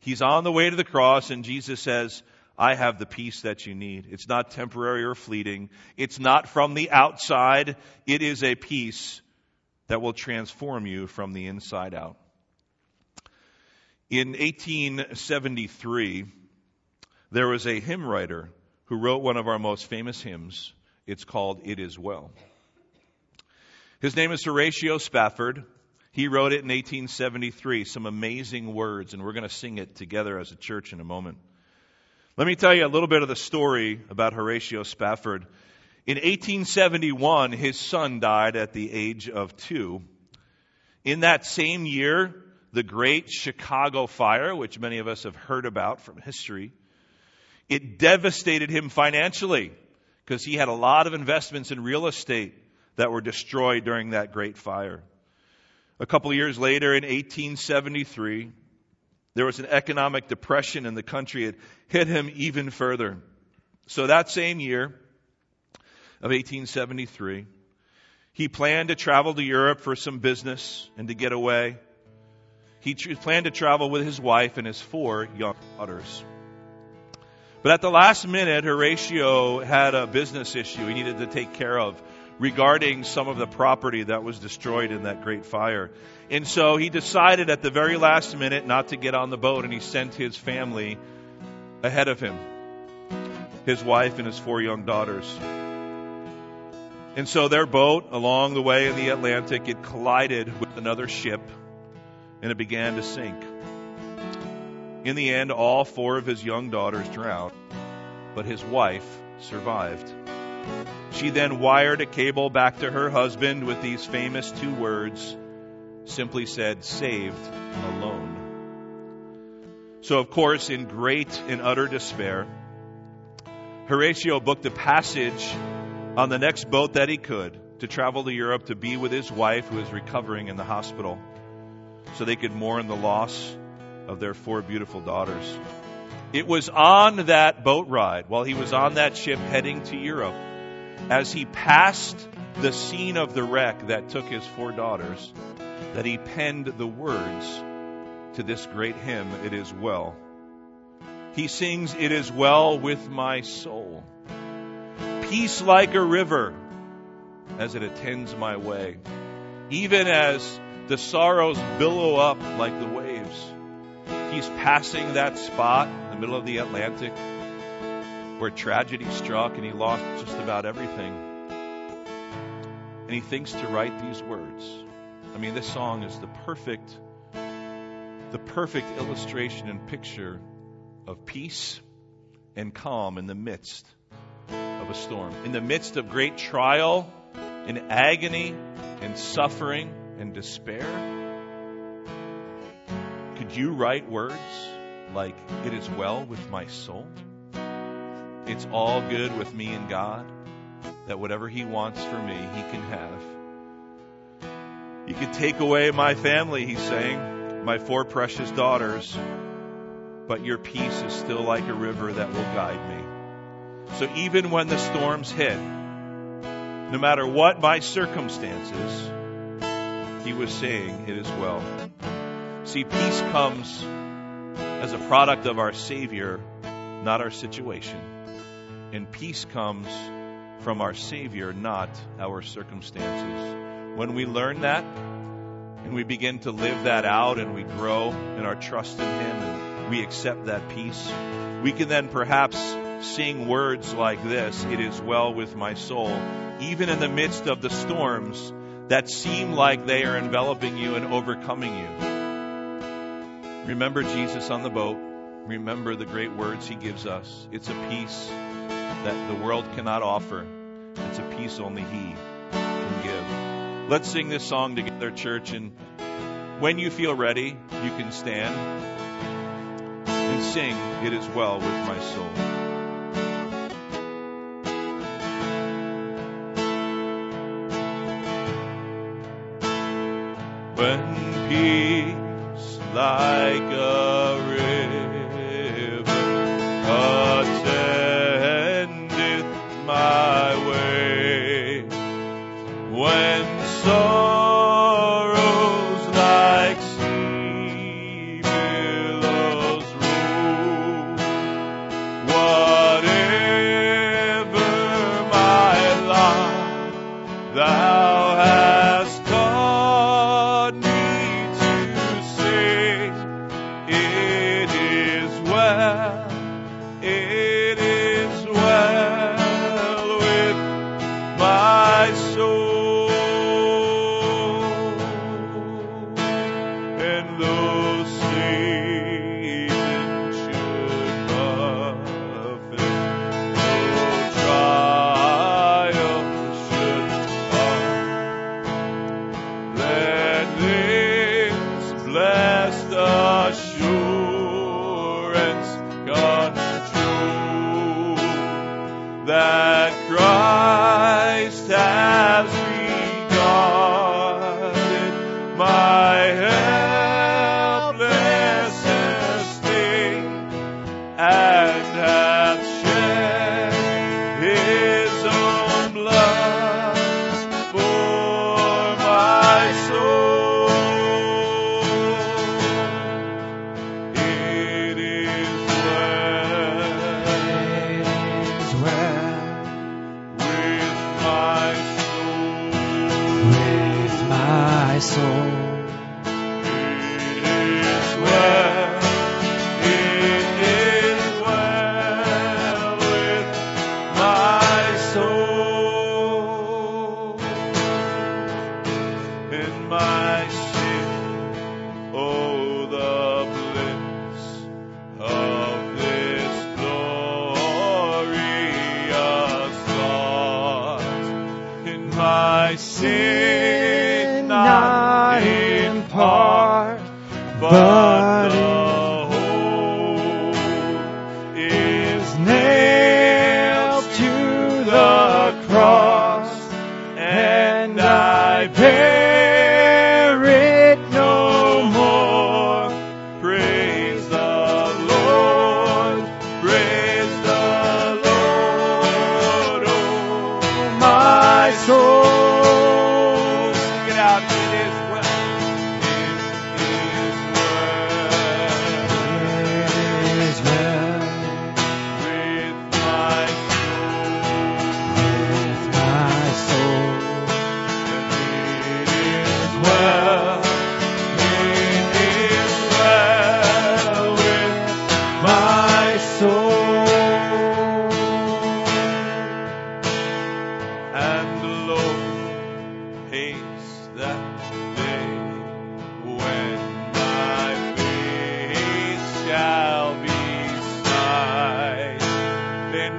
He's 0.00 0.22
on 0.22 0.44
the 0.44 0.52
way 0.52 0.68
to 0.70 0.76
the 0.76 0.84
cross, 0.84 1.30
and 1.30 1.44
Jesus 1.44 1.80
says, 1.80 2.22
I 2.56 2.74
have 2.74 2.98
the 2.98 3.06
peace 3.06 3.42
that 3.42 3.66
you 3.66 3.74
need. 3.74 4.06
It's 4.10 4.28
not 4.28 4.50
temporary 4.52 5.04
or 5.04 5.14
fleeting. 5.14 5.70
It's 5.96 6.18
not 6.20 6.48
from 6.48 6.74
the 6.74 6.90
outside. 6.90 7.76
It 8.06 8.22
is 8.22 8.42
a 8.44 8.54
peace 8.54 9.20
that 9.88 10.00
will 10.00 10.12
transform 10.12 10.86
you 10.86 11.06
from 11.06 11.32
the 11.32 11.46
inside 11.46 11.94
out. 11.94 12.16
In 14.08 14.28
1873, 14.32 16.26
there 17.34 17.48
was 17.48 17.66
a 17.66 17.80
hymn 17.80 18.06
writer 18.06 18.48
who 18.84 18.96
wrote 18.96 19.20
one 19.20 19.36
of 19.36 19.48
our 19.48 19.58
most 19.58 19.86
famous 19.86 20.22
hymns. 20.22 20.72
It's 21.04 21.24
called 21.24 21.62
It 21.64 21.80
Is 21.80 21.98
Well. 21.98 22.30
His 24.00 24.14
name 24.14 24.30
is 24.30 24.44
Horatio 24.44 24.98
Spafford. 24.98 25.64
He 26.12 26.28
wrote 26.28 26.52
it 26.52 26.62
in 26.62 26.68
1873. 26.68 27.86
Some 27.86 28.06
amazing 28.06 28.72
words, 28.72 29.14
and 29.14 29.24
we're 29.24 29.32
going 29.32 29.42
to 29.42 29.48
sing 29.48 29.78
it 29.78 29.96
together 29.96 30.38
as 30.38 30.52
a 30.52 30.56
church 30.56 30.92
in 30.92 31.00
a 31.00 31.04
moment. 31.04 31.38
Let 32.36 32.46
me 32.46 32.54
tell 32.54 32.72
you 32.72 32.86
a 32.86 32.88
little 32.88 33.08
bit 33.08 33.22
of 33.22 33.28
the 33.28 33.34
story 33.34 34.00
about 34.10 34.32
Horatio 34.32 34.84
Spafford. 34.84 35.44
In 36.06 36.18
1871, 36.18 37.50
his 37.50 37.76
son 37.76 38.20
died 38.20 38.54
at 38.54 38.72
the 38.72 38.92
age 38.92 39.28
of 39.28 39.56
two. 39.56 40.02
In 41.02 41.20
that 41.20 41.44
same 41.44 41.84
year, 41.84 42.32
the 42.72 42.84
Great 42.84 43.28
Chicago 43.28 44.06
Fire, 44.06 44.54
which 44.54 44.78
many 44.78 44.98
of 44.98 45.08
us 45.08 45.24
have 45.24 45.34
heard 45.34 45.66
about 45.66 46.00
from 46.00 46.18
history, 46.18 46.72
it 47.68 47.98
devastated 47.98 48.70
him 48.70 48.88
financially 48.88 49.72
because 50.24 50.44
he 50.44 50.54
had 50.54 50.68
a 50.68 50.72
lot 50.72 51.06
of 51.06 51.14
investments 51.14 51.70
in 51.70 51.82
real 51.82 52.06
estate 52.06 52.54
that 52.96 53.10
were 53.10 53.20
destroyed 53.20 53.84
during 53.84 54.10
that 54.10 54.32
great 54.32 54.56
fire. 54.56 55.02
A 56.00 56.06
couple 56.06 56.32
years 56.32 56.58
later, 56.58 56.94
in 56.94 57.02
1873, 57.04 58.50
there 59.34 59.46
was 59.46 59.58
an 59.58 59.66
economic 59.66 60.28
depression 60.28 60.86
in 60.86 60.94
the 60.94 61.02
country. 61.02 61.44
It 61.44 61.58
hit 61.88 62.06
him 62.06 62.30
even 62.34 62.70
further. 62.70 63.18
So 63.86 64.06
that 64.06 64.28
same 64.30 64.60
year 64.60 64.84
of 64.84 66.30
1873, 66.30 67.46
he 68.32 68.48
planned 68.48 68.88
to 68.88 68.94
travel 68.94 69.34
to 69.34 69.42
Europe 69.42 69.80
for 69.80 69.94
some 69.94 70.18
business 70.18 70.88
and 70.96 71.08
to 71.08 71.14
get 71.14 71.32
away. 71.32 71.78
He 72.80 72.94
planned 72.94 73.44
to 73.44 73.50
travel 73.50 73.90
with 73.90 74.04
his 74.04 74.20
wife 74.20 74.58
and 74.58 74.66
his 74.66 74.80
four 74.80 75.28
young 75.36 75.56
daughters. 75.76 76.24
But 77.64 77.72
at 77.72 77.80
the 77.80 77.90
last 77.90 78.28
minute, 78.28 78.64
Horatio 78.64 79.60
had 79.60 79.94
a 79.94 80.06
business 80.06 80.54
issue 80.54 80.86
he 80.86 80.92
needed 80.92 81.16
to 81.16 81.26
take 81.26 81.54
care 81.54 81.80
of 81.80 81.98
regarding 82.38 83.04
some 83.04 83.26
of 83.26 83.38
the 83.38 83.46
property 83.46 84.02
that 84.02 84.22
was 84.22 84.38
destroyed 84.38 84.90
in 84.90 85.04
that 85.04 85.22
great 85.24 85.46
fire. 85.46 85.90
And 86.30 86.46
so 86.46 86.76
he 86.76 86.90
decided 86.90 87.48
at 87.48 87.62
the 87.62 87.70
very 87.70 87.96
last 87.96 88.36
minute 88.36 88.66
not 88.66 88.88
to 88.88 88.96
get 88.96 89.14
on 89.14 89.30
the 89.30 89.38
boat, 89.38 89.64
and 89.64 89.72
he 89.72 89.80
sent 89.80 90.14
his 90.14 90.36
family 90.36 90.98
ahead 91.82 92.08
of 92.08 92.20
him 92.20 92.38
his 93.64 93.82
wife 93.82 94.18
and 94.18 94.26
his 94.26 94.38
four 94.38 94.60
young 94.60 94.84
daughters. 94.84 95.24
And 97.16 97.26
so 97.26 97.48
their 97.48 97.64
boat, 97.64 98.08
along 98.10 98.52
the 98.52 98.60
way 98.60 98.88
in 98.88 98.96
the 98.96 99.08
Atlantic, 99.08 99.68
it 99.68 99.82
collided 99.82 100.60
with 100.60 100.76
another 100.76 101.08
ship 101.08 101.40
and 102.42 102.52
it 102.52 102.58
began 102.58 102.96
to 102.96 103.02
sink. 103.02 103.53
In 105.04 105.16
the 105.16 105.34
end, 105.34 105.52
all 105.52 105.84
four 105.84 106.16
of 106.16 106.24
his 106.24 106.42
young 106.42 106.70
daughters 106.70 107.06
drowned, 107.10 107.52
but 108.34 108.46
his 108.46 108.64
wife 108.64 109.06
survived. 109.38 110.10
She 111.10 111.28
then 111.28 111.60
wired 111.60 112.00
a 112.00 112.06
cable 112.06 112.48
back 112.48 112.78
to 112.78 112.90
her 112.90 113.10
husband 113.10 113.64
with 113.64 113.82
these 113.82 114.04
famous 114.06 114.50
two 114.50 114.74
words, 114.74 115.36
simply 116.06 116.46
said, 116.46 116.84
saved 116.84 117.46
alone. 117.92 118.30
So, 120.00 120.20
of 120.20 120.30
course, 120.30 120.70
in 120.70 120.86
great 120.86 121.38
and 121.48 121.60
utter 121.60 121.86
despair, 121.86 122.46
Horatio 123.86 124.40
booked 124.40 124.64
a 124.64 124.70
passage 124.70 125.54
on 126.16 126.30
the 126.30 126.38
next 126.38 126.70
boat 126.70 126.94
that 126.94 127.10
he 127.10 127.18
could 127.18 127.60
to 127.80 127.86
travel 127.86 128.24
to 128.24 128.32
Europe 128.32 128.66
to 128.66 128.74
be 128.74 128.96
with 128.96 129.12
his 129.12 129.30
wife 129.30 129.68
who 129.68 129.76
was 129.76 129.90
recovering 129.90 130.48
in 130.48 130.56
the 130.56 130.64
hospital 130.64 131.18
so 132.14 132.24
they 132.24 132.36
could 132.36 132.52
mourn 132.52 132.86
the 132.86 132.96
loss 132.96 133.54
of 134.08 134.20
their 134.20 134.34
four 134.34 134.62
beautiful 134.62 135.00
daughters. 135.00 135.58
It 136.32 136.46
was 136.46 136.68
on 136.68 137.16
that 137.26 137.62
boat 137.62 137.88
ride, 137.88 138.24
while 138.28 138.44
he 138.44 138.54
was 138.54 138.72
on 138.72 138.94
that 138.94 139.16
ship 139.16 139.38
heading 139.38 139.82
to 139.84 139.96
Europe, 139.96 140.34
as 141.10 141.32
he 141.32 141.44
passed 141.44 142.16
the 142.60 142.72
scene 142.72 143.16
of 143.16 143.34
the 143.34 143.42
wreck 143.42 143.86
that 143.88 144.08
took 144.08 144.24
his 144.24 144.44
four 144.56 144.72
daughters, 144.72 145.32
that 145.94 146.04
he 146.04 146.18
penned 146.18 146.66
the 146.66 146.86
words 146.86 147.62
to 148.34 148.42
this 148.42 148.66
great 148.66 148.96
hymn, 148.96 149.28
It 149.44 149.52
Is 149.52 149.72
Well. 149.72 150.16
He 151.34 151.48
sings, 151.48 151.94
It 151.94 152.12
is 152.12 152.30
well 152.30 152.78
with 152.78 153.08
my 153.08 153.40
soul. 153.40 154.04
Peace 155.22 155.62
like 155.62 155.94
a 155.94 156.02
river 156.02 156.54
as 157.58 157.74
it 157.74 157.82
attends 157.82 158.34
my 158.34 158.56
way. 158.56 158.98
Even 159.70 160.06
as 160.06 160.60
the 160.88 160.98
sorrows 160.98 161.58
billow 161.78 162.16
up 162.16 162.40
like 162.58 162.78
the 162.78 162.86
waves. 162.86 163.03
He's 164.34 164.48
passing 164.48 165.14
that 165.14 165.38
spot 165.38 165.86
in 165.86 166.10
the 166.10 166.16
middle 166.16 166.34
of 166.34 166.44
the 166.44 166.58
Atlantic 166.58 167.12
where 168.40 168.50
tragedy 168.50 169.08
struck 169.10 169.54
and 169.54 169.64
he 169.64 169.70
lost 169.70 170.02
just 170.26 170.36
about 170.38 170.66
everything. 170.66 171.14
And 173.02 173.10
he 173.12 173.20
thinks 173.20 173.52
to 173.52 173.68
write 173.68 173.96
these 174.02 174.20
words. 174.24 174.68
I 175.36 175.38
mean, 175.38 175.54
this 175.54 175.72
song 175.72 176.02
is 176.02 176.18
the 176.18 176.26
perfect, 176.26 176.98
the 177.32 178.40
perfect 178.46 178.98
illustration 178.98 179.68
and 179.68 179.86
picture 179.86 180.40
of 181.06 181.24
peace 181.24 181.80
and 182.56 182.74
calm 182.74 183.18
in 183.18 183.28
the 183.28 183.36
midst 183.36 183.86
of 184.48 184.90
a 184.90 184.94
storm. 184.94 185.32
In 185.44 185.52
the 185.52 185.60
midst 185.60 185.96
of 185.96 186.10
great 186.10 186.38
trial 186.38 187.08
and 187.36 187.78
agony 187.88 188.52
and 189.00 189.16
suffering 189.16 189.94
and 190.18 190.34
despair? 190.34 191.13
Could 193.44 193.56
you 193.56 193.72
write 193.72 194.08
words 194.10 194.38
like, 195.12 195.36
It 195.66 195.74
is 195.74 195.90
well 195.90 196.24
with 196.24 196.50
my 196.50 196.66
soul? 196.66 197.06
It's 198.46 198.66
all 198.72 199.02
good 199.02 199.36
with 199.36 199.52
me 199.52 199.66
and 199.66 199.86
God, 199.86 200.24
that 201.08 201.20
whatever 201.20 201.46
He 201.46 201.62
wants 201.62 202.02
for 202.02 202.18
me, 202.22 202.36
He 202.36 202.62
can 202.62 202.82
have. 202.84 203.22
You 205.06 205.14
could 205.14 205.34
take 205.34 205.60
away 205.60 205.90
my 205.90 206.14
family, 206.14 206.64
He's 206.64 206.80
saying, 206.80 207.66
my 207.66 207.76
four 207.76 208.06
precious 208.06 208.50
daughters, 208.52 209.14
but 210.26 210.42
your 210.42 210.56
peace 210.56 211.02
is 211.02 211.12
still 211.12 211.42
like 211.42 211.68
a 211.68 211.74
river 211.74 212.14
that 212.14 212.28
will 212.28 212.54
guide 212.54 212.80
me. 212.96 213.04
So 213.98 214.10
even 214.16 214.50
when 214.52 214.68
the 214.68 214.78
storms 214.78 215.30
hit, 215.30 215.58
no 215.58 216.98
matter 216.98 217.26
what 217.26 217.60
my 217.60 217.80
circumstances, 217.80 219.10
he 220.24 220.32
was 220.32 220.50
saying, 220.50 221.04
It 221.08 221.18
is 221.18 221.28
well. 221.32 221.62
See, 222.64 222.82
peace 222.82 223.20
comes 223.30 223.84
as 224.56 224.94
a 224.94 224.98
product 225.06 225.44
of 225.44 225.58
our 225.58 225.74
Savior, 225.74 226.40
not 226.62 227.20
our 227.20 227.30
situation. 227.30 228.00
And 228.90 229.10
peace 229.12 229.44
comes 229.44 229.86
from 230.60 230.80
our 230.80 230.94
Savior, 230.94 231.52
not 231.52 231.90
our 232.18 232.40
circumstances. 232.40 233.98
When 233.98 234.14
we 234.14 234.24
learn 234.24 234.62
that 234.62 234.82
and 234.82 235.92
we 235.92 236.04
begin 236.04 236.38
to 236.40 236.52
live 236.52 236.84
that 236.84 237.04
out 237.04 237.38
and 237.38 237.54
we 237.54 237.64
grow 237.64 238.12
in 238.12 238.46
our 238.46 238.54
trust 238.54 238.98
in 238.98 239.04
Him 239.04 239.36
and 239.36 239.90
we 239.90 240.02
accept 240.02 240.46
that 240.46 240.66
peace, 240.70 241.12
we 241.62 241.70
can 241.70 241.88
then 241.88 242.08
perhaps 242.08 242.56
sing 243.02 243.46
words 243.46 243.92
like 243.92 244.24
this 244.24 244.64
It 244.64 244.80
is 244.80 244.98
well 245.02 245.34
with 245.34 245.54
my 245.54 245.74
soul, 245.74 246.16
even 246.60 246.88
in 246.88 246.98
the 246.98 247.10
midst 247.10 247.46
of 247.46 247.60
the 247.60 247.70
storms 247.70 248.54
that 248.88 249.10
seem 249.10 249.52
like 249.52 249.84
they 249.84 250.04
are 250.04 250.16
enveloping 250.16 250.78
you 250.78 250.94
and 250.94 251.12
overcoming 251.12 251.76
you. 251.76 252.13
Remember 253.66 254.02
Jesus 254.02 254.50
on 254.50 254.62
the 254.62 254.68
boat. 254.68 254.98
Remember 255.46 255.96
the 255.96 256.04
great 256.04 256.32
words 256.32 256.68
he 256.68 256.74
gives 256.74 257.06
us. 257.06 257.48
It's 257.50 257.68
a 257.68 257.88
peace 257.88 258.28
that 258.28 259.28
the 259.28 259.42
world 259.42 259.64
cannot 259.74 260.02
offer. 260.02 260.46
It's 260.96 261.18
a 261.18 261.22
peace 261.36 261.58
only 261.58 261.82
he 261.82 262.14
can 262.52 263.02
give. 263.02 263.90
Let's 263.90 264.08
sing 264.08 264.28
this 264.28 264.44
song 264.44 264.76
together, 264.76 265.10
church, 265.10 265.52
and 265.52 265.72
when 266.60 266.78
you 266.78 266.90
feel 266.90 267.14
ready, 267.14 267.56
you 267.82 267.90
can 267.96 268.12
stand 268.12 268.54
and 270.08 270.42
sing, 270.42 270.76
It 271.04 271.12
is 271.14 271.26
well 271.28 271.56
with 271.58 271.86
my 271.86 271.98
soul. 272.00 272.30
when 280.76 281.48
peace 281.48 282.23
like 282.94 283.72
a 283.72 284.38
river 284.48 286.04
attendeth 287.56 289.04
my 289.84 290.54
way. 290.68 290.93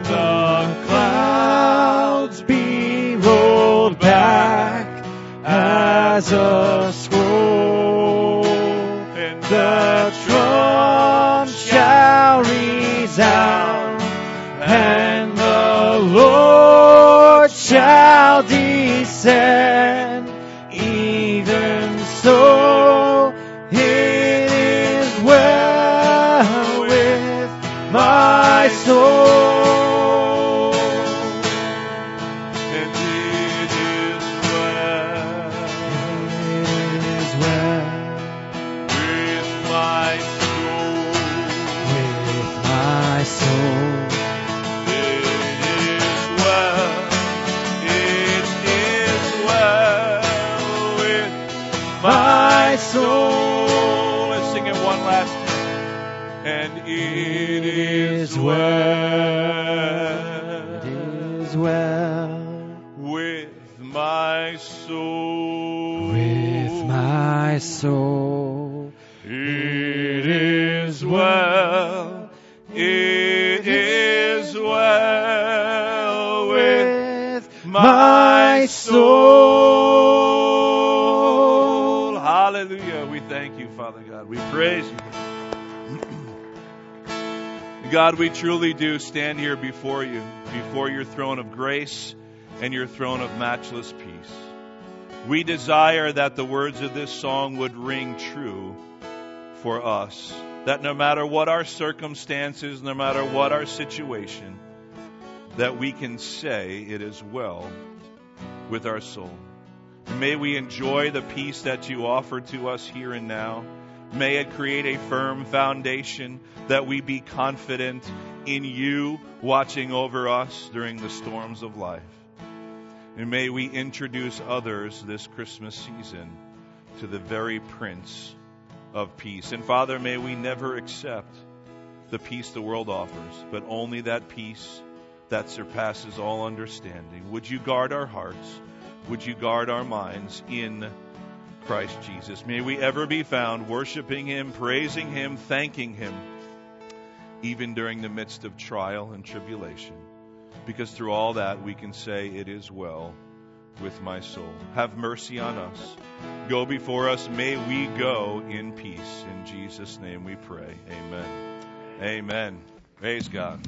the 0.04 0.86
clouds 0.88 2.41
be 2.41 3.16
rolled 3.16 4.00
back 4.00 5.06
as 5.43 6.32
a 6.32 6.91
scroll, 6.93 8.46
and 8.46 9.43
the 9.43 10.14
trump 10.26 11.50
shall 11.50 12.39
resound, 12.43 14.02
and 14.62 15.38
the 15.38 16.00
Lord 16.02 17.52
shall 17.52 18.43
descend. 18.43 19.55
God, 87.96 88.16
we 88.16 88.30
truly 88.30 88.74
do 88.74 89.00
stand 89.00 89.39
here 89.39 89.56
before 89.56 90.04
you, 90.04 90.22
before 90.52 90.89
your 90.89 91.06
throne 91.06 91.39
of 91.39 91.54
grace 91.54 92.14
and 92.60 92.74
your 92.74 92.88
throne 92.88 93.22
of 93.22 93.38
matchless 93.38 93.93
peace. 93.93 94.34
We 95.30 95.46
desire 95.46 96.12
that 96.12 96.36
the 96.36 96.43
words 96.43 96.82
of 96.82 96.93
this 96.93 97.10
song 97.10 97.56
would 97.56 97.74
ring 97.74 98.18
true 98.18 98.76
for 99.62 99.82
us, 99.82 100.34
that 100.66 100.82
no 100.82 100.93
matter 100.93 101.26
what 101.26 101.48
our 101.48 101.64
circumstances, 101.64 102.82
no 102.82 102.93
matter 102.93 103.24
what 103.24 103.54
our 103.54 103.66
situation, 103.66 104.60
that 105.56 105.78
we 105.78 105.93
can 105.93 106.18
say 106.18 106.82
it 106.82 107.02
is 107.02 107.24
well 107.24 107.72
with 108.70 108.86
our 108.86 109.00
soul. 109.00 109.32
May 110.20 110.36
we 110.36 110.58
enjoy 110.58 111.12
the 111.12 111.22
peace 111.22 111.62
that 111.62 111.89
you 111.89 112.06
offer 112.06 112.41
to 112.41 112.68
us 112.68 112.86
here 112.86 113.14
and 113.14 113.30
now. 113.30 113.64
May 114.16 114.38
it 114.38 114.51
create 114.51 114.86
a 114.86 114.97
firm 115.09 115.43
foundation 115.43 116.39
that 116.70 116.88
we 116.88 117.01
be 117.01 117.20
confident 117.20 118.09
in 118.45 118.63
you 118.63 119.20
watching 119.41 119.91
over 119.91 120.30
us 120.30 120.70
during 120.72 120.95
the 120.95 121.09
storms 121.09 121.63
of 121.63 121.76
life. 121.76 122.01
And 123.18 123.30
may 123.30 123.49
we 123.49 123.68
introduce 123.68 124.39
others 124.47 125.03
this 125.05 125.28
Christmas 125.28 125.76
season 125.76 126.30
to 127.01 127.07
the 127.07 127.20
very 127.20 127.59
Prince 127.59 128.34
of 128.93 129.18
Peace. 129.18 129.51
And 129.51 129.66
Father, 129.66 129.99
may 129.99 130.16
we 130.16 130.34
never 130.34 130.78
accept 130.78 131.36
the 132.09 132.18
peace 132.18 132.51
the 132.51 132.61
world 132.61 132.88
offers, 132.88 133.43
but 133.51 133.66
only 133.68 133.99
that 134.01 134.30
peace 134.30 134.82
that 135.28 135.49
surpasses 135.49 136.20
all 136.20 136.45
understanding. 136.45 137.32
Would 137.32 137.49
you 137.49 137.59
guard 137.59 137.91
our 137.91 138.05
hearts? 138.05 138.61
Would 139.09 139.26
you 139.26 139.36
guard 139.36 139.70
our 139.70 139.84
minds 139.84 140.41
in 140.49 140.89
Christ 141.66 141.97
Jesus? 142.03 142.45
May 142.45 142.61
we 142.61 142.78
ever 142.78 143.07
be 143.07 143.24
found 143.24 143.68
worshiping 143.68 144.28
Him, 144.28 144.51
praising 144.51 145.11
Him, 145.11 145.38
thanking 145.38 145.93
Him, 145.93 146.13
even 147.41 147.74
during 147.74 148.01
the 148.01 148.09
midst 148.09 148.43
of 148.43 148.55
trial 148.55 149.11
and 149.13 149.26
tribulation. 149.26 149.95
Because 150.66 150.91
through 150.91 151.11
all 151.11 151.34
that, 151.34 151.63
we 151.63 151.74
can 151.74 151.93
say, 151.93 152.28
It 152.28 152.47
is 152.47 152.72
well 152.72 153.13
with 153.82 154.01
my 154.01 154.20
soul. 154.20 154.53
Have 154.74 154.97
mercy 154.97 155.39
on 155.39 155.57
us. 155.57 155.95
Go 156.47 156.66
before 156.66 157.09
us. 157.09 157.28
May 157.30 157.57
we 157.57 157.88
go 157.97 158.43
in 158.47 158.72
peace. 158.72 159.26
In 159.30 159.45
Jesus' 159.45 159.99
name 159.99 160.24
we 160.24 160.36
pray. 160.36 160.74
Amen. 160.89 161.61
Amen. 162.01 162.61
Praise 162.97 163.28
God. 163.28 163.59